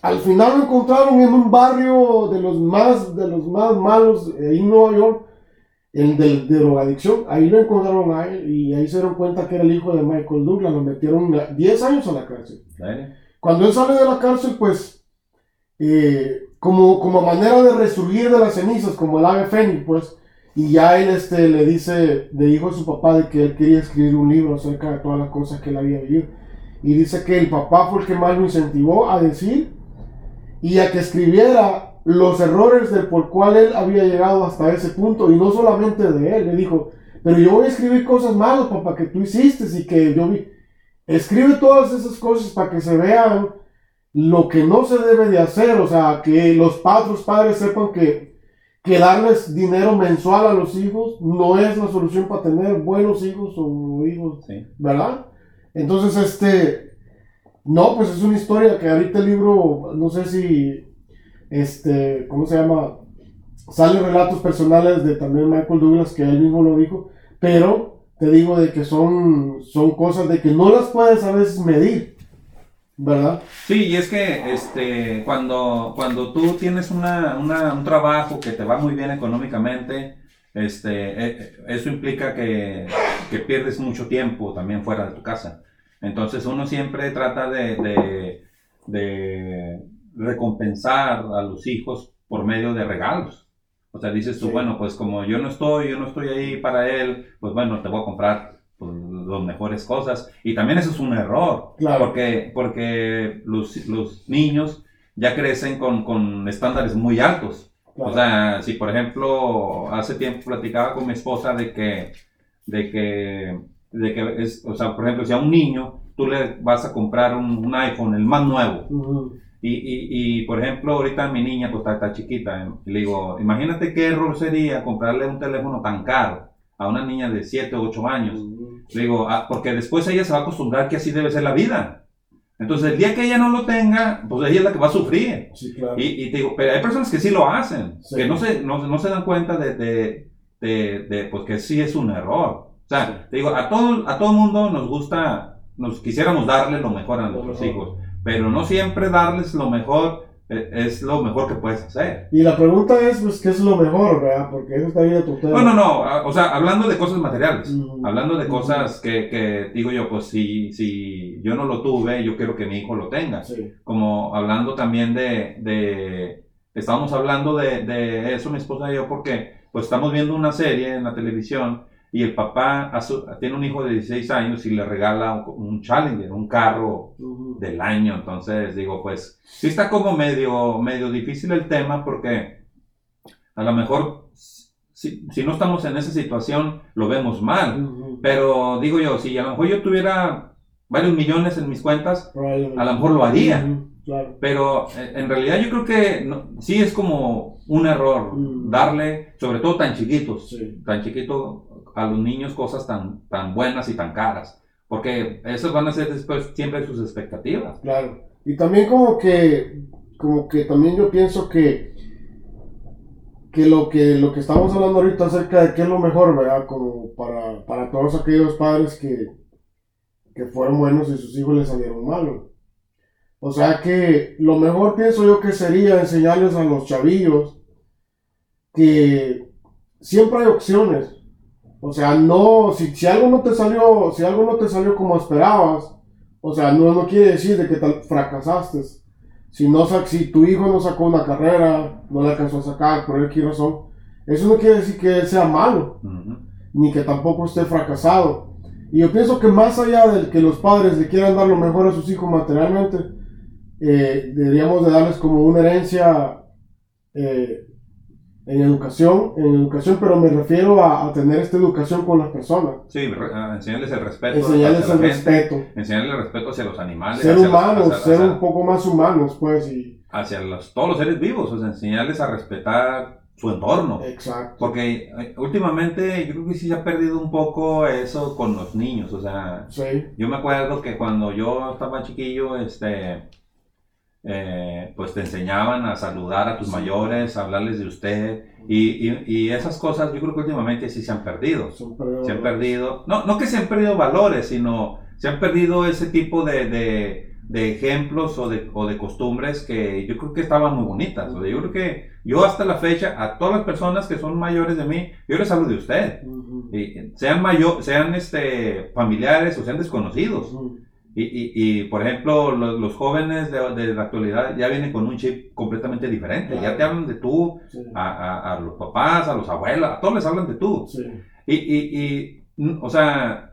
Al 0.03 0.18
final 0.18 0.59
lo 0.59 0.64
encontraron 0.64 1.20
en 1.20 1.33
un 1.33 1.51
barrio 1.51 2.29
de 2.33 2.40
los 2.40 2.59
más, 2.59 3.16
de 3.16 3.29
los 3.29 3.46
más 3.46 3.77
malos 3.77 4.33
ahí 4.38 4.59
en 4.59 4.70
Nueva 4.70 4.96
York, 4.96 5.27
el 5.92 6.16
de, 6.16 6.42
de, 6.42 6.59
drogadicción. 6.59 7.25
Ahí 7.29 7.49
lo 7.49 7.59
encontraron 7.59 8.12
a 8.12 8.27
él 8.27 8.49
y 8.49 8.75
ahí 8.75 8.87
se 8.87 8.99
dieron 8.99 9.14
cuenta 9.14 9.49
que 9.49 9.57
era 9.57 9.64
el 9.64 9.72
hijo 9.72 9.96
de 9.96 10.03
Michael 10.03 10.44
Douglas. 10.44 10.72
Lo 10.72 10.83
metieron 10.83 11.35
10 11.57 11.83
años 11.83 12.07
a 12.09 12.12
la 12.12 12.27
cárcel. 12.27 12.62
¿Eh? 12.85 13.14
Cuando 13.40 13.66
él 13.66 13.72
sale 13.72 13.94
de 13.94 14.05
la 14.05 14.18
cárcel, 14.18 14.57
pues, 14.59 15.05
eh, 15.79 16.42
como, 16.59 17.01
como 17.01 17.22
manera 17.22 17.62
de 17.62 17.75
resurgir 17.75 18.31
de 18.31 18.38
las 18.38 18.55
cenizas, 18.55 18.94
como 18.94 19.18
el 19.18 19.27
ave 19.27 19.46
fénix, 19.46 19.85
pues, 19.85 20.16
y 20.56 20.72
ya 20.72 20.98
él 20.98 21.10
este, 21.10 21.48
le 21.48 21.66
dice, 21.66 22.30
le 22.32 22.46
dijo 22.46 22.70
a 22.70 22.72
su 22.72 22.86
papá 22.86 23.18
de 23.18 23.28
que 23.28 23.44
él 23.44 23.56
quería 23.56 23.80
escribir 23.80 24.16
un 24.16 24.30
libro 24.30 24.54
acerca 24.54 24.90
de 24.90 24.98
todas 25.00 25.18
las 25.18 25.28
cosas 25.28 25.60
que 25.60 25.68
él 25.68 25.76
había 25.76 26.00
vivido. 26.00 26.24
Y 26.82 26.94
dice 26.94 27.24
que 27.24 27.38
el 27.38 27.50
papá 27.50 27.90
fue 27.90 28.00
el 28.00 28.06
que 28.06 28.14
más 28.14 28.38
lo 28.38 28.44
incentivó 28.44 29.10
a 29.10 29.20
decir 29.20 29.74
y 30.62 30.78
a 30.78 30.90
que 30.90 31.00
escribiera 31.00 32.00
los 32.06 32.40
errores 32.40 32.90
del 32.90 33.06
por 33.08 33.28
cual 33.28 33.58
él 33.58 33.76
había 33.76 34.04
llegado 34.04 34.46
hasta 34.46 34.72
ese 34.72 34.88
punto. 34.90 35.30
Y 35.30 35.36
no 35.36 35.52
solamente 35.52 36.10
de 36.10 36.36
él, 36.36 36.46
le 36.46 36.56
dijo, 36.56 36.90
pero 37.22 37.38
yo 37.38 37.50
voy 37.50 37.66
a 37.66 37.68
escribir 37.68 38.06
cosas 38.06 38.34
malas, 38.34 38.68
papá, 38.68 38.94
que 38.94 39.04
tú 39.04 39.20
hiciste 39.20 39.66
y 39.78 39.86
que 39.86 40.14
yo 40.14 40.28
vi. 40.28 40.48
Escribe 41.06 41.56
todas 41.56 41.92
esas 41.92 42.16
cosas 42.16 42.50
para 42.52 42.70
que 42.70 42.80
se 42.80 42.96
vean 42.96 43.50
lo 44.14 44.48
que 44.48 44.64
no 44.64 44.86
se 44.86 44.96
debe 44.96 45.28
de 45.28 45.38
hacer, 45.38 45.78
o 45.78 45.86
sea, 45.86 46.22
que 46.24 46.54
los 46.54 46.78
padres, 46.78 47.20
padres 47.20 47.58
sepan 47.58 47.92
que 47.92 48.36
que 48.87 49.01
darles 49.01 49.53
dinero 49.53 49.96
mensual 49.96 50.46
a 50.46 50.55
los 50.55 50.77
hijos 50.77 51.20
no 51.20 51.59
es 51.59 51.77
la 51.77 51.88
solución 51.88 52.29
para 52.29 52.42
tener 52.42 52.81
buenos 52.81 53.25
hijos 53.25 53.55
o 53.59 54.07
hijos, 54.07 54.44
sí. 54.46 54.64
¿verdad? 54.79 55.27
Entonces, 55.75 56.16
este, 56.16 56.92
no, 57.64 57.96
pues 57.96 58.11
es 58.11 58.22
una 58.22 58.37
historia 58.37 58.79
que 58.79 58.88
ahorita 58.88 59.18
el 59.18 59.27
libro, 59.27 59.92
no 59.96 60.09
sé 60.09 60.25
si, 60.25 60.87
este, 61.51 62.29
¿cómo 62.29 62.46
se 62.46 62.57
llama? 62.57 62.99
Salen 63.70 64.05
relatos 64.05 64.38
personales 64.38 65.05
de 65.05 65.16
también 65.16 65.51
Michael 65.51 65.81
Douglas, 65.81 66.14
que 66.14 66.22
él 66.22 66.40
mismo 66.40 66.62
lo 66.62 66.77
dijo, 66.77 67.11
pero 67.40 68.05
te 68.20 68.31
digo 68.31 68.59
de 68.59 68.72
que 68.72 68.85
son, 68.85 69.64
son 69.64 69.90
cosas 69.96 70.29
de 70.29 70.40
que 70.40 70.53
no 70.53 70.70
las 70.70 70.87
puedes 70.87 71.25
a 71.25 71.33
veces 71.33 71.59
medir. 71.59 72.15
¿Verdad? 72.98 73.42
Sí, 73.66 73.85
y 73.88 73.96
es 73.96 74.09
que 74.09 74.52
este, 74.52 75.22
cuando, 75.24 75.92
cuando 75.94 76.32
tú 76.32 76.54
tienes 76.54 76.90
una, 76.90 77.37
una, 77.38 77.74
un 77.74 77.85
trabajo 77.85 78.40
que 78.40 78.52
te 78.52 78.64
va 78.64 78.78
muy 78.78 78.94
bien 78.94 79.11
económicamente, 79.11 80.16
este, 80.54 81.52
eso 81.68 81.90
implica 81.90 82.35
que, 82.35 82.87
que, 83.30 83.40
pierdes 83.40 83.78
mucho 83.78 84.09
tiempo 84.09 84.54
también 84.54 84.82
fuera 84.82 85.06
de 85.06 85.14
tu 85.14 85.22
casa. 85.22 85.62
Entonces 86.00 86.46
uno 86.46 86.66
siempre 86.66 87.11
trata 87.11 87.50
de, 87.50 87.76
de, 87.76 88.44
de 88.87 89.80
recompensar 90.16 91.18
a 91.18 91.42
los 91.42 91.66
hijos 91.66 92.14
por 92.28 92.44
medio 92.44 92.72
de 92.72 92.85
regalos. 92.85 93.50
O 93.90 93.98
sea, 93.98 94.11
dices 94.11 94.38
tú, 94.40 94.46
sí. 94.46 94.52
bueno, 94.52 94.78
pues 94.78 94.94
como 94.94 95.24
yo 95.26 95.38
no 95.38 95.48
estoy, 95.50 95.90
yo 95.90 95.98
no 95.98 96.06
estoy 96.06 96.28
ahí 96.28 96.56
para 96.59 96.88
él, 96.88 97.26
pues 97.40 97.52
bueno, 97.52 97.82
te 97.82 97.88
voy 97.88 98.00
a 98.00 98.04
comprar 98.04 98.61
pues, 98.78 98.92
las 99.26 99.42
mejores 99.42 99.84
cosas. 99.84 100.30
Y 100.44 100.54
también 100.54 100.78
eso 100.78 100.90
es 100.90 101.00
un 101.00 101.12
error, 101.12 101.74
claro. 101.78 102.06
porque, 102.06 102.50
porque 102.54 103.42
los, 103.44 103.86
los 103.86 104.28
niños 104.28 104.84
ya 105.16 105.34
crecen 105.34 105.78
con, 105.78 106.04
con 106.04 106.48
estándares 106.48 106.94
muy 106.94 107.18
altos. 107.20 107.72
Claro. 107.94 108.10
O 108.10 108.14
sea, 108.14 108.62
si 108.62 108.74
por 108.74 108.90
ejemplo 108.90 109.92
hace 109.94 110.14
tiempo 110.16 110.44
platicaba 110.46 110.94
con 110.94 111.06
mi 111.06 111.12
esposa 111.14 111.54
de 111.54 111.72
que, 111.72 112.12
de 112.66 112.90
que, 112.90 113.60
de 113.92 114.14
que 114.14 114.42
es, 114.42 114.64
o 114.66 114.74
sea, 114.74 114.94
por 114.94 115.04
ejemplo, 115.04 115.24
si 115.24 115.32
a 115.32 115.38
un 115.38 115.50
niño 115.50 116.02
tú 116.16 116.26
le 116.26 116.56
vas 116.60 116.84
a 116.84 116.92
comprar 116.92 117.36
un, 117.36 117.64
un 117.66 117.74
iPhone, 117.74 118.14
el 118.14 118.24
más 118.24 118.44
nuevo, 118.46 118.86
Uh 118.90 119.02
-huh. 119.04 119.40
y, 119.62 119.70
y, 119.74 120.40
y, 120.42 120.46
por 120.46 120.62
ejemplo, 120.62 120.94
ahorita 120.94 121.28
mi 121.32 121.42
niña 121.42 121.70
pues 121.70 121.80
está, 121.80 121.94
está 121.94 122.12
chiquita, 122.12 122.68
y 122.86 122.90
le 122.92 123.00
digo, 123.00 123.38
imagínate 123.40 123.92
qué 123.94 124.06
error 124.08 124.36
sería 124.36 124.84
comprarle 124.84 125.26
un 125.26 125.38
teléfono 125.38 125.80
tan 125.82 126.04
caro 126.04 126.50
a 126.78 126.88
una 126.88 127.04
niña 127.04 127.30
de 127.30 127.42
7 127.42 127.74
o 127.76 127.82
8 127.82 128.06
años. 128.08 128.38
Uh 128.38 128.44
-huh. 128.44 128.55
Digo, 128.94 129.29
ah, 129.29 129.46
porque 129.49 129.72
después 129.72 130.07
ella 130.09 130.25
se 130.25 130.33
va 130.33 130.38
a 130.38 130.42
acostumbrar 130.42 130.88
que 130.88 130.96
así 130.96 131.11
debe 131.11 131.31
ser 131.31 131.42
la 131.42 131.53
vida. 131.55 132.05
Entonces, 132.59 132.92
el 132.92 132.99
día 132.99 133.14
que 133.14 133.25
ella 133.25 133.37
no 133.38 133.51
lo 133.51 133.66
tenga, 133.66 134.25
pues 134.29 134.49
ella 134.51 134.61
es 134.61 134.64
la 134.64 134.72
que 134.72 134.79
va 134.79 134.87
a 134.87 134.90
sufrir. 134.92 135.51
Sí, 135.55 135.75
claro. 135.75 135.94
y, 135.99 136.05
y, 136.25 136.31
te 136.31 136.38
digo, 136.38 136.55
pero 136.57 136.72
hay 136.72 136.81
personas 136.81 137.11
que 137.11 137.18
sí 137.20 137.31
lo 137.31 137.49
hacen, 137.49 137.99
Sí. 138.03 138.16
que 138.16 138.27
no 138.27 138.37
se, 138.38 138.62
no, 138.62 138.87
no 138.87 138.99
se 138.99 139.11
dan 139.11 139.25
cuenta 139.25 139.57
de, 139.59 139.75
de, 139.75 140.31
de, 140.61 141.01
de, 141.11 141.25
pues 141.25 141.44
que 141.44 141.59
sí 141.59 141.81
es 141.81 141.94
un 141.94 142.11
error. 142.11 142.51
O 142.87 142.88
sea, 142.88 143.29
te 143.29 143.37
digo, 143.37 143.51
a 143.55 143.68
todo, 143.68 144.09
a 144.09 144.16
todo 144.18 144.33
mundo 144.33 144.70
nos 144.70 144.88
gusta, 144.88 145.59
nos 145.77 146.01
quisiéramos 146.01 146.46
darle 146.46 146.81
lo 146.81 146.90
mejor 146.90 147.20
a 147.20 147.29
nuestros 147.29 147.61
hijos. 147.62 147.99
pero 148.25 148.49
no 148.51 148.64
siempre 148.64 149.11
darles 149.11 149.53
lo 149.55 149.68
mejor 149.70 150.25
es 150.48 151.02
lo 151.02 151.22
mejor 151.22 151.48
que 151.48 151.54
puedes 151.54 151.82
hacer. 151.82 152.28
Y 152.30 152.42
la 152.42 152.56
pregunta 152.56 153.00
es, 153.00 153.20
pues, 153.20 153.40
¿qué 153.40 153.48
es 153.48 153.61
lo 153.61 153.76
mejor, 153.76 154.22
verdad? 154.22 154.48
Porque 154.50 154.76
eso 154.76 154.88
está 154.88 155.02
bien 155.02 155.24
tu 155.24 155.37
tema. 155.37 155.62
No, 155.62 155.74
no, 155.74 155.74
no, 155.74 156.26
o 156.26 156.32
sea, 156.32 156.54
hablando 156.54 156.88
de 156.88 156.96
cosas 156.96 157.18
materiales, 157.18 157.74
hablando 158.04 158.37
de 158.37 158.46
cosas 158.46 159.00
que, 159.00 159.28
que 159.28 159.70
digo 159.74 159.90
yo, 159.90 160.09
pues 160.09 160.26
si, 160.26 160.72
si 160.72 161.40
yo 161.42 161.54
no 161.54 161.64
lo 161.64 161.82
tuve, 161.82 162.22
yo 162.22 162.37
quiero 162.37 162.54
que 162.54 162.66
mi 162.66 162.78
hijo 162.78 162.94
lo 162.94 163.09
tenga. 163.09 163.42
Sí. 163.42 163.72
Como 163.82 164.35
hablando 164.35 164.74
también 164.74 165.14
de, 165.14 165.56
de 165.61 166.44
estábamos 166.74 167.12
hablando 167.12 167.56
de, 167.56 167.85
de 167.85 168.35
eso 168.35 168.50
mi 168.50 168.59
esposa 168.59 168.92
y 168.92 168.96
yo, 168.96 169.09
porque 169.09 169.56
pues 169.72 169.85
estamos 169.85 170.12
viendo 170.12 170.35
una 170.35 170.52
serie 170.52 170.94
en 170.94 171.04
la 171.04 171.14
televisión 171.14 171.85
y 172.16 172.22
el 172.22 172.35
papá 172.35 172.90
tiene 173.40 173.55
un 173.57 173.64
hijo 173.64 173.85
de 173.85 173.90
16 173.92 174.31
años 174.31 174.64
y 174.64 174.70
le 174.70 174.87
regala 174.87 175.44
un, 175.46 175.66
un 175.68 175.83
Challenger, 175.83 176.33
un 176.33 176.48
carro 176.48 177.14
Ujú. 177.18 177.59
del 177.61 177.79
año. 177.79 178.14
Entonces 178.14 178.74
digo, 178.74 179.02
pues 179.02 179.38
sí 179.44 179.66
está 179.66 179.90
como 179.90 180.16
medio, 180.16 180.79
medio 180.81 181.11
difícil 181.11 181.52
el 181.52 181.68
tema 181.68 182.02
porque 182.07 182.62
a 183.55 183.62
lo 183.62 183.72
mejor 183.74 184.31
si, 184.33 185.26
si 185.31 185.44
no 185.44 185.52
estamos 185.52 185.85
en 185.85 185.98
esa 185.98 186.11
situación 186.11 186.81
lo 186.94 187.07
vemos 187.07 187.42
mal. 187.42 187.85
Ujú. 187.85 188.18
Pero 188.22 188.81
digo 188.81 188.98
yo, 188.98 189.18
si 189.18 189.37
a 189.37 189.42
lo 189.42 189.50
mejor 189.50 189.66
yo 189.68 189.83
tuviera 189.83 190.55
varios 190.88 191.14
millones 191.14 191.59
en 191.59 191.68
mis 191.68 191.83
cuentas, 191.83 192.33
a 192.35 192.85
lo 192.85 192.92
mejor 192.94 193.11
lo 193.11 193.24
haría. 193.24 193.62
Ujú, 193.62 193.87
Claro. 194.07 194.37
Pero 194.40 194.87
eh, 194.96 195.12
en 195.16 195.29
realidad 195.29 195.59
yo 195.61 195.68
creo 195.68 195.85
que 195.85 196.24
no- 196.24 196.44
sí 196.61 196.76
es 196.81 196.92
como 196.92 197.59
un 197.66 197.87
error 197.88 198.33
Mm. 198.35 198.70
darle, 198.70 199.35
sobre 199.40 199.59
todo 199.59 199.74
tan 199.76 199.94
chiquitos, 199.94 200.48
Sí. 200.48 200.81
tan 200.87 201.02
chiquito 201.02 201.75
a 201.96 202.06
los 202.06 202.18
niños 202.18 202.54
cosas 202.54 202.87
tan, 202.87 203.26
tan 203.28 203.54
buenas 203.54 203.88
y 203.88 203.94
tan 203.94 204.12
caras. 204.12 204.62
Porque 204.87 205.40
esas 205.44 205.72
van 205.72 205.88
a 205.88 205.92
ser 205.92 206.12
después 206.12 206.52
siempre 206.54 206.87
sus 206.87 207.00
expectativas. 207.00 207.80
Claro. 207.80 208.20
Y 208.44 208.56
también 208.56 208.88
como 208.88 209.18
que, 209.18 209.82
como 210.18 210.46
que 210.46 210.66
también 210.66 210.96
yo 210.96 211.11
pienso 211.11 211.48
que, 211.48 211.94
que 213.50 213.66
lo 213.66 213.88
que, 213.88 214.16
lo 214.16 214.32
que 214.32 214.40
estamos 214.40 214.72
hablando 214.74 215.00
ahorita 215.00 215.26
acerca 215.26 215.64
de 215.64 215.74
qué 215.74 215.82
es 215.82 215.88
lo 215.88 215.98
mejor, 215.98 216.37
¿verdad? 216.37 216.66
Como 216.66 217.14
para, 217.14 217.64
para 217.64 217.90
todos 217.90 218.14
aquellos 218.14 218.54
padres 218.54 218.98
que, 219.00 219.26
que 220.35 220.44
fueron 220.44 220.78
buenos 220.78 221.09
y 221.09 221.16
sus 221.16 221.37
hijos 221.37 221.56
les 221.56 221.68
salieron 221.68 222.06
malos. 222.06 222.42
O 223.40 223.52
sea 223.52 223.80
que 223.80 224.37
lo 224.38 224.59
mejor 224.59 224.94
pienso 224.94 225.24
yo 225.24 225.40
que 225.40 225.52
sería 225.52 226.00
enseñarles 226.00 226.54
a 226.54 226.64
los 226.64 226.87
chavillos 226.87 227.59
que 228.74 229.50
siempre 230.00 230.40
hay 230.40 230.46
opciones. 230.46 231.15
O 231.80 231.92
sea, 231.92 232.14
no, 232.14 232.72
si, 232.72 232.94
si 232.94 233.06
algo 233.06 233.28
no 233.28 233.40
te 233.42 233.54
salió, 233.54 234.10
si 234.12 234.22
algo 234.24 234.44
no 234.44 234.56
te 234.56 234.68
salió 234.68 234.96
como 234.96 235.16
esperabas, 235.16 235.94
o 236.40 236.54
sea, 236.54 236.72
no, 236.72 236.92
no 236.94 237.06
quiere 237.06 237.32
decir 237.32 237.56
de 237.56 237.68
que 237.68 237.76
tal- 237.76 238.02
fracasaste. 238.02 238.82
Si, 239.50 239.68
no, 239.68 239.86
si 240.06 240.30
tu 240.30 240.44
hijo 240.44 240.66
no 240.66 240.80
sacó 240.80 241.06
una 241.06 241.24
carrera, 241.24 242.02
no 242.10 242.22
la 242.22 242.30
alcanzó 242.30 242.58
a 242.58 242.62
sacar 242.62 243.06
por 243.06 243.22
X 243.24 243.44
razón, 243.44 243.76
eso 244.26 244.48
no 244.48 244.56
quiere 244.56 244.76
decir 244.76 244.98
que 244.98 245.18
él 245.20 245.26
sea 245.26 245.46
malo, 245.46 246.00
ni 246.72 246.92
que 246.92 247.02
tampoco 247.02 247.44
esté 247.46 247.64
fracasado. 247.64 248.56
Y 248.92 249.00
yo 249.00 249.10
pienso 249.12 249.38
que 249.40 249.48
más 249.48 249.78
allá 249.78 250.06
de 250.08 250.30
que 250.30 250.40
los 250.40 250.56
padres 250.58 250.98
le 250.98 251.08
quieran 251.08 251.36
dar 251.36 251.46
lo 251.48 251.56
mejor 251.56 251.86
a 251.88 251.92
sus 251.92 252.08
hijos 252.10 252.30
materialmente, 252.30 252.98
eh, 253.80 254.32
deberíamos 254.34 254.84
de 254.84 254.90
darles 254.92 255.16
como 255.16 255.44
una 255.44 255.60
herencia 255.60 256.42
eh, 257.14 257.66
en 258.46 258.62
educación, 258.62 259.32
en 259.37 259.54
educación, 259.56 259.96
pero 260.00 260.16
me 260.16 260.28
refiero 260.28 260.82
a, 260.82 261.09
a 261.09 261.12
tener 261.12 261.40
esta 261.40 261.56
educación 261.56 262.06
con 262.06 262.20
las 262.20 262.28
personas, 262.28 262.76
Sí, 262.88 263.00
enseñarles 263.54 263.90
el 263.92 264.00
respeto. 264.00 264.38
enseñarles 264.38 264.80
el 264.85 264.87
gente, 264.92 265.06
respeto. 265.09 265.54
enseñarles 265.74 266.12
el 266.14 266.18
respeto 266.22 266.50
hacia 266.50 266.64
los 266.64 266.78
animales. 266.78 267.20
ser 267.22 267.35
los- 267.37 267.46
humanos, 267.48 267.87
hacia- 267.90 267.98
ser 267.98 268.14
hacia- 268.14 268.26
un 268.32 268.38
poco 268.40 268.62
más 268.64 268.87
humanos, 268.87 269.37
pues, 269.40 269.70
y 269.72 270.00
hacia 270.11 270.40
los- 270.42 270.72
todos 270.72 270.88
los 270.90 270.98
seres 270.98 271.18
vivos, 271.18 271.50
o 271.52 271.59
sea, 271.59 271.68
enseñarles 271.68 272.20
a 272.20 272.30
respetar 272.30 273.20
su 273.35 273.50
entorno. 273.50 274.00
exacto. 274.04 274.54
Porque 274.59 275.11
eh, 275.18 275.35
últimamente 275.37 276.26
yo 276.26 276.32
creo 276.35 276.46
que 276.46 276.54
sí 276.54 276.68
se 276.68 276.74
ha 276.74 276.82
perdido 276.85 277.18
un 277.20 277.30
poco 277.30 277.87
eso 277.87 278.35
con 278.37 278.56
los 278.56 278.74
niños, 278.74 279.12
o 279.12 279.20
sea, 279.20 279.66
Sí, 279.68 279.82
yo 280.16 280.28
me 280.28 280.37
acuerdo 280.37 280.80
que 280.80 280.96
cuando 280.96 281.32
yo 281.32 281.72
estaba 281.72 282.02
chiquillo, 282.02 282.56
este, 282.56 283.24
eh, 284.26 284.92
pues 284.96 285.14
te 285.14 285.20
enseñaban 285.20 285.84
a 285.86 285.96
saludar 285.96 286.48
a 286.48 286.58
tus 286.58 286.68
mayores, 286.68 287.36
a 287.36 287.44
hablarles 287.44 287.78
de 287.78 287.86
usted, 287.86 288.44
y, 288.68 289.08
y- 289.08 289.24
y 289.26 289.50
esas 289.50 289.78
cosas 289.78 290.12
yo 290.12 290.20
creo 290.20 290.34
que 290.34 290.40
últimamente 290.40 290.88
sí 290.88 291.02
se 291.02 291.12
han 291.12 291.22
perdido. 291.22 291.70
Se 292.24 292.32
han 292.32 292.42
perdido, 292.42 293.04
no, 293.06 293.24
no 293.24 293.38
que 293.38 293.46
se 293.46 293.56
han 293.58 293.66
perdido 293.68 293.96
valores, 293.96 294.48
sino 294.48 294.98
se 295.16 295.28
han 295.28 295.38
perdido 295.40 295.86
ese 295.86 296.06
tipo 296.06 296.44
de, 296.44 296.68
de- 296.68 297.26
de 297.48 297.70
ejemplos 297.76 298.36
o 298.38 298.48
de, 298.48 298.68
o 298.74 298.88
de 298.88 298.98
costumbres 298.98 299.62
que 299.64 300.04
yo 300.08 300.16
creo 300.16 300.32
que 300.32 300.40
estaban 300.40 300.74
muy 300.74 300.84
bonitas. 300.84 301.32
O 301.32 301.40
sea, 301.40 301.48
yo 301.48 301.58
creo 301.60 301.70
que 301.70 302.10
yo 302.24 302.44
hasta 302.44 302.64
la 302.64 302.78
fecha, 302.78 303.14
a 303.22 303.38
todas 303.38 303.54
las 303.58 303.64
personas 303.64 304.08
que 304.08 304.18
son 304.18 304.36
mayores 304.36 304.76
de 304.76 304.84
mí, 304.84 305.12
yo 305.28 305.38
les 305.38 305.48
hablo 305.52 305.68
de 305.68 305.76
usted. 305.76 306.22
Y 306.72 307.12
sean 307.14 307.40
mayor, 307.42 307.84
sean 307.84 308.16
este, 308.16 308.90
familiares 308.96 309.56
o 309.58 309.64
sean 309.64 309.78
desconocidos. 309.78 310.52
ujú, 310.52 310.80
Y, 311.16 311.22
y- 311.24 311.81
y, 311.81 311.85
por 311.85 312.02
ejemplo, 312.02 312.52
los, 312.52 312.79
los 312.79 312.94
jóvenes 312.94 313.50
de, 313.50 313.59
de 313.74 313.94
la 313.94 314.02
actualidad 314.02 314.55
ya 314.57 314.68
vienen 314.68 314.92
con 314.92 315.07
un 315.07 315.16
chip 315.16 315.55
completamente 315.55 316.09
diferente. 316.09 316.55
Ya 316.57 316.61
Claro. 316.61 316.76
te 316.76 316.83
hablan 316.85 317.07
de 317.07 317.14
tú, 317.14 317.59
sí, 317.68 317.79
a, 317.94 318.09
a- 318.11 318.52
a 318.55 318.61
los 318.61 318.74
papás, 318.76 319.29
a 319.29 319.35
los 319.35 319.48
abuelos, 319.48 319.88
a 319.90 320.00
todos 320.00 320.14
les 320.14 320.26
hablan 320.26 320.46
de 320.46 320.55
tú. 320.57 320.85
sí, 320.87 321.02
Y, 321.46 321.55
y, 321.57 322.44
y, 322.59 322.76
o 322.83 322.90
sea, 322.90 323.50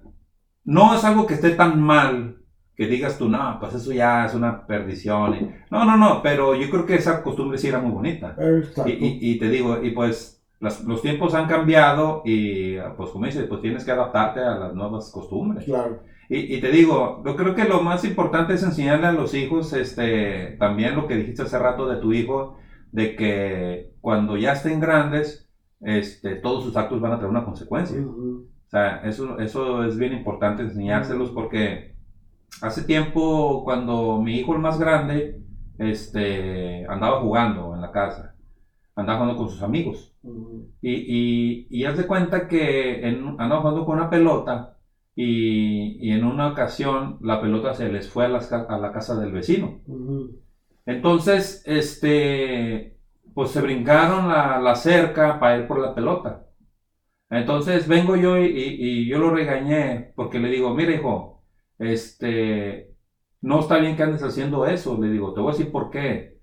no 0.65 0.93
es 0.93 1.04
algo 1.04 1.26
que 1.26 1.36
esté 1.36 1.52
tan 1.52 1.80
mal 1.82 2.36
que 2.76 2.88
digas 2.88 3.17
tú, 3.17 3.30
no, 3.30 3.58
pues 3.60 3.73
eso 3.76 3.91
ya 3.91 4.26
es 4.26 4.34
una 4.34 4.65
perdición. 4.65 5.52
no, 5.71 5.86
no, 5.86 5.95
no, 5.97 6.21
pero 6.23 6.56
yo 6.56 6.69
creo 6.69 6.86
que 6.86 6.95
esa 6.95 7.21
costumbre 7.21 7.58
sí 7.58 7.67
era 7.67 7.80
muy 7.80 7.91
bonita. 7.91 8.36
Y, 8.86 8.91
y, 8.91 9.17
y 9.32 9.38
te 9.38 9.49
digo, 9.49 9.78
y 9.82 9.91
pues 9.91 10.41
las- 10.60 10.82
los 10.84 11.02
tiempos 11.02 11.34
han 11.36 11.47
cambiado 11.47 12.21
y 12.26 12.78
pues 12.97 13.10
como 13.12 13.26
dices, 13.26 13.45
pues 13.47 13.62
tienes 13.62 13.84
que 13.86 13.91
adaptarte 13.91 14.39
a 14.41 14.56
las 14.56 14.73
nuevas 14.73 15.10
costumbres. 15.12 15.65
Claro, 15.65 16.02
Y, 16.29 16.55
y 16.55 16.59
te 16.59 16.69
digo, 16.71 17.21
yo 17.25 17.36
creo 17.36 17.53
que 17.53 17.65
lo 17.65 17.79
más 17.81 18.03
importante 18.03 18.53
es 18.53 18.63
enseñarle 18.63 19.07
a 19.07 19.12
los 19.12 19.33
hijos, 19.33 19.73
este, 19.73 20.55
también 20.59 20.95
lo 20.95 21.05
que 21.07 21.15
dijiste 21.15 21.43
hace 21.43 21.57
rato 21.57 21.86
de 21.88 21.97
tu 21.97 22.12
hijo, 22.13 22.55
de 22.91 23.15
que 23.15 23.89
cuando 24.01 24.36
ya 24.38 24.51
estén 24.53 24.79
grandes, 24.79 25.45
este, 25.81 26.36
todos 26.36 26.63
sus 26.63 26.75
actos 26.75 26.99
van 27.01 27.12
a 27.12 27.15
tener 27.17 27.29
una 27.29 27.43
consecuencia. 27.43 27.97
O 28.67 28.69
sea, 28.69 28.97
eso, 29.03 29.38
eso 29.39 29.83
es 29.83 29.97
bien 29.97 30.13
importante 30.13 30.63
enseñárselos 30.63 31.29
porque 31.31 31.93
hace 32.62 32.81
tiempo 32.83 33.63
cuando 33.63 34.19
mi 34.19 34.38
hijo 34.38 34.53
el 34.53 34.59
más 34.59 34.77
grande 34.77 35.38
este, 35.77 36.86
andaba 36.88 37.19
jugando 37.19 37.73
en 37.75 37.81
la 37.81 37.91
casa, 37.91 38.33
andaba 38.95 39.19
jugando 39.19 39.38
con 39.38 39.49
sus 39.49 39.62
amigos. 39.62 40.13
Y, 40.81 40.93
y, 41.63 41.67
y 41.69 41.86
haz 41.86 41.97
de 41.97 42.05
cuenta 42.07 42.47
que 42.47 43.07
en- 43.07 43.36
andaba 43.39 43.62
jugando 43.62 43.86
con 43.86 43.95
una 43.99 44.09
pelota 44.09 44.75
y, 45.15 45.97
y 46.08 46.12
en 46.12 46.23
una 46.26 46.49
ocasión 46.49 47.17
la 47.21 47.41
pelota 47.41 47.73
se 47.73 47.89
les 47.91 48.10
fue 48.10 48.26
a, 48.26 48.30
la 48.30 48.91
casa 48.93 49.19
del 49.19 49.32
vecino. 49.32 49.82
Entonces, 50.86 51.63
este, 51.65 52.97
pues 53.34 53.52
se 53.52 53.62
brincaron 53.62 54.28
la, 54.28 54.60
la 54.60 54.76
cerca 54.76 55.39
para 55.39 55.58
ir 55.58 55.67
por 55.67 55.80
la 55.80 55.95
pelota. 55.95 56.45
Entonces 57.30 57.88
vengo 57.88 58.15
yo 58.17 58.38
y, 58.39 58.45
y- 58.47 59.04
y 59.06 59.10
yo 59.10 59.19
lo 59.19 59.32
regañé 59.32 60.13
porque 60.15 60.39
le 60.39 60.49
digo, 60.49 60.73
mira 60.76 60.93
hijo, 60.93 61.43
este, 61.80 62.95
no 63.41 63.62
está 63.62 63.78
bien 63.80 63.95
que 63.97 64.04
andes 64.04 64.23
haciendo 64.23 64.65
eso. 64.67 64.99
Le 65.02 65.10
digo, 65.12 65.34
te 65.34 65.41
voy 65.41 65.52
a 65.52 65.58
decir 65.58 65.71
por 65.71 65.89
qué. 65.91 66.39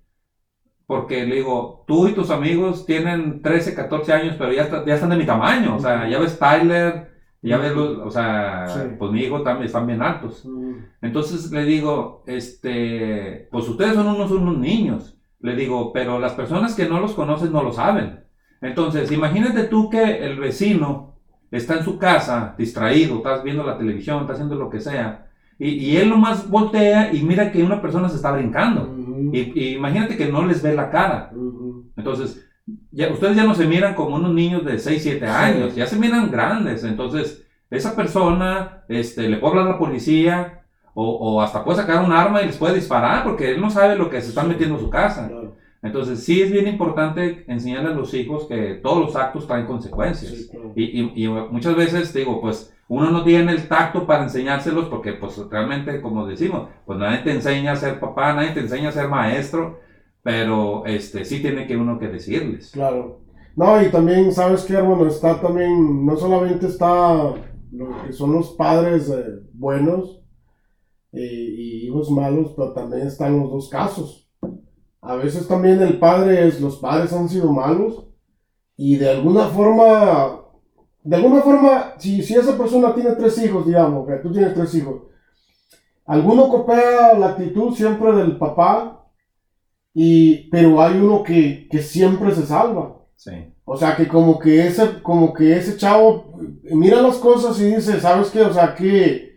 Porque 0.87 1.25
le 1.25 1.35
digo, 1.37 1.85
tú 1.87 2.07
y 2.07 2.13
tus 2.13 2.29
amigos 2.31 2.85
tienen 2.85 3.41
13, 3.41 3.75
14 3.75 4.13
años, 4.13 4.35
pero 4.37 4.53
ya, 4.53 4.63
está- 4.63 4.85
ya 4.85 4.95
están 4.95 5.09
de 5.11 5.17
mi 5.17 5.25
tamaño. 5.25 5.75
O 5.77 5.79
sea, 5.79 6.09
ya 6.09 6.19
ves 6.19 6.37
Tyler, 6.39 7.10
ya 7.41 7.57
ves, 7.57 7.73
o 7.75 8.11
sea, 8.11 8.67
Sí. 8.67 8.79
pues 8.99 9.11
mi 9.11 9.21
hijo 9.21 9.41
también 9.41 9.65
están 9.65 9.87
bien 9.87 10.01
altos. 10.01 10.45
ujú, 10.45 10.77
Entonces 11.01 11.51
le 11.51 11.63
digo, 11.65 12.23
este, 12.27 13.47
pues 13.51 13.67
ustedes 13.67 13.95
son 13.95 14.07
unos, 14.07 14.31
unos 14.31 14.57
niños. 14.57 15.17
Le 15.39 15.55
digo, 15.55 15.91
pero 15.91 16.19
las 16.19 16.33
personas 16.33 16.75
que 16.75 16.87
no 16.87 16.99
los 16.99 17.13
conocen 17.13 17.51
no 17.51 17.63
lo 17.63 17.71
saben. 17.73 18.19
Entonces, 18.61 19.11
imagínate 19.11 19.63
tú 19.63 19.89
que 19.89 20.23
el 20.23 20.39
vecino 20.39 21.15
está 21.49 21.77
en 21.77 21.83
su 21.83 21.97
casa, 21.97 22.53
distraído, 22.57 23.17
estás 23.17 23.43
viendo 23.43 23.63
la 23.63 23.77
televisión, 23.77 24.21
está 24.21 24.33
haciendo 24.33 24.55
lo 24.55 24.69
que 24.69 24.79
sea, 24.79 25.27
y, 25.57 25.69
y 25.69 25.97
él 25.97 26.09
nomás 26.09 26.47
voltea 26.49 27.11
y 27.13 27.23
mira 27.23 27.51
que 27.51 27.63
una 27.63 27.81
persona 27.81 28.07
se 28.07 28.17
está 28.17 28.31
brincando. 28.31 28.83
ujú, 28.83 29.31
Y, 29.33 29.51
y 29.59 29.75
imagínate 29.75 30.15
que 30.15 30.27
no 30.31 30.45
les 30.45 30.61
ve 30.61 30.75
la 30.75 30.91
cara. 30.91 31.31
ujú, 31.33 31.85
Entonces, 31.97 32.47
ya, 32.91 33.09
ustedes 33.11 33.35
ya 33.35 33.43
no 33.43 33.55
se 33.55 33.65
miran 33.67 33.93
como 33.95 34.15
unos 34.15 34.33
niños 34.33 34.63
de 34.65 34.77
6, 34.79 35.01
7 35.03 35.25
Sí. 35.25 35.31
años, 35.31 35.75
ya 35.75 35.85
se 35.87 35.97
miran 35.97 36.31
grandes. 36.31 36.83
Entonces, 36.83 37.45
esa 37.69 37.95
persona 37.95 38.83
este, 38.89 39.29
le 39.29 39.37
puede 39.37 39.51
hablar 39.53 39.67
a 39.67 39.71
la 39.73 39.79
policía 39.79 40.63
o, 40.93 41.05
o 41.09 41.41
hasta 41.41 41.63
puede 41.63 41.77
sacar 41.77 42.03
un 42.03 42.11
arma 42.11 42.41
y 42.41 42.47
les 42.47 42.57
puede 42.57 42.75
disparar 42.75 43.23
porque 43.23 43.51
él 43.51 43.61
no 43.61 43.69
sabe 43.69 43.95
lo 43.95 44.09
que 44.09 44.21
se 44.21 44.29
están 44.29 44.47
metiendo 44.49 44.75
en 44.75 44.81
su 44.81 44.89
casa. 44.89 45.27
claro, 45.29 45.55
Entonces, 45.81 46.23
sí 46.23 46.41
es 46.41 46.51
bien 46.51 46.67
importante 46.67 47.45
enseñarle 47.47 47.89
a 47.91 47.95
los 47.95 48.13
hijos 48.13 48.45
que 48.47 48.79
todos 48.83 48.99
los 48.99 49.15
actos 49.15 49.47
traen 49.47 49.65
consecuencias. 49.65 50.31
Sí, 50.33 50.47
claro. 50.49 50.73
y, 50.75 50.83
y- 51.01 51.25
y 51.25 51.27
muchas 51.29 51.75
veces, 51.75 52.13
digo, 52.13 52.41
pues 52.41 52.73
uno 52.89 53.09
no 53.09 53.23
tiene 53.23 53.53
el 53.53 53.69
tacto 53.69 54.05
para 54.05 54.23
enseñárselos 54.23 54.89
porque, 54.89 55.13
pues 55.13 55.37
realmente, 55.49 56.01
como 56.01 56.27
decimos, 56.27 56.67
pues 56.85 56.99
nadie 56.99 57.19
te 57.19 57.31
enseña 57.31 57.71
a 57.71 57.75
ser 57.77 58.01
papá, 58.01 58.33
nadie 58.33 58.49
te 58.51 58.59
enseña 58.59 58.89
a 58.89 58.91
ser 58.91 59.07
maestro, 59.07 59.79
pero 60.23 60.85
este, 60.85 61.25
sí 61.25 61.41
tiene 61.41 61.67
que 61.67 61.77
uno 61.77 61.99
que 61.99 62.07
decirles. 62.07 62.71
Claro. 62.71 63.21
No, 63.55 63.81
y 63.81 63.89
también, 63.89 64.31
¿sabes 64.31 64.63
qué, 64.63 64.73
hermano? 64.73 65.07
Está 65.07 65.41
también, 65.41 66.05
no 66.05 66.15
solamente 66.15 66.67
está 66.67 67.33
lo 67.71 68.03
que 68.05 68.13
son 68.13 68.33
los 68.33 68.51
padres 68.51 69.09
eh, 69.09 69.41
buenos 69.53 70.21
eh, 71.11 71.19
y 71.21 71.87
hijos 71.87 72.09
malos, 72.11 72.53
pero 72.55 72.73
también 72.73 73.07
están 73.07 73.39
los 73.39 73.49
dos 73.49 73.69
casos. 73.69 74.29
A 75.01 75.15
veces 75.15 75.47
también 75.47 75.81
el 75.81 75.97
padre 75.97 76.47
es, 76.47 76.61
los 76.61 76.77
padres 76.77 77.11
han 77.13 77.27
sido 77.27 77.51
malos 77.51 78.07
y 78.77 78.97
de 78.97 79.09
alguna 79.09 79.45
forma, 79.45 80.41
de 81.03 81.15
alguna 81.15 81.41
forma, 81.41 81.93
si, 81.97 82.21
si 82.21 82.35
esa 82.35 82.57
persona 82.57 82.93
tiene 82.93 83.11
tres 83.11 83.37
hijos, 83.43 83.65
digamos, 83.65 84.07
que 84.07 84.15
tú 84.17 84.31
tienes 84.31 84.53
tres 84.53 84.73
hijos, 84.75 85.03
alguno 86.05 86.49
copia 86.49 87.17
la 87.17 87.29
actitud 87.29 87.73
siempre 87.73 88.13
del 88.13 88.37
papá, 88.37 89.00
y, 89.93 90.49
pero 90.49 90.81
hay 90.81 90.97
uno 90.99 91.23
que, 91.23 91.67
que 91.69 91.79
siempre 91.81 92.33
se 92.33 92.45
salva. 92.45 92.97
Sí, 93.15 93.31
O 93.65 93.77
sea, 93.77 93.95
que 93.95 94.07
como 94.07 94.39
que 94.39 94.65
ese, 94.67 95.01
como 95.03 95.33
que 95.33 95.55
ese 95.57 95.77
chavo 95.77 96.33
mira 96.71 97.01
las 97.01 97.17
cosas 97.17 97.59
y 97.61 97.65
dice, 97.75 97.99
¿sabes 97.99 98.29
qué? 98.31 98.41
O 98.41 98.53
sea, 98.53 98.73
que 98.75 99.31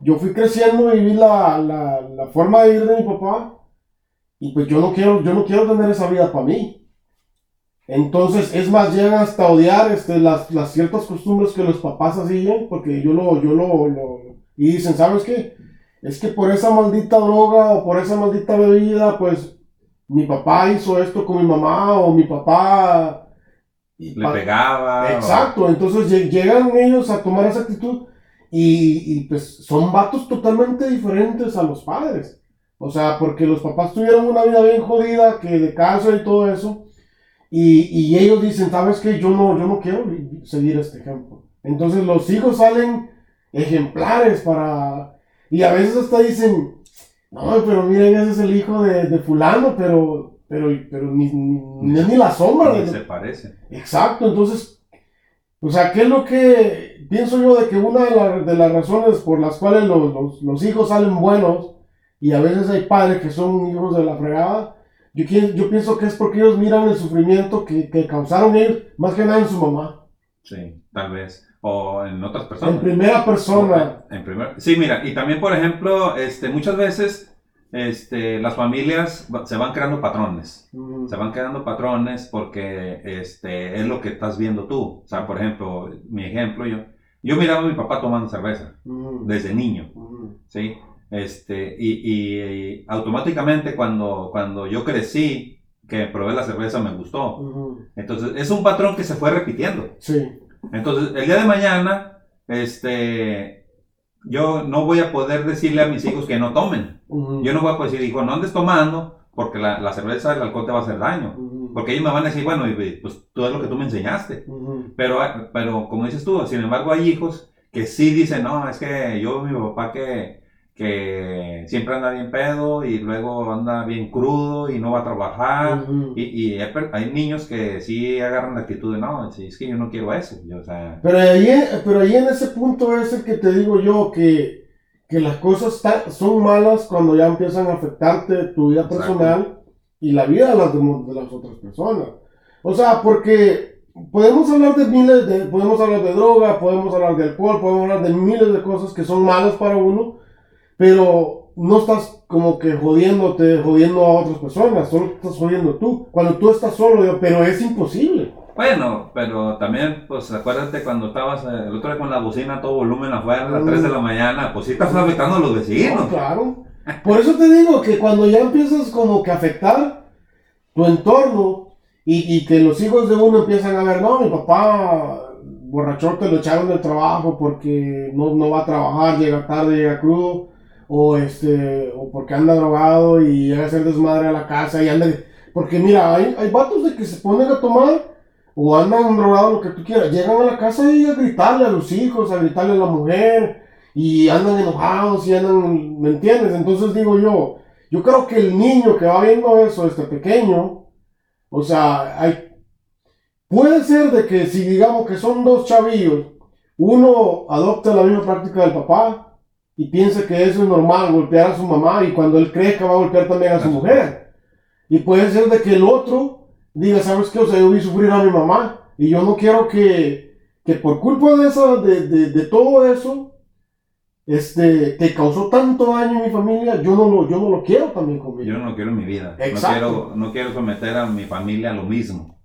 yo 0.00 0.16
fui 0.18 0.32
creciendo 0.34 0.94
y 0.94 1.04
vi 1.04 1.14
la, 1.14 1.58
la, 1.58 2.00
la 2.02 2.26
forma 2.28 2.64
de 2.64 2.76
ir 2.76 2.86
de 2.86 2.96
mi 2.98 3.02
papá 3.04 3.56
y 4.40 4.52
pues 4.52 4.68
yo 4.68 4.80
no 4.80 4.92
quiero, 4.94 5.22
yo 5.22 5.34
no 5.34 5.44
quiero 5.44 5.66
tener 5.70 5.90
esa 5.90 6.10
vida 6.10 6.32
para 6.32 6.44
mí. 6.46 6.86
Entonces, 7.86 8.54
es 8.54 8.70
más, 8.70 8.94
llegan 8.94 9.14
hasta 9.14 9.48
odiar 9.48 9.90
este, 9.90 10.18
las, 10.18 10.50
las 10.50 10.72
ciertas 10.72 11.04
costumbres 11.06 11.52
que 11.52 11.64
los 11.64 11.78
papás 11.78 12.16
hacían, 12.18 12.66
porque 12.68 13.02
yo 13.02 13.12
lo, 13.12 13.42
yo 13.42 13.52
lo, 13.52 13.88
lo- 13.88 14.20
y 14.56 14.72
dicen, 14.72 14.94
¿sabes 14.94 15.24
qué? 15.24 15.54
Es 16.02 16.20
que 16.20 16.28
por 16.28 16.50
esa 16.52 16.70
maldita 16.70 17.18
droga 17.18 17.72
o 17.72 17.84
por 17.84 17.98
esa 17.98 18.16
maldita 18.16 18.56
bebida, 18.56 19.18
pues 19.18 19.56
mi 20.14 20.26
papá 20.26 20.72
hizo 20.72 21.02
esto 21.02 21.24
con 21.26 21.38
mi 21.38 21.44
mamá 21.44 21.94
o 22.00 22.12
mi 22.14 22.24
papá... 22.24 23.28
y 23.98 24.14
le 24.14 24.22
pa- 24.26 24.32
pegaba. 24.32 25.04
o- 25.04 25.16
Exacto, 25.16 25.68
entonces 25.68 26.10
lle- 26.10 26.30
llegan 26.30 26.76
ellos 26.76 27.10
a 27.10 27.22
tomar 27.22 27.46
esa 27.46 27.60
actitud 27.60 28.06
y, 28.50 29.18
y, 29.18 29.20
pues 29.28 29.64
son 29.66 29.92
vatos 29.92 30.28
totalmente 30.28 30.88
diferentes 30.90 31.56
a 31.56 31.62
los 31.62 31.84
padres. 31.84 32.40
O 32.78 32.90
sea, 32.90 33.18
porque 33.18 33.46
los 33.46 33.60
papás 33.60 33.92
tuvieron 33.94 34.26
una 34.26 34.44
vida 34.44 34.62
bien 34.62 34.82
jodida, 34.82 35.38
que 35.40 35.48
de 35.58 35.74
casa 35.74 36.10
y 36.16 36.24
todo 36.24 36.50
eso, 36.52 36.86
y, 37.50 37.82
y 38.00 38.18
ellos 38.18 38.42
dicen, 38.42 38.70
¿sabes 38.70 39.00
qué? 39.00 39.18
Yo 39.20 39.30
no, 39.30 39.58
yo 39.58 39.66
no 39.66 39.80
quiero 39.80 40.04
seguir 40.44 40.78
este 40.78 40.98
ejemplo. 41.00 41.44
Entonces 41.64 42.04
los 42.04 42.28
hijos 42.30 42.58
salen 42.58 43.10
ejemplares 43.52 44.42
para... 44.42 45.16
Y 45.50 45.62
a 45.62 45.72
veces 45.72 45.96
hasta 45.96 46.20
dicen, 46.20 46.76
no, 47.30 47.64
pero 47.64 47.82
miren, 47.84 48.14
ese 48.16 48.30
es 48.32 48.38
el 48.40 48.54
hijo 48.56 48.82
de, 48.82 49.04
de 49.04 49.18
fulano, 49.20 49.74
pero, 49.76 50.38
pero, 50.48 50.68
pero 50.90 51.06
ni, 51.12 51.26
ni, 51.32 51.60
ni- 51.92 52.04
ni 52.04 52.16
la 52.16 52.30
sombra 52.30 52.72
Ni 52.72 52.80
de, 52.80 52.86
se 52.88 53.00
parece. 53.00 53.54
Exacto, 53.70 54.28
entonces, 54.28 54.82
o 55.60 55.70
sea, 55.70 55.92
¿qué 55.92 56.02
es 56.02 56.08
lo 56.08 56.24
que 56.24 57.06
pienso 57.08 57.40
yo 57.40 57.60
de 57.60 57.68
que 57.68 57.76
una 57.76 58.04
de, 58.04 58.16
la- 58.16 58.40
de 58.40 58.54
las 58.56 58.72
razones 58.72 59.18
por 59.18 59.38
las 59.38 59.56
cuales 59.58 59.84
los, 59.84 60.12
los- 60.12 60.42
los 60.42 60.64
hijos 60.64 60.88
salen 60.88 61.20
buenos 61.20 61.74
y 62.18 62.32
a 62.32 62.40
veces 62.40 62.68
hay 62.68 62.82
padres 62.82 63.22
que 63.22 63.30
son 63.30 63.70
hijos 63.70 63.96
de 63.96 64.04
la 64.04 64.16
fregada? 64.16 64.76
Yo, 65.14 65.24
yo 65.24 65.68
pienso 65.70 65.98
que 65.98 66.06
es 66.06 66.14
porque 66.14 66.38
ellos 66.38 66.58
miran 66.58 66.88
el 66.88 66.96
sufrimiento 66.96 67.64
que, 67.64 67.90
que 67.90 68.06
causaron 68.06 68.54
ellos, 68.56 68.78
más 68.96 69.14
que 69.14 69.24
nada 69.24 69.40
en 69.40 69.48
su 69.48 69.58
mamá, 69.58 70.06
Sí, 70.42 70.82
tal 70.92 71.12
vez. 71.12 71.46
O 71.62 72.04
en 72.06 72.22
otras 72.24 72.44
personas. 72.46 72.76
en 72.76 72.80
primera 72.80 73.24
persona. 73.24 74.04
En 74.10 74.24
primer- 74.24 74.54
sí, 74.58 74.76
mira, 74.78 75.06
y 75.06 75.12
también, 75.14 75.40
por 75.40 75.52
ejemplo, 75.52 76.16
este, 76.16 76.48
muchas 76.48 76.76
veces 76.76 77.26
este, 77.72 78.40
las 78.40 78.54
familias 78.56 79.28
se 79.44 79.56
van 79.56 79.72
creando 79.72 80.00
patrones. 80.00 80.68
Mm, 80.72 81.06
Se 81.06 81.16
van 81.16 81.32
creando 81.32 81.64
patrones 81.64 82.28
porque 82.32 83.00
este, 83.04 83.74
es 83.76 83.86
lo 83.86 84.00
que 84.00 84.08
estás 84.08 84.38
viendo 84.38 84.64
tú. 84.66 85.02
O 85.04 85.06
sea, 85.06 85.26
por 85.26 85.36
ejemplo, 85.38 85.90
mi 86.08 86.24
ejemplo, 86.24 86.66
yo, 86.66 86.78
yo 87.22 87.36
miraba 87.36 87.60
a 87.60 87.68
mi 87.68 87.74
papá 87.74 88.00
tomando 88.00 88.28
cerveza 88.28 88.74
mm, 88.84 89.26
desde 89.26 89.54
niño, 89.54 89.90
mm, 89.94 90.26
¿sí? 90.48 90.74
Este, 91.10 91.76
y, 91.78 91.90
y- 92.10 92.40
y 92.42 92.84
automáticamente 92.88 93.74
cuando, 93.76 94.30
cuando 94.32 94.66
yo 94.66 94.84
crecí, 94.84 95.58
que 95.88 96.06
probé 96.06 96.34
la 96.34 96.44
cerveza 96.44 96.78
me 96.80 96.94
gustó. 96.96 97.78
Entonces, 97.96 98.32
es 98.36 98.50
un 98.52 98.62
patrón 98.62 98.94
que 98.94 99.02
se 99.02 99.14
fue 99.16 99.30
repitiendo. 99.32 99.96
Sí, 99.98 100.24
Entonces, 100.72 101.14
el 101.16 101.26
día 101.26 101.36
de 101.36 101.44
mañana, 101.46 102.18
este, 102.48 103.66
yo 104.24 104.62
no 104.64 104.84
voy 104.84 105.00
a 105.00 105.12
poder 105.12 105.44
decirle 105.44 105.82
a 105.82 105.86
mis 105.88 106.04
hijos 106.04 106.26
que 106.26 106.38
no 106.38 106.52
tomen. 106.52 107.00
Yo 107.42 107.52
no 107.52 107.60
voy 107.62 107.72
a 107.72 107.76
poder 107.76 107.92
decir, 107.92 108.06
hijo, 108.08 108.22
no 108.22 108.32
andes 108.34 108.52
tomando, 108.52 109.20
porque 109.34 109.58
la, 109.58 109.80
la 109.80 109.92
cerveza, 109.92 110.34
el 110.34 110.42
alcohol 110.42 110.66
te 110.66 110.72
va 110.72 110.78
a 110.80 110.82
hacer 110.82 110.98
daño. 110.98 111.34
Porque 111.72 111.92
ellos 111.92 112.04
me 112.04 112.10
van 112.12 112.24
a 112.24 112.26
decir, 112.28 112.44
bueno, 112.44 112.64
pues 113.02 113.28
tú 113.32 113.44
es 113.44 113.52
lo 113.52 113.60
que 113.60 113.68
tú 113.68 113.76
me 113.76 113.84
enseñaste. 113.84 114.44
mm, 114.46 114.92
Pero, 114.96 115.18
pero 115.52 115.88
como 115.88 116.04
dices 116.06 116.24
tú, 116.24 116.44
sin 116.46 116.60
embargo, 116.62 116.92
hay 116.92 117.08
hijos 117.08 117.52
que 117.72 117.86
sí 117.86 118.12
dicen, 118.12 118.42
no, 118.42 118.68
es 118.68 118.78
que 118.78 119.20
yo, 119.22 119.42
mi 119.42 119.58
papá, 119.58 119.92
que, 119.92 120.39
que 120.80 121.66
siempre 121.68 121.94
anda 121.94 122.10
bien 122.10 122.30
pedo 122.30 122.82
y 122.86 123.00
luego 123.00 123.52
anda 123.52 123.84
bien 123.84 124.10
crudo 124.10 124.70
y 124.70 124.78
no 124.78 124.92
va 124.92 125.00
a 125.00 125.04
trabajar. 125.04 125.86
mm. 125.86 126.14
Y, 126.16 126.22
y 126.22 126.58
hay, 126.58 127.12
niños 127.12 127.44
que 127.44 127.82
sí 127.82 128.18
agarran 128.18 128.54
la 128.54 128.62
actitud 128.62 128.94
de, 128.94 128.98
no, 128.98 129.28
es 129.28 129.58
que 129.58 129.68
yo 129.68 129.76
no 129.76 129.90
quiero 129.90 130.14
eso. 130.14 130.36
Yo, 130.46 130.56
o 130.56 130.62
sea, 130.62 130.98
Pero 131.02 131.18
ahí, 131.18 131.48
pero 131.84 132.00
ahí 132.00 132.16
en 132.16 132.28
ese 132.28 132.46
punto 132.46 132.96
es 132.96 133.12
el 133.12 133.24
que 133.24 133.34
te 133.34 133.52
digo 133.52 133.78
yo 133.78 134.10
que, 134.10 134.70
que 135.06 135.20
las 135.20 135.36
cosas 135.36 135.82
son 136.08 136.42
malas 136.42 136.86
cuando 136.86 137.14
ya 137.14 137.26
empiezan 137.26 137.66
a 137.66 137.74
afectarte 137.74 138.44
tu 138.54 138.70
vida 138.70 138.84
Exacto. 138.84 138.96
personal 138.96 139.60
y 140.00 140.12
la 140.12 140.24
vida 140.24 140.48
de 140.48 140.56
las, 140.56 140.72
de 140.72 141.14
las 141.14 141.30
otras 141.30 141.56
personas. 141.56 142.08
O 142.62 142.74
sea, 142.74 143.02
porque 143.02 143.82
podemos 144.10 144.50
hablar 144.50 144.76
de 144.76 144.86
miles 144.86 145.26
de, 145.26 145.40
podemos 145.40 145.78
hablar 145.78 146.02
de 146.02 146.14
droga, 146.14 146.58
podemos 146.58 146.94
hablar 146.94 147.18
de 147.18 147.24
alcohol, 147.24 147.60
podemos 147.60 147.82
hablar 147.82 148.02
de 148.02 148.14
miles 148.14 148.50
de 148.50 148.62
cosas 148.62 148.94
que 148.94 149.04
son 149.04 149.24
malas 149.24 149.56
para 149.56 149.76
uno, 149.76 150.19
pero 150.80 151.52
no 151.56 151.78
estás 151.80 152.24
como 152.26 152.58
que 152.58 152.72
jodiéndote, 152.72 153.58
jodiendo 153.62 154.00
a 154.02 154.20
otras 154.20 154.38
personas, 154.38 154.88
solo 154.88 155.06
estás 155.16 155.36
jodiendo 155.36 155.74
tú. 155.74 156.08
Cuando 156.10 156.36
tú 156.36 156.48
estás 156.50 156.74
solo, 156.74 157.04
yo, 157.04 157.20
pero 157.20 157.44
es 157.44 157.60
imposible. 157.60 158.32
bueno, 158.56 159.10
pero 159.12 159.58
también, 159.58 160.06
pues 160.08 160.32
acuérdate 160.32 160.82
cuando 160.82 161.08
estabas 161.08 161.44
eh, 161.44 161.66
el 161.68 161.76
otro 161.76 161.90
día 161.90 161.98
con 161.98 162.08
la 162.08 162.20
bocina 162.20 162.54
a 162.56 162.60
todo 162.62 162.76
volumen 162.76 163.12
afuera 163.12 163.46
a 163.46 163.50
las 163.50 163.62
Mm. 163.62 163.66
3 163.66 163.82
de 163.82 163.88
la 163.90 163.98
mañana, 164.00 164.52
pues 164.54 164.64
sí 164.66 164.72
estás 164.72 164.94
afectando 164.94 165.36
a 165.36 165.40
los 165.40 165.54
vecinos. 165.54 166.00
No, 166.00 166.08
claro. 166.08 166.56
Por 167.04 167.18
eso 167.20 167.34
te 167.34 167.52
digo 167.52 167.82
que 167.82 167.98
cuando 167.98 168.24
ya 168.26 168.38
empiezas 168.38 168.88
como 168.88 169.22
que 169.22 169.30
a 169.30 169.34
afectar 169.34 170.04
tu 170.74 170.84
entorno 170.86 171.68
y, 172.06 172.36
y 172.38 172.46
que 172.46 172.60
los 172.60 172.80
hijos 172.82 173.06
de 173.10 173.16
uno 173.16 173.40
empiezan 173.40 173.76
a 173.76 173.84
ver, 173.84 174.00
no, 174.00 174.18
mi 174.20 174.30
papá 174.30 175.26
borrachote 175.44 176.28
lo 176.30 176.38
echaron 176.38 176.68
del 176.68 176.80
trabajo 176.80 177.36
porque 177.38 178.10
no, 178.14 178.34
no 178.34 178.48
va 178.48 178.60
a 178.62 178.64
trabajar, 178.64 179.18
llega 179.18 179.46
tarde, 179.46 179.76
llega 179.76 180.00
crudo, 180.00 180.48
o 180.92 181.16
este, 181.16 181.92
o 181.96 182.10
porque 182.10 182.34
anda 182.34 182.56
drogado 182.56 183.22
y 183.22 183.46
llega 183.46 183.62
a 183.62 183.66
hacer 183.66 183.84
desmadre 183.84 184.26
a 184.26 184.32
la 184.32 184.48
casa 184.48 184.82
y 184.82 184.88
anda, 184.88 185.06
porque 185.52 185.78
mira, 185.78 186.16
hay, 186.16 186.34
hay 186.36 186.50
vatos 186.50 186.82
de 186.82 186.96
que 186.96 187.04
se 187.04 187.20
ponen 187.20 187.46
a 187.46 187.60
tomar 187.60 188.16
o 188.56 188.76
andan 188.76 189.16
drogados, 189.16 189.52
lo 189.52 189.60
que 189.60 189.68
tú 189.68 189.84
quieras, 189.84 190.10
llegan 190.10 190.42
a 190.42 190.44
la 190.46 190.58
casa 190.58 190.90
y 190.90 191.06
a 191.06 191.14
gritarle 191.14 191.66
a 191.66 191.70
los 191.70 191.92
hijos, 191.92 192.32
a 192.32 192.38
gritarle 192.38 192.72
a 192.72 192.76
la 192.76 192.86
mujer, 192.86 193.62
y 193.94 194.28
andan 194.28 194.58
enojados 194.58 195.28
y 195.28 195.34
andan, 195.36 196.00
¿me 196.00 196.10
entiendes? 196.10 196.52
Entonces 196.56 196.92
digo 196.92 197.20
yo, 197.20 197.58
yo 197.88 198.02
creo 198.02 198.26
que 198.26 198.38
el 198.38 198.58
niño 198.58 198.96
que 198.96 199.06
va 199.06 199.22
viendo 199.22 199.58
eso, 199.58 199.86
este 199.86 200.02
pequeño, 200.02 200.86
o 201.50 201.62
sea, 201.62 202.20
hay, 202.20 202.52
puede 203.46 203.84
ser 203.84 204.10
de 204.10 204.26
que 204.26 204.44
si 204.46 204.62
digamos 204.62 205.06
que 205.06 205.16
son 205.16 205.44
dos 205.44 205.66
chavillos, 205.66 206.26
uno 206.78 207.46
adopta 207.48 207.94
la 207.94 208.02
misma 208.02 208.24
práctica 208.24 208.62
del 208.62 208.72
papá 208.72 209.29
y 209.80 209.86
piensa 209.86 210.26
que 210.26 210.42
eso 210.42 210.62
es 210.62 210.68
normal, 210.68 211.10
golpear 211.10 211.52
a 211.52 211.56
su 211.56 211.62
mamá 211.66 212.04
y 212.04 212.12
cuando 212.12 212.36
él 212.36 212.52
crezca 212.52 212.84
va 212.84 212.90
a 212.90 212.96
golpear 212.96 213.26
también 213.26 213.52
a 213.54 213.60
su 213.60 213.70
mujer. 213.70 214.30
Y 214.90 214.98
puede 214.98 215.30
ser 215.30 215.48
de 215.48 215.62
que 215.62 215.74
el 215.74 215.84
otro 215.84 216.48
diga, 216.74 216.98
¿sabes 216.98 217.30
qué? 217.30 217.38
O 217.38 217.46
sea, 217.46 217.58
yo 217.58 217.70
vi 217.70 217.80
sufrir 217.80 218.10
a 218.10 218.22
mi 218.22 218.30
mamá 218.30 218.82
y 218.98 219.08
yo 219.08 219.22
no 219.22 219.36
quiero 219.36 219.68
que, 219.68 220.36
que 220.66 220.74
por 220.74 221.00
culpa 221.00 221.34
de, 221.34 221.48
esa, 221.48 221.76
de, 221.76 222.08
de, 222.08 222.28
de 222.28 222.44
todo 222.44 222.92
eso, 222.92 223.36
este, 224.26 224.98
que 224.98 225.14
causó 225.14 225.48
tanto 225.48 225.94
daño 225.94 226.18
en 226.18 226.24
mi 226.26 226.30
familia, 226.30 226.82
yo 226.82 226.94
no 226.94 227.08
lo, 227.08 227.30
yo 227.30 227.38
no 227.38 227.48
lo 227.48 227.64
quiero 227.64 227.86
también 227.86 228.18
conmigo. 228.18 228.52
Yo 228.52 228.58
no 228.58 228.66
lo 228.66 228.74
quiero 228.74 228.90
en 228.90 228.98
mi 228.98 229.06
vida. 229.06 229.34
No 229.38 229.44
Exacto. 229.46 229.70
quiero, 229.72 230.12
no 230.14 230.32
quiero 230.32 230.52
someter 230.52 230.94
a 230.98 231.06
mi 231.06 231.24
familia 231.24 231.70
a 231.70 231.74
lo 231.74 231.84
mismo. 231.84 232.38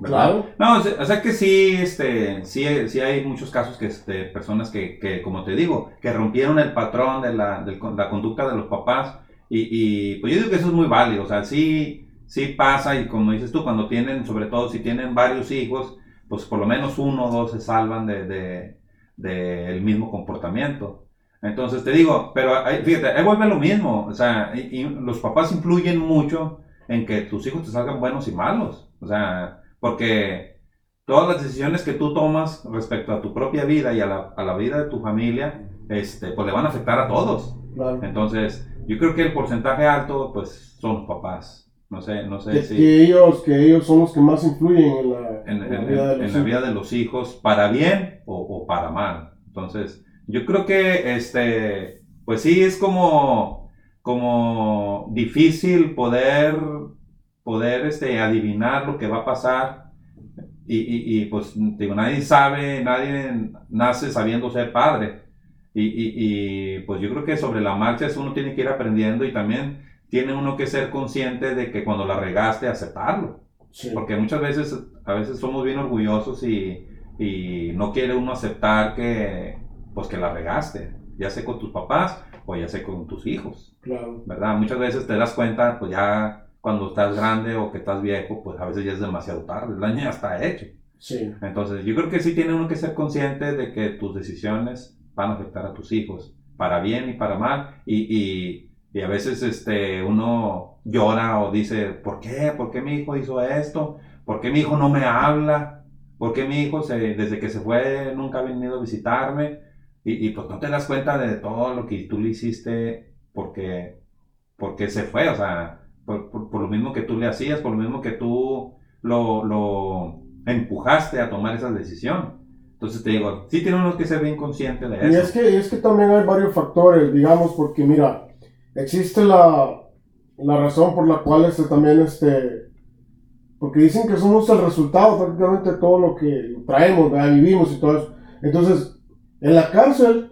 ¿Verdad? 0.00 0.30
Claro. 0.30 0.46
No, 0.58 0.78
o 0.78 0.80
sea, 0.80 0.94
o 1.00 1.04
sea 1.04 1.22
que 1.22 1.32
sí, 1.32 1.76
este, 1.76 2.44
sí, 2.44 2.64
sí 2.88 3.00
hay 3.00 3.24
muchos 3.24 3.50
casos 3.50 3.76
que, 3.76 3.86
este, 3.86 4.24
personas 4.24 4.70
que, 4.70 4.98
que, 4.98 5.22
como 5.22 5.44
te 5.44 5.56
digo, 5.56 5.92
que 6.00 6.12
rompieron 6.12 6.58
el 6.58 6.72
patrón 6.72 7.22
de 7.22 7.32
la, 7.32 7.62
del 7.62 7.78
la 7.96 8.10
conducta 8.10 8.48
de 8.48 8.56
los 8.56 8.66
papás 8.66 9.18
y, 9.48 9.68
y, 9.70 10.14
pues 10.20 10.32
yo 10.32 10.38
digo 10.40 10.50
que 10.50 10.56
eso 10.56 10.68
es 10.68 10.72
muy 10.72 10.86
válido, 10.86 11.22
o 11.22 11.26
sea, 11.26 11.44
sí, 11.44 12.08
sí 12.26 12.48
pasa 12.48 12.98
y 13.00 13.06
como 13.06 13.32
dices 13.32 13.52
tú, 13.52 13.62
cuando 13.64 13.88
tienen, 13.88 14.26
sobre 14.26 14.46
todo 14.46 14.68
si 14.68 14.80
tienen 14.80 15.14
varios 15.14 15.50
hijos, 15.50 15.96
pues 16.28 16.44
por 16.44 16.58
lo 16.58 16.66
menos 16.66 16.98
uno 16.98 17.26
o 17.26 17.30
dos 17.30 17.52
se 17.52 17.60
salvan 17.60 18.06
de, 18.06 18.24
de, 18.26 18.78
del 19.16 19.82
mismo 19.82 20.10
comportamiento. 20.10 21.06
Entonces 21.42 21.84
te 21.84 21.92
digo, 21.92 22.32
pero 22.34 22.52
fíjate, 22.84 23.08
ahí 23.08 23.24
vuelve 23.24 23.46
lo 23.46 23.58
mismo, 23.58 24.06
o 24.06 24.12
sea, 24.12 24.52
y, 24.54 24.82
los 24.84 25.20
papás 25.20 25.52
influyen 25.52 25.98
mucho 25.98 26.60
en 26.88 27.06
que 27.06 27.22
tus 27.22 27.46
hijos 27.46 27.64
te 27.64 27.70
salgan 27.70 28.00
buenos 28.00 28.26
y 28.28 28.32
malos, 28.32 28.88
o 29.00 29.06
sea, 29.06 29.62
porque 29.80 30.60
todas 31.04 31.28
las 31.28 31.42
decisiones 31.42 31.82
que 31.82 31.92
tú 31.92 32.14
tomas 32.14 32.64
respecto 32.70 33.12
a 33.12 33.22
tu 33.22 33.32
propia 33.32 33.64
vida 33.64 33.92
y 33.92 34.00
a 34.00 34.06
la, 34.06 34.34
a 34.36 34.44
la 34.44 34.56
vida 34.56 34.82
de 34.82 34.90
tu 34.90 35.00
familia, 35.00 35.68
este, 35.88 36.32
pues 36.32 36.46
le 36.46 36.52
van 36.52 36.66
a 36.66 36.68
afectar 36.68 36.98
a 36.98 37.08
todos. 37.08 37.56
Entonces, 38.02 38.68
yo 38.86 38.98
creo 38.98 39.14
que 39.14 39.22
el 39.22 39.32
porcentaje 39.32 39.86
alto, 39.86 40.32
pues, 40.32 40.76
son 40.80 40.94
los 40.94 41.06
papás. 41.06 41.70
No 41.88 42.02
sé, 42.02 42.24
no 42.24 42.40
sé 42.40 42.52
que, 42.52 42.62
si... 42.62 42.76
Que 42.76 43.02
ellos, 43.04 43.42
que 43.42 43.54
ellos 43.54 43.86
son 43.86 44.00
los 44.00 44.12
que 44.12 44.20
más 44.20 44.42
influyen 44.42 44.92
en 44.96 45.10
la, 45.10 45.42
en, 45.46 45.60
la, 46.32 46.42
vida, 46.42 46.60
de 46.60 46.74
los 46.74 46.92
hijos, 46.92 47.38
para 47.40 47.70
bien 47.70 48.22
o, 48.26 48.36
o, 48.36 48.66
para 48.66 48.90
mal. 48.90 49.34
Entonces, 49.46 50.04
yo 50.26 50.44
creo 50.44 50.66
que, 50.66 51.14
este, 51.14 52.02
pues 52.24 52.42
sí, 52.42 52.62
es 52.62 52.76
como, 52.76 53.70
como 54.02 55.08
difícil 55.12 55.94
poder, 55.94 56.56
poder, 57.46 57.86
este, 57.86 58.18
adivinar 58.18 58.88
lo 58.88 58.98
que 58.98 59.06
va 59.06 59.18
a 59.18 59.24
pasar. 59.24 59.92
Y, 60.66 60.78
y, 60.78 61.22
y 61.22 61.24
pues, 61.26 61.52
digo, 61.54 61.94
nadie 61.94 62.20
sabe, 62.20 62.82
nadie 62.82 63.52
nace 63.68 64.10
sabiendo 64.10 64.50
ser 64.50 64.72
padre. 64.72 65.22
Y, 65.72 65.84
y, 65.94 66.80
pues 66.80 67.00
yo 67.00 67.08
creo 67.10 67.24
que 67.24 67.36
sobre 67.36 67.60
la 67.60 67.76
marcha 67.76 68.08
uno 68.16 68.32
tiene 68.32 68.52
que 68.56 68.62
ir 68.62 68.68
aprendiendo 68.68 69.24
y 69.24 69.32
también 69.32 69.84
tiene 70.08 70.32
uno 70.34 70.56
que 70.56 70.66
ser 70.66 70.90
consciente 70.90 71.54
de 71.54 71.70
que 71.70 71.84
cuando 71.84 72.04
la 72.04 72.18
regaste, 72.18 72.66
aceptarlo. 72.66 73.44
Porque 73.94 74.16
muchas 74.16 74.40
veces, 74.40 74.84
a 75.04 75.14
veces 75.14 75.38
somos 75.38 75.62
bien 75.62 75.78
orgullosos 75.78 76.42
y, 76.42 76.84
y, 77.16 77.70
no 77.74 77.92
quiere 77.92 78.16
uno 78.16 78.32
aceptar 78.32 78.96
que, 78.96 79.56
pues 79.94 80.08
que 80.08 80.16
la 80.16 80.32
regaste, 80.32 80.96
ya 81.16 81.30
sea 81.30 81.44
con 81.44 81.60
tus 81.60 81.70
papás 81.70 82.24
o 82.44 82.56
ya 82.56 82.66
sea 82.66 82.82
con 82.82 83.06
tus 83.06 83.24
hijos. 83.24 83.76
Claro. 83.82 84.24
¿Verdad? 84.26 84.56
Muchas 84.56 84.80
veces 84.80 85.06
te 85.06 85.16
das 85.16 85.32
cuenta, 85.34 85.78
pues 85.78 85.92
ya 85.92 86.45
cuando 86.66 86.88
estás 86.88 87.14
grande 87.14 87.54
o 87.54 87.70
que 87.70 87.78
estás 87.78 88.02
viejo, 88.02 88.42
pues 88.42 88.58
a 88.58 88.64
veces 88.66 88.84
ya 88.84 88.94
es 88.94 89.00
demasiado 89.00 89.44
tarde, 89.44 89.74
el 89.74 89.80
daño 89.80 90.02
ya 90.02 90.10
está 90.10 90.44
hecho. 90.44 90.66
Sí. 90.98 91.30
Entonces, 91.40 91.84
yo 91.84 91.94
creo 91.94 92.10
que 92.10 92.18
sí 92.18 92.34
tiene 92.34 92.54
uno 92.54 92.66
que 92.66 92.74
ser 92.74 92.92
consciente 92.92 93.54
de 93.54 93.72
que 93.72 93.90
tus 93.90 94.16
decisiones 94.16 94.98
van 95.14 95.30
a 95.30 95.34
afectar 95.34 95.64
a 95.64 95.74
tus 95.74 95.92
hijos, 95.92 96.34
para 96.56 96.80
bien 96.80 97.08
y 97.08 97.12
para 97.12 97.38
mal, 97.38 97.82
y, 97.86 98.16
y 98.16 98.66
y 98.96 99.02
a 99.02 99.08
veces 99.08 99.42
este, 99.42 100.02
uno 100.02 100.80
llora 100.84 101.38
o 101.40 101.52
dice, 101.52 101.88
¿por 101.90 102.18
qué? 102.18 102.52
¿Por 102.56 102.70
qué 102.70 102.80
mi 102.80 102.94
hijo 102.94 103.14
hizo 103.14 103.42
esto? 103.42 103.98
¿Por 104.24 104.40
qué 104.40 104.50
mi 104.50 104.60
hijo 104.60 104.78
no 104.78 104.88
me 104.88 105.04
habla? 105.04 105.84
¿Por 106.16 106.32
qué 106.32 106.46
mi 106.46 106.62
hijo 106.62 106.82
se, 106.82 106.96
desde 107.14 107.38
que 107.38 107.50
se 107.50 107.60
fue 107.60 108.14
nunca 108.16 108.38
ha 108.38 108.42
venido 108.42 108.78
a 108.78 108.80
visitarme? 108.80 109.60
Y, 110.02 110.26
y, 110.26 110.30
pues 110.30 110.48
no 110.48 110.58
te 110.58 110.70
das 110.70 110.86
cuenta 110.86 111.18
de 111.18 111.34
todo 111.36 111.74
lo 111.74 111.86
que 111.86 112.06
tú 112.08 112.18
le 112.18 112.30
hiciste 112.30 113.12
porque, 113.34 114.00
porque 114.56 114.88
se 114.88 115.02
fue, 115.02 115.28
o 115.28 115.36
sea, 115.36 115.85
por, 116.06 116.30
por, 116.30 116.60
lo 116.62 116.68
mismo 116.68 116.92
que 116.92 117.02
tú 117.02 117.18
le 117.18 117.26
hacías, 117.26 117.60
por 117.60 117.72
lo 117.72 117.78
mismo 117.78 118.00
que 118.00 118.12
tú 118.12 118.74
lo, 119.02 119.44
lo 119.44 120.22
empujaste 120.46 121.20
a 121.20 121.28
tomar 121.28 121.56
esa 121.56 121.70
decisión. 121.70 122.36
Entonces 122.72 123.02
te 123.02 123.10
digo, 123.10 123.46
sí 123.50 123.62
tiene 123.62 123.78
uno 123.78 123.96
que 123.96 124.04
ser 124.04 124.22
bien 124.22 124.36
consciente 124.36 124.88
de 124.88 124.96
eso. 124.96 125.06
Y 125.08 125.14
es 125.16 125.32
que, 125.32 125.56
es 125.58 125.68
que 125.68 125.76
también 125.76 126.10
hay 126.10 126.24
varios 126.24 126.54
factores, 126.54 127.12
digamos, 127.12 127.52
porque 127.52 127.84
mira, 127.84 128.28
existe 128.74 129.24
la, 129.24 129.82
la 130.38 130.56
razón 130.58 130.94
por 130.94 131.06
la 131.08 131.18
cual 131.18 131.46
este 131.46 131.64
también 131.64 132.00
este 132.00 132.66
porque 133.58 133.80
dicen 133.80 134.06
que 134.06 134.16
somos 134.16 134.48
el 134.50 134.58
resultado 134.58 135.18
prácticamente 135.18 135.72
de 135.72 135.78
todo 135.78 135.98
lo 135.98 136.14
que 136.14 136.56
traemos, 136.66 137.10
vivimos 137.34 137.72
y 137.72 137.80
todo 137.80 137.96
eso. 137.96 138.14
Entonces, 138.42 139.00
en 139.40 139.54
la 139.54 139.70
cárcel, 139.70 140.30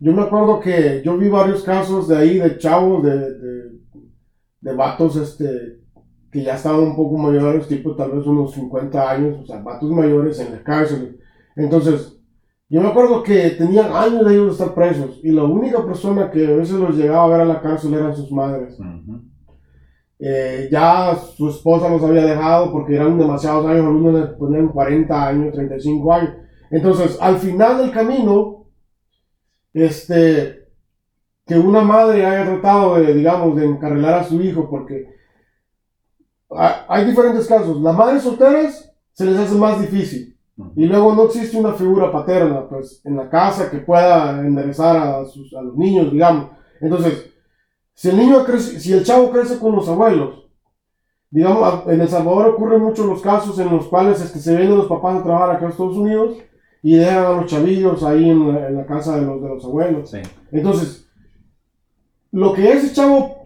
yo 0.00 0.12
me 0.12 0.22
acuerdo 0.22 0.60
que 0.60 1.02
yo 1.04 1.18
vi 1.18 1.28
varios 1.28 1.62
casos 1.62 2.08
de 2.08 2.16
ahí, 2.16 2.38
de 2.38 2.56
chavos, 2.56 3.02
de, 3.02 3.37
de, 4.68 4.74
vatos 4.74 5.16
este, 5.16 5.80
que 6.30 6.42
ya 6.42 6.54
estaban 6.54 6.80
un 6.80 6.96
poco 6.96 7.16
mayores, 7.16 7.68
tipo 7.68 7.94
tal 7.96 8.12
vez 8.12 8.26
unos 8.26 8.52
50 8.52 9.10
años, 9.10 9.38
o 9.40 9.46
sea, 9.46 9.60
vatos 9.62 9.90
mayores 9.90 10.38
en 10.40 10.52
la 10.52 10.62
cárcel. 10.62 11.18
Entonces, 11.56 12.18
yo 12.68 12.82
me 12.82 12.88
acuerdo 12.88 13.22
que 13.22 13.50
tenían 13.50 13.90
años 13.92 14.26
de 14.26 14.34
ellos 14.34 14.46
de 14.46 14.52
estar 14.52 14.74
presos 14.74 15.20
y 15.22 15.30
la 15.30 15.44
única 15.44 15.84
persona 15.84 16.30
que 16.30 16.46
a 16.46 16.56
veces 16.56 16.76
los 16.76 16.96
llegaba 16.96 17.24
a 17.24 17.28
ver 17.28 17.40
a 17.40 17.44
la 17.46 17.62
cárcel 17.62 17.94
eran 17.94 18.14
sus 18.14 18.30
madres. 18.30 18.78
Eh, 20.18 20.68
ya 20.70 21.16
su 21.16 21.48
esposa 21.48 21.88
los 21.88 22.02
había 22.02 22.24
dejado 22.24 22.72
porque 22.72 22.96
eran 22.96 23.16
demasiados 23.16 23.66
años, 23.66 23.86
algunos 23.86 24.14
les 24.14 24.30
ponían 24.36 24.68
40 24.68 25.28
años, 25.28 25.54
35 25.54 26.12
años. 26.12 26.34
Entonces, 26.70 27.16
al 27.20 27.38
final 27.38 27.78
del 27.78 27.90
camino, 27.90 28.66
este, 29.72 30.67
que 31.48 31.58
una 31.58 31.80
madre 31.80 32.26
haya 32.26 32.44
tratado 32.44 32.96
de, 32.96 33.14
digamos, 33.14 33.56
de 33.56 33.64
encarrilar 33.64 34.20
a 34.20 34.24
su 34.24 34.40
hijo 34.42 34.68
porque 34.68 35.16
hay 36.50 37.06
diferentes 37.06 37.46
casos. 37.46 37.80
Las 37.80 37.96
madres 37.96 38.22
solteras 38.22 38.92
se 39.12 39.24
les 39.24 39.38
hace 39.38 39.54
más 39.54 39.80
difícil 39.80 40.36
y 40.76 40.84
luego 40.84 41.14
no 41.14 41.24
existe 41.24 41.56
una 41.56 41.72
figura 41.72 42.12
paterna, 42.12 42.68
pues, 42.68 43.00
en 43.04 43.16
la 43.16 43.30
casa 43.30 43.70
que 43.70 43.78
pueda 43.78 44.40
enderezar 44.40 44.96
a, 44.96 45.24
sus, 45.24 45.54
a 45.54 45.62
los 45.62 45.74
niños, 45.74 46.12
digamos. 46.12 46.50
Entonces, 46.82 47.30
si 47.94 48.10
el 48.10 48.18
niño 48.18 48.44
crece, 48.44 48.78
si 48.78 48.92
el 48.92 49.04
chavo 49.04 49.30
crece 49.30 49.58
con 49.58 49.74
los 49.74 49.88
abuelos, 49.88 50.50
digamos, 51.30 51.86
en 51.86 52.00
El 52.00 52.08
Salvador 52.08 52.48
ocurren 52.48 52.82
muchos 52.82 53.06
los 53.06 53.22
casos 53.22 53.58
en 53.58 53.70
los 53.70 53.86
cuales 53.86 54.20
es 54.20 54.32
que 54.32 54.38
se 54.38 54.54
vienen 54.54 54.76
los 54.76 54.86
papás 54.86 55.16
a 55.16 55.22
trabajar 55.22 55.50
acá 55.52 55.64
en 55.64 55.70
Estados 55.70 55.96
Unidos 55.96 56.36
y 56.82 56.96
dejan 56.96 57.24
a 57.24 57.30
los 57.30 57.46
chavillos 57.46 58.02
ahí 58.02 58.28
en 58.28 58.76
la, 58.76 58.86
casa 58.86 59.16
de 59.16 59.22
los, 59.22 59.40
de 59.42 59.48
los 59.48 59.64
abuelos. 59.64 60.14
Entonces, 60.52 61.07
lo 62.32 62.52
que 62.52 62.72
ese 62.72 62.92
chavo 62.92 63.36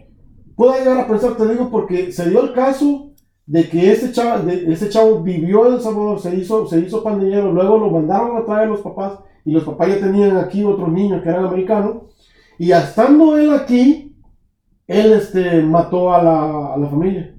pueda 0.55 0.79
llegar 0.79 0.99
a 0.99 1.07
pensar, 1.07 1.35
te 1.35 1.47
digo, 1.47 1.69
porque 1.69 2.11
se 2.11 2.29
dio 2.29 2.41
el 2.43 2.53
caso 2.53 3.11
de 3.45 3.67
que 3.67 3.91
este 3.91 4.11
chavo, 4.11 4.43
de, 4.45 4.89
chavo 4.89 5.21
vivió 5.21 5.67
en 5.67 5.73
El 5.73 5.81
Salvador, 5.81 6.19
se 6.19 6.35
hizo, 6.35 6.67
se 6.67 6.79
hizo 6.79 7.03
pandillero, 7.03 7.51
luego 7.51 7.77
lo 7.77 7.89
mandaron 7.89 8.37
a 8.37 8.45
traer 8.45 8.69
los 8.69 8.81
papás 8.81 9.19
y 9.45 9.51
los 9.51 9.63
papás 9.63 9.89
ya 9.89 9.99
tenían 9.99 10.37
aquí 10.37 10.63
otros 10.63 10.89
niños 10.89 11.21
que 11.21 11.29
eran 11.29 11.45
americanos 11.45 12.03
y 12.57 12.71
estando 12.71 13.37
él 13.37 13.51
aquí, 13.51 14.15
él 14.87 15.13
este, 15.13 15.61
mató 15.63 16.13
a 16.13 16.23
la, 16.23 16.73
a 16.73 16.77
la 16.77 16.87
familia, 16.87 17.35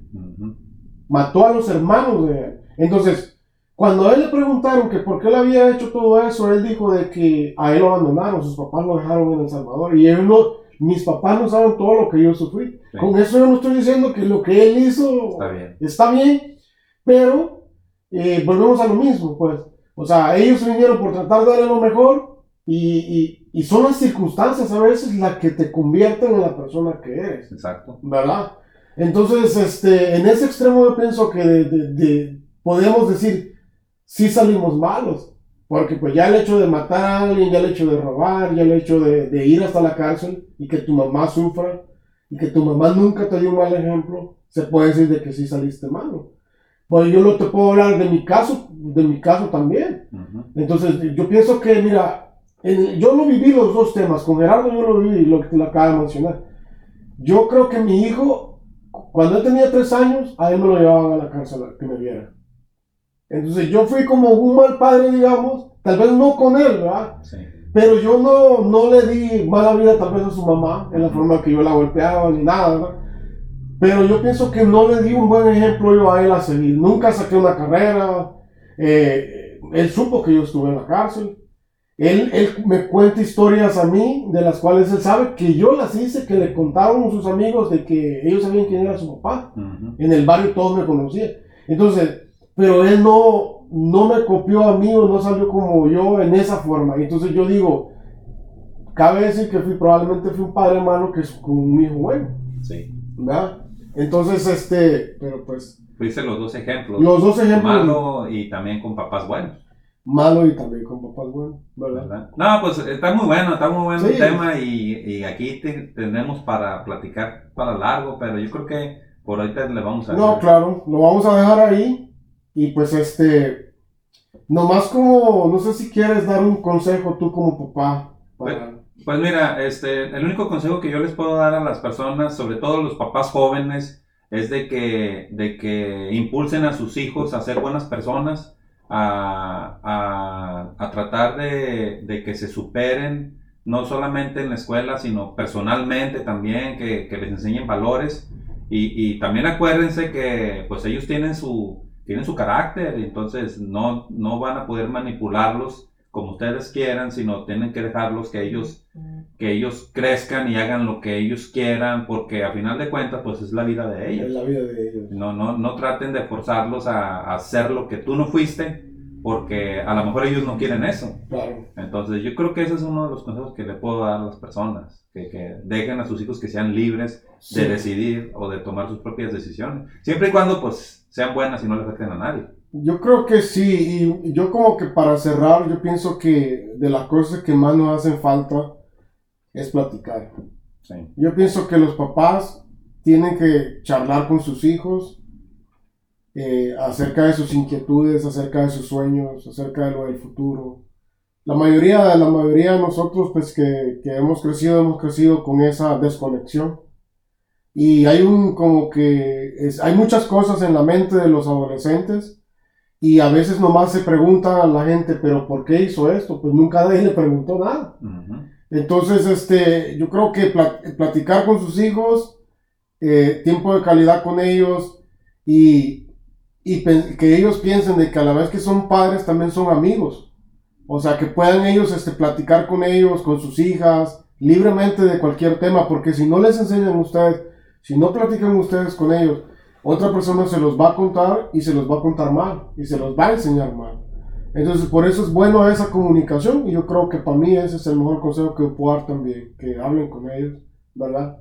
mató 1.08 1.46
a 1.46 1.52
los 1.52 1.68
hermanos 1.68 2.28
de 2.28 2.40
él. 2.40 2.60
Entonces, 2.76 3.38
cuando 3.76 4.08
a 4.08 4.14
él 4.14 4.20
le 4.20 4.28
preguntaron 4.28 4.88
que 4.88 4.98
por 5.00 5.20
qué 5.20 5.28
él 5.28 5.34
había 5.34 5.70
hecho 5.70 5.90
todo 5.90 6.20
eso, 6.20 6.52
él 6.52 6.66
dijo 6.66 6.92
de 6.92 7.10
que 7.10 7.54
a 7.56 7.72
él 7.72 7.80
lo 7.80 7.94
abandonaron, 7.94 8.42
sus 8.42 8.56
papás 8.56 8.84
lo 8.84 8.96
dejaron 8.98 9.32
en 9.34 9.40
El 9.40 9.48
Salvador 9.48 9.96
y 9.96 10.06
él 10.06 10.26
no, 10.26 10.63
mis 10.80 11.02
papás 11.04 11.40
no 11.40 11.48
saben 11.48 11.76
todo 11.76 12.02
lo 12.02 12.08
que 12.08 12.22
yo 12.22 12.34
sufrí. 12.34 12.80
Con 12.98 13.18
eso 13.18 13.38
yo 13.38 13.46
no 13.46 13.56
estoy 13.56 13.74
diciendo 13.74 14.12
que 14.12 14.22
lo 14.22 14.42
que 14.42 14.70
él 14.70 14.78
hizo 14.78 15.38
está 15.80 16.12
bien, 16.12 16.56
pero 17.04 17.68
eh, 18.10 18.42
volvemos 18.44 18.80
a 18.80 18.86
lo 18.86 18.94
mismo, 18.94 19.36
pues. 19.36 19.60
O 19.94 20.04
sea, 20.04 20.36
ellos 20.36 20.64
vinieron 20.64 20.98
por 20.98 21.12
tratar 21.12 21.44
de 21.44 21.50
darle 21.50 21.66
lo 21.66 21.80
mejor 21.80 22.44
y, 22.66 23.48
y, 23.52 23.62
son 23.62 23.84
las 23.84 23.96
circunstancias 23.96 24.72
a 24.72 24.80
veces 24.80 25.14
las 25.16 25.36
que 25.36 25.50
te 25.50 25.70
convierten 25.70 26.34
en 26.34 26.40
la 26.40 26.56
persona 26.56 27.00
que 27.02 27.12
eres. 27.14 27.52
Exacto. 27.52 27.98
¿Verdad? 28.02 28.52
Entonces, 28.96 29.56
este, 29.56 30.16
en 30.16 30.26
ese 30.26 30.46
extremo 30.46 30.88
yo 30.88 30.96
pienso 30.96 31.30
que 31.30 31.44
de, 31.44 32.40
podemos 32.62 33.08
decir, 33.10 33.54
sí 34.04 34.28
salimos 34.28 34.76
malos. 34.76 35.33
Porque 35.74 35.96
pues 35.96 36.14
ya 36.14 36.28
el 36.28 36.36
hecho 36.36 36.60
de 36.60 36.68
matar 36.68 37.00
a 37.00 37.20
alguien, 37.22 37.50
ya 37.50 37.58
el 37.58 37.72
hecho 37.72 37.90
de 37.90 38.00
robar, 38.00 38.54
ya 38.54 38.62
el 38.62 38.70
hecho 38.70 39.00
de, 39.00 39.28
de 39.28 39.44
ir 39.44 39.60
hasta 39.64 39.80
la 39.80 39.96
cárcel 39.96 40.46
y 40.56 40.68
que 40.68 40.78
tu 40.78 40.92
mamá 40.92 41.26
sufra 41.26 41.82
y 42.30 42.36
que 42.36 42.46
tu 42.46 42.64
mamá 42.64 42.90
nunca 42.90 43.28
te 43.28 43.40
dio 43.40 43.50
un 43.50 43.56
mal 43.56 43.74
ejemplo, 43.74 44.36
se 44.46 44.62
puede 44.62 44.90
decir 44.90 45.08
de 45.08 45.20
que 45.20 45.32
sí 45.32 45.48
saliste 45.48 45.88
malo. 45.88 46.30
Pues 46.86 47.12
yo 47.12 47.18
no 47.18 47.34
te 47.34 47.46
puedo 47.46 47.72
hablar 47.72 47.98
de 47.98 48.08
mi 48.08 48.24
caso, 48.24 48.68
de 48.70 49.02
mi 49.02 49.20
caso 49.20 49.46
también. 49.46 50.06
Entonces 50.54 50.94
yo 51.16 51.28
pienso 51.28 51.60
que, 51.60 51.82
mira, 51.82 52.36
yo 52.62 53.16
lo 53.16 53.26
viví 53.26 53.52
los 53.52 53.74
dos 53.74 53.94
temas, 53.94 54.22
con 54.22 54.38
Gerardo 54.38 54.72
yo 54.72 54.80
lo 54.80 55.00
viví, 55.00 55.26
lo 55.26 55.40
que 55.40 55.48
te 55.48 55.56
lo 55.56 55.64
acabo 55.64 55.92
de 55.92 55.98
mencionar. 55.98 56.44
Yo 57.18 57.48
creo 57.48 57.68
que 57.68 57.80
mi 57.80 58.02
hijo, 58.02 58.60
cuando 59.10 59.38
él 59.38 59.42
tenía 59.42 59.72
tres 59.72 59.92
años, 59.92 60.36
a 60.38 60.52
él 60.52 60.60
me 60.60 60.68
lo 60.68 60.78
llevaban 60.78 61.14
a 61.14 61.24
la 61.24 61.30
cárcel 61.30 61.62
que 61.80 61.84
me 61.84 61.96
viera. 61.96 62.32
Entonces 63.28 63.68
yo 63.68 63.86
fui 63.86 64.04
como 64.04 64.30
un 64.30 64.56
mal 64.56 64.78
padre, 64.78 65.10
digamos, 65.10 65.72
tal 65.82 65.98
vez 65.98 66.12
no 66.12 66.36
con 66.36 66.56
él, 66.56 66.78
¿verdad? 66.78 67.16
Sí. 67.22 67.36
Pero 67.72 67.98
yo 68.00 68.18
no, 68.18 68.58
no 68.68 68.90
le 68.90 69.02
di 69.06 69.48
mala 69.48 69.74
vida 69.74 69.98
tal 69.98 70.14
vez 70.14 70.24
a 70.24 70.30
su 70.30 70.46
mamá, 70.46 70.90
en 70.94 71.02
la 71.02 71.08
forma 71.08 71.42
que 71.42 71.50
yo 71.50 71.62
la 71.62 71.72
golpeaba 71.72 72.30
ni 72.30 72.44
nada, 72.44 72.76
¿verdad? 72.76 72.94
Pero 73.80 74.04
yo 74.04 74.22
pienso 74.22 74.50
que 74.50 74.64
no 74.64 74.88
le 74.88 75.02
di 75.02 75.12
un 75.12 75.28
buen 75.28 75.48
ejemplo 75.48 75.94
yo 75.94 76.10
a 76.10 76.22
él 76.22 76.32
a 76.32 76.40
seguir. 76.40 76.78
Nunca 76.78 77.12
saqué 77.12 77.36
una 77.36 77.56
carrera. 77.56 78.30
Eh, 78.78 79.60
él 79.72 79.90
supo 79.90 80.22
que 80.22 80.34
yo 80.34 80.44
estuve 80.44 80.70
en 80.70 80.76
la 80.76 80.86
cárcel. 80.86 81.36
él, 81.98 82.30
él 82.32 82.48
me 82.66 82.86
cuenta 82.86 83.20
historias 83.20 83.76
a 83.76 83.84
mí, 83.84 84.28
de 84.32 84.40
las 84.40 84.58
cuales 84.60 84.92
él 84.92 85.00
sabe 85.00 85.34
que 85.34 85.54
yo 85.54 85.72
las 85.72 85.94
hice, 85.94 86.26
que 86.26 86.34
le 86.34 86.54
contaron 86.54 87.10
sus 87.10 87.26
amigos 87.26 87.70
de 87.70 87.84
que 87.84 88.26
ellos 88.26 88.42
sabían 88.42 88.66
quién 88.66 88.86
era 88.86 88.96
su 88.96 89.20
papá. 89.20 89.52
En 89.98 90.12
el 90.12 90.24
barrio 90.24 90.52
todos 90.52 90.78
me 90.78 90.86
conocían. 90.86 91.30
Entonces, 91.66 92.23
pero 92.56 92.84
él 92.84 93.02
no, 93.02 93.66
no 93.70 94.08
me 94.08 94.24
copió 94.24 94.62
a 94.64 94.78
mí 94.78 94.94
o 94.94 95.08
no 95.08 95.20
salió 95.20 95.48
como 95.48 95.88
yo 95.88 96.20
en 96.20 96.34
esa 96.34 96.58
forma. 96.58 96.94
Entonces 96.96 97.32
yo 97.32 97.46
digo, 97.46 97.92
cabe 98.94 99.22
decir 99.22 99.50
que 99.50 99.58
fui, 99.58 99.74
probablemente 99.74 100.30
fui 100.30 100.44
un 100.44 100.54
padre 100.54 100.80
malo 100.80 101.12
que 101.12 101.20
es 101.20 101.32
con 101.32 101.56
un 101.56 101.82
hijo 101.82 101.94
bueno. 101.94 102.28
Sí. 102.62 102.94
¿Verdad? 103.16 103.66
Entonces, 103.94 104.46
este, 104.46 105.16
pero 105.20 105.44
pues... 105.44 105.80
Fuiste 105.96 106.22
los 106.22 106.38
dos 106.38 106.54
ejemplos. 106.54 107.00
Los 107.00 107.22
dos 107.22 107.38
ejemplos. 107.38 107.62
Malo 107.62 108.28
y 108.28 108.50
también 108.50 108.80
con 108.80 108.96
papás 108.96 109.26
buenos. 109.28 109.58
Malo 110.04 110.46
y 110.46 110.54
también 110.54 110.84
con 110.84 111.00
papás 111.00 111.32
buenos, 111.32 111.60
¿verdad? 111.76 112.30
No, 112.36 112.46
pues 112.60 112.78
está 112.78 113.14
muy 113.14 113.26
bueno, 113.26 113.54
está 113.54 113.70
muy 113.70 113.84
bueno 113.84 114.06
el 114.06 114.18
tema 114.18 114.58
y, 114.58 114.92
y 115.06 115.24
aquí 115.24 115.62
tenemos 115.94 116.40
para 116.40 116.84
platicar 116.84 117.50
para 117.54 117.78
largo, 117.78 118.18
pero 118.18 118.38
yo 118.38 118.50
creo 118.50 118.66
que 118.66 118.98
por 119.24 119.40
ahorita 119.40 119.66
le 119.66 119.80
vamos 119.80 120.10
a... 120.10 120.12
No, 120.12 120.38
claro, 120.38 120.84
lo 120.86 120.98
vamos 121.00 121.24
a 121.24 121.38
dejar 121.38 121.58
ahí 121.60 122.03
y 122.54 122.68
pues 122.68 122.92
este, 122.92 123.74
nomás 124.48 124.86
como, 124.86 125.48
no 125.50 125.58
sé 125.58 125.74
si 125.74 125.90
quieres 125.90 126.26
dar 126.26 126.42
un 126.42 126.62
consejo 126.62 127.16
tú 127.18 127.32
como 127.32 127.72
papá. 127.72 128.12
Pues, 128.36 128.56
pues, 129.04 129.18
mira, 129.18 129.64
este, 129.64 130.04
el 130.16 130.24
único 130.24 130.48
consejo 130.48 130.80
que 130.80 130.90
yo 130.90 130.98
les 131.00 131.12
puedo 131.12 131.36
dar 131.36 131.54
a 131.54 131.64
las 131.64 131.78
personas, 131.78 132.36
sobre 132.36 132.56
todo 132.56 132.82
los 132.82 132.94
papás 132.94 133.30
jóvenes, 133.30 134.04
es 134.30 134.50
de 134.50 134.68
que, 134.68 135.28
de 135.30 135.56
que 135.56 136.10
impulsen 136.12 136.64
a 136.64 136.72
sus 136.72 136.96
hijos 136.96 137.34
a 137.34 137.40
ser 137.40 137.60
buenas 137.60 137.84
personas 137.84 138.56
a, 138.88 140.74
tratar 140.92 141.36
de, 141.36 142.22
que 142.24 142.34
se 142.34 142.48
superen, 142.48 143.40
no 143.64 143.84
solamente 143.86 144.42
en 144.42 144.50
la 144.50 144.56
escuela, 144.56 144.98
sino 144.98 145.34
personalmente 145.34 146.20
también, 146.20 146.76
que, 146.76 147.08
les 147.10 147.30
enseñen 147.30 147.66
valores. 147.66 148.30
Y, 148.70 149.18
también 149.20 149.46
acuérdense 149.46 150.10
que 150.10 150.64
pues 150.68 150.84
ellos 150.84 151.06
tienen 151.06 151.34
su, 151.34 151.83
tienen 152.04 152.24
su 152.24 152.34
carácter, 152.34 152.94
entonces 152.94 153.58
no, 153.58 154.06
no 154.10 154.38
van 154.38 154.58
a 154.58 154.66
poder 154.66 154.88
manipularlos 154.88 155.88
como 156.14 156.32
ustedes 156.32 156.70
quieran, 156.70 157.10
sino 157.10 157.44
tienen 157.44 157.72
que 157.72 157.82
dejarlos 157.82 158.30
que 158.30 158.42
ellos, 158.42 158.86
que 159.36 159.50
ellos 159.50 159.90
crezcan 159.92 160.48
y 160.48 160.54
hagan 160.54 160.86
lo 160.86 161.00
que 161.00 161.18
ellos 161.18 161.48
quieran, 161.48 162.06
porque 162.06 162.44
a 162.44 162.52
final 162.52 162.78
de 162.78 162.88
cuentas, 162.88 163.20
pues 163.24 163.42
es 163.42 163.52
la 163.52 163.64
vida 163.64 163.90
de 163.90 164.12
ellos. 164.12 164.28
Es 164.28 164.32
la 164.32 164.44
vida 164.44 164.62
de 164.62 164.90
ellos. 164.90 165.10
No, 165.10 165.32
no, 165.32 165.58
no 165.58 165.74
traten 165.74 166.12
de 166.12 166.22
forzarlos 166.22 166.86
a, 166.86 167.34
hacer 167.34 167.72
lo 167.72 167.88
que 167.88 167.96
tú 167.96 168.14
no 168.14 168.26
fuiste, 168.26 168.93
porque 169.24 169.80
a 169.80 169.94
lo 169.94 170.04
mejor 170.04 170.26
ellos 170.26 170.44
no 170.44 170.58
quieren 170.58 170.84
eso. 170.84 171.18
Claro. 171.30 171.64
Entonces 171.78 172.22
yo 172.22 172.34
creo 172.34 172.52
que 172.52 172.64
ese 172.64 172.74
es 172.74 172.82
uno 172.82 173.04
de 173.04 173.10
los 173.10 173.24
consejos 173.24 173.54
que 173.54 173.62
le 173.62 173.72
puedo 173.72 174.04
dar 174.04 174.20
a 174.20 174.24
las 174.26 174.36
personas, 174.36 175.08
que, 175.14 175.30
que 175.30 175.56
dejen 175.64 175.98
a 175.98 176.04
sus 176.04 176.20
hijos 176.20 176.38
que 176.38 176.46
sean 176.46 176.74
libres 176.74 177.24
de 177.52 177.66
decidir 177.66 178.32
o 178.34 178.50
de 178.50 178.58
tomar 178.58 178.86
sus 178.86 178.98
propias 178.98 179.32
decisiones, 179.32 179.88
siempre 180.02 180.28
y 180.28 180.30
cuando 180.30 180.60
pues 180.60 181.06
sean 181.08 181.32
buenas 181.32 181.64
y 181.64 181.68
no 181.68 181.74
le 181.74 181.84
afecten 181.84 182.12
a 182.12 182.18
nadie. 182.18 182.48
Yo 182.70 183.00
creo 183.00 183.24
que 183.24 183.40
sí, 183.40 184.14
y 184.22 184.32
yo 184.34 184.50
como 184.50 184.76
que 184.76 184.88
para 184.88 185.16
cerrar, 185.16 185.70
yo 185.70 185.80
pienso 185.80 186.18
que 186.18 186.74
de 186.76 186.90
las 186.90 187.06
cosas 187.06 187.42
que 187.42 187.54
más 187.54 187.74
nos 187.74 187.98
hacen 187.98 188.20
falta 188.20 188.74
es 189.54 189.70
platicar. 189.70 190.32
Yo 191.16 191.34
pienso 191.34 191.66
que 191.66 191.78
los 191.78 191.94
papás 191.94 192.62
tienen 193.02 193.38
que 193.38 193.80
charlar 193.84 194.28
con 194.28 194.40
sus 194.40 194.64
hijos 194.64 195.23
eh, 196.34 196.74
acerca 196.78 197.26
de 197.26 197.32
sus 197.32 197.52
inquietudes, 197.54 198.24
acerca 198.24 198.62
de 198.62 198.70
sus 198.70 198.88
sueños, 198.88 199.46
acerca 199.46 199.86
de 199.86 199.92
lo 199.92 200.06
del 200.06 200.18
futuro. 200.18 200.84
La 201.44 201.54
mayoría, 201.54 202.14
la 202.16 202.28
mayoría 202.28 202.72
de 202.72 202.78
nosotros, 202.80 203.30
pues 203.32 203.52
que, 203.52 204.00
que 204.02 204.16
hemos 204.16 204.42
crecido, 204.42 204.80
hemos 204.80 205.00
crecido 205.00 205.44
con 205.44 205.60
esa 205.60 205.98
desconexión. 205.98 206.80
Y 207.74 208.06
hay 208.06 208.22
un 208.22 208.54
como 208.54 208.88
que 208.88 209.54
es, 209.58 209.80
hay 209.80 209.94
muchas 209.94 210.24
cosas 210.24 210.62
en 210.62 210.74
la 210.74 210.82
mente 210.82 211.16
de 211.16 211.28
los 211.28 211.46
adolescentes 211.46 212.40
y 213.00 213.20
a 213.20 213.28
veces 213.28 213.60
nomás 213.60 213.92
se 213.92 214.00
pregunta 214.00 214.62
a 214.62 214.66
la 214.66 214.86
gente, 214.86 215.14
pero 215.16 215.46
¿por 215.46 215.64
qué 215.64 215.82
hizo 215.82 216.10
esto? 216.10 216.40
Pues 216.40 216.54
nunca 216.54 216.84
nadie 216.84 217.02
le 217.02 217.10
preguntó 217.10 217.58
nada. 217.58 217.98
Entonces, 218.70 219.26
este, 219.26 219.98
yo 219.98 220.08
creo 220.08 220.32
que 220.32 220.46
platicar 220.96 221.44
con 221.44 221.60
sus 221.60 221.78
hijos, 221.78 222.38
eh, 223.00 223.42
tiempo 223.44 223.74
de 223.74 223.82
calidad 223.82 224.22
con 224.22 224.40
ellos 224.40 225.04
y, 225.44 226.03
y 226.64 226.82
que 226.82 227.36
ellos 227.36 227.58
piensen 227.58 227.98
de 227.98 228.10
que 228.10 228.18
a 228.18 228.24
la 228.24 228.32
vez 228.32 228.48
que 228.48 228.58
son 228.58 228.88
padres 228.88 229.26
también 229.26 229.50
son 229.50 229.70
amigos. 229.70 230.32
O 230.86 230.98
sea, 230.98 231.18
que 231.18 231.26
puedan 231.26 231.66
ellos 231.66 231.92
este, 231.92 232.10
platicar 232.10 232.66
con 232.66 232.82
ellos, 232.82 233.22
con 233.22 233.40
sus 233.40 233.58
hijas, 233.58 234.24
libremente 234.38 235.02
de 235.02 235.18
cualquier 235.18 235.58
tema, 235.58 235.86
porque 235.88 236.12
si 236.12 236.26
no 236.26 236.38
les 236.38 236.58
enseñan 236.58 236.96
ustedes, 236.98 237.42
si 237.82 237.98
no 237.98 238.12
platican 238.12 238.56
ustedes 238.56 238.94
con 238.94 239.12
ellos, 239.12 239.42
otra 239.82 240.12
persona 240.12 240.46
se 240.46 240.58
los 240.58 240.80
va 240.80 240.90
a 240.90 240.94
contar 240.94 241.50
y 241.52 241.60
se 241.60 241.74
los 241.74 241.90
va 241.90 241.98
a 241.98 242.02
contar 242.02 242.32
mal 242.32 242.68
y 242.76 242.84
se 242.84 242.98
los 242.98 243.18
va 243.18 243.28
a 243.28 243.32
enseñar 243.32 243.74
mal. 243.74 244.00
Entonces, 244.54 244.86
por 244.86 245.06
eso 245.06 245.22
es 245.22 245.32
bueno 245.32 245.68
esa 245.68 245.90
comunicación 245.90 246.68
y 246.68 246.72
yo 246.72 246.86
creo 246.86 247.08
que 247.08 247.18
para 247.18 247.36
mí 247.36 247.56
ese 247.56 247.76
es 247.76 247.86
el 247.86 247.98
mejor 247.98 248.20
consejo 248.20 248.54
que 248.54 248.64
puedo 248.64 248.96
dar 248.96 249.06
también, 249.06 249.54
que 249.58 249.78
hablen 249.78 250.08
con 250.08 250.30
ellos, 250.30 250.58
¿verdad? 250.94 251.38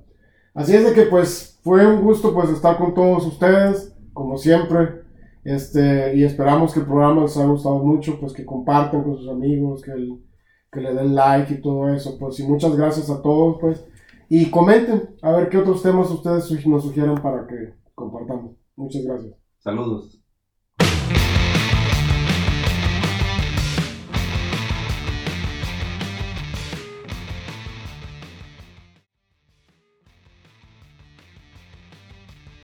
Así 0.53 0.76
es 0.76 0.84
de 0.84 0.93
que 0.93 1.03
pues 1.03 1.59
fue 1.63 1.86
un 1.86 2.01
gusto 2.01 2.34
pues 2.34 2.49
estar 2.49 2.78
con 2.78 2.93
todos 2.93 3.26
ustedes, 3.26 3.95
como 4.13 4.38
siempre, 4.38 5.02
este, 5.43 6.15
y 6.15 6.23
esperamos 6.23 6.73
que 6.73 6.79
el 6.79 6.85
programa 6.85 7.21
les 7.23 7.35
haya 7.37 7.47
gustado 7.47 7.79
mucho, 7.79 8.19
pues 8.19 8.33
que 8.33 8.45
compartan 8.45 9.03
con 9.03 9.17
sus 9.17 9.29
amigos, 9.29 9.81
que, 9.81 9.93
que 10.71 10.81
le 10.81 10.93
den 10.93 11.15
like 11.15 11.53
y 11.53 11.61
todo 11.61 11.89
eso, 11.93 12.17
pues 12.17 12.39
y 12.39 12.43
muchas 12.47 12.75
gracias 12.75 13.09
a 13.09 13.21
todos, 13.21 13.57
pues, 13.59 13.85
y 14.29 14.49
comenten 14.49 15.15
a 15.21 15.31
ver 15.31 15.49
qué 15.49 15.57
otros 15.57 15.83
temas 15.83 16.09
ustedes 16.09 16.65
nos 16.65 16.83
sugieren 16.83 17.15
para 17.21 17.45
que 17.45 17.75
compartamos. 17.93 18.55
Muchas 18.75 19.03
gracias. 19.03 19.33
Saludos. 19.59 20.19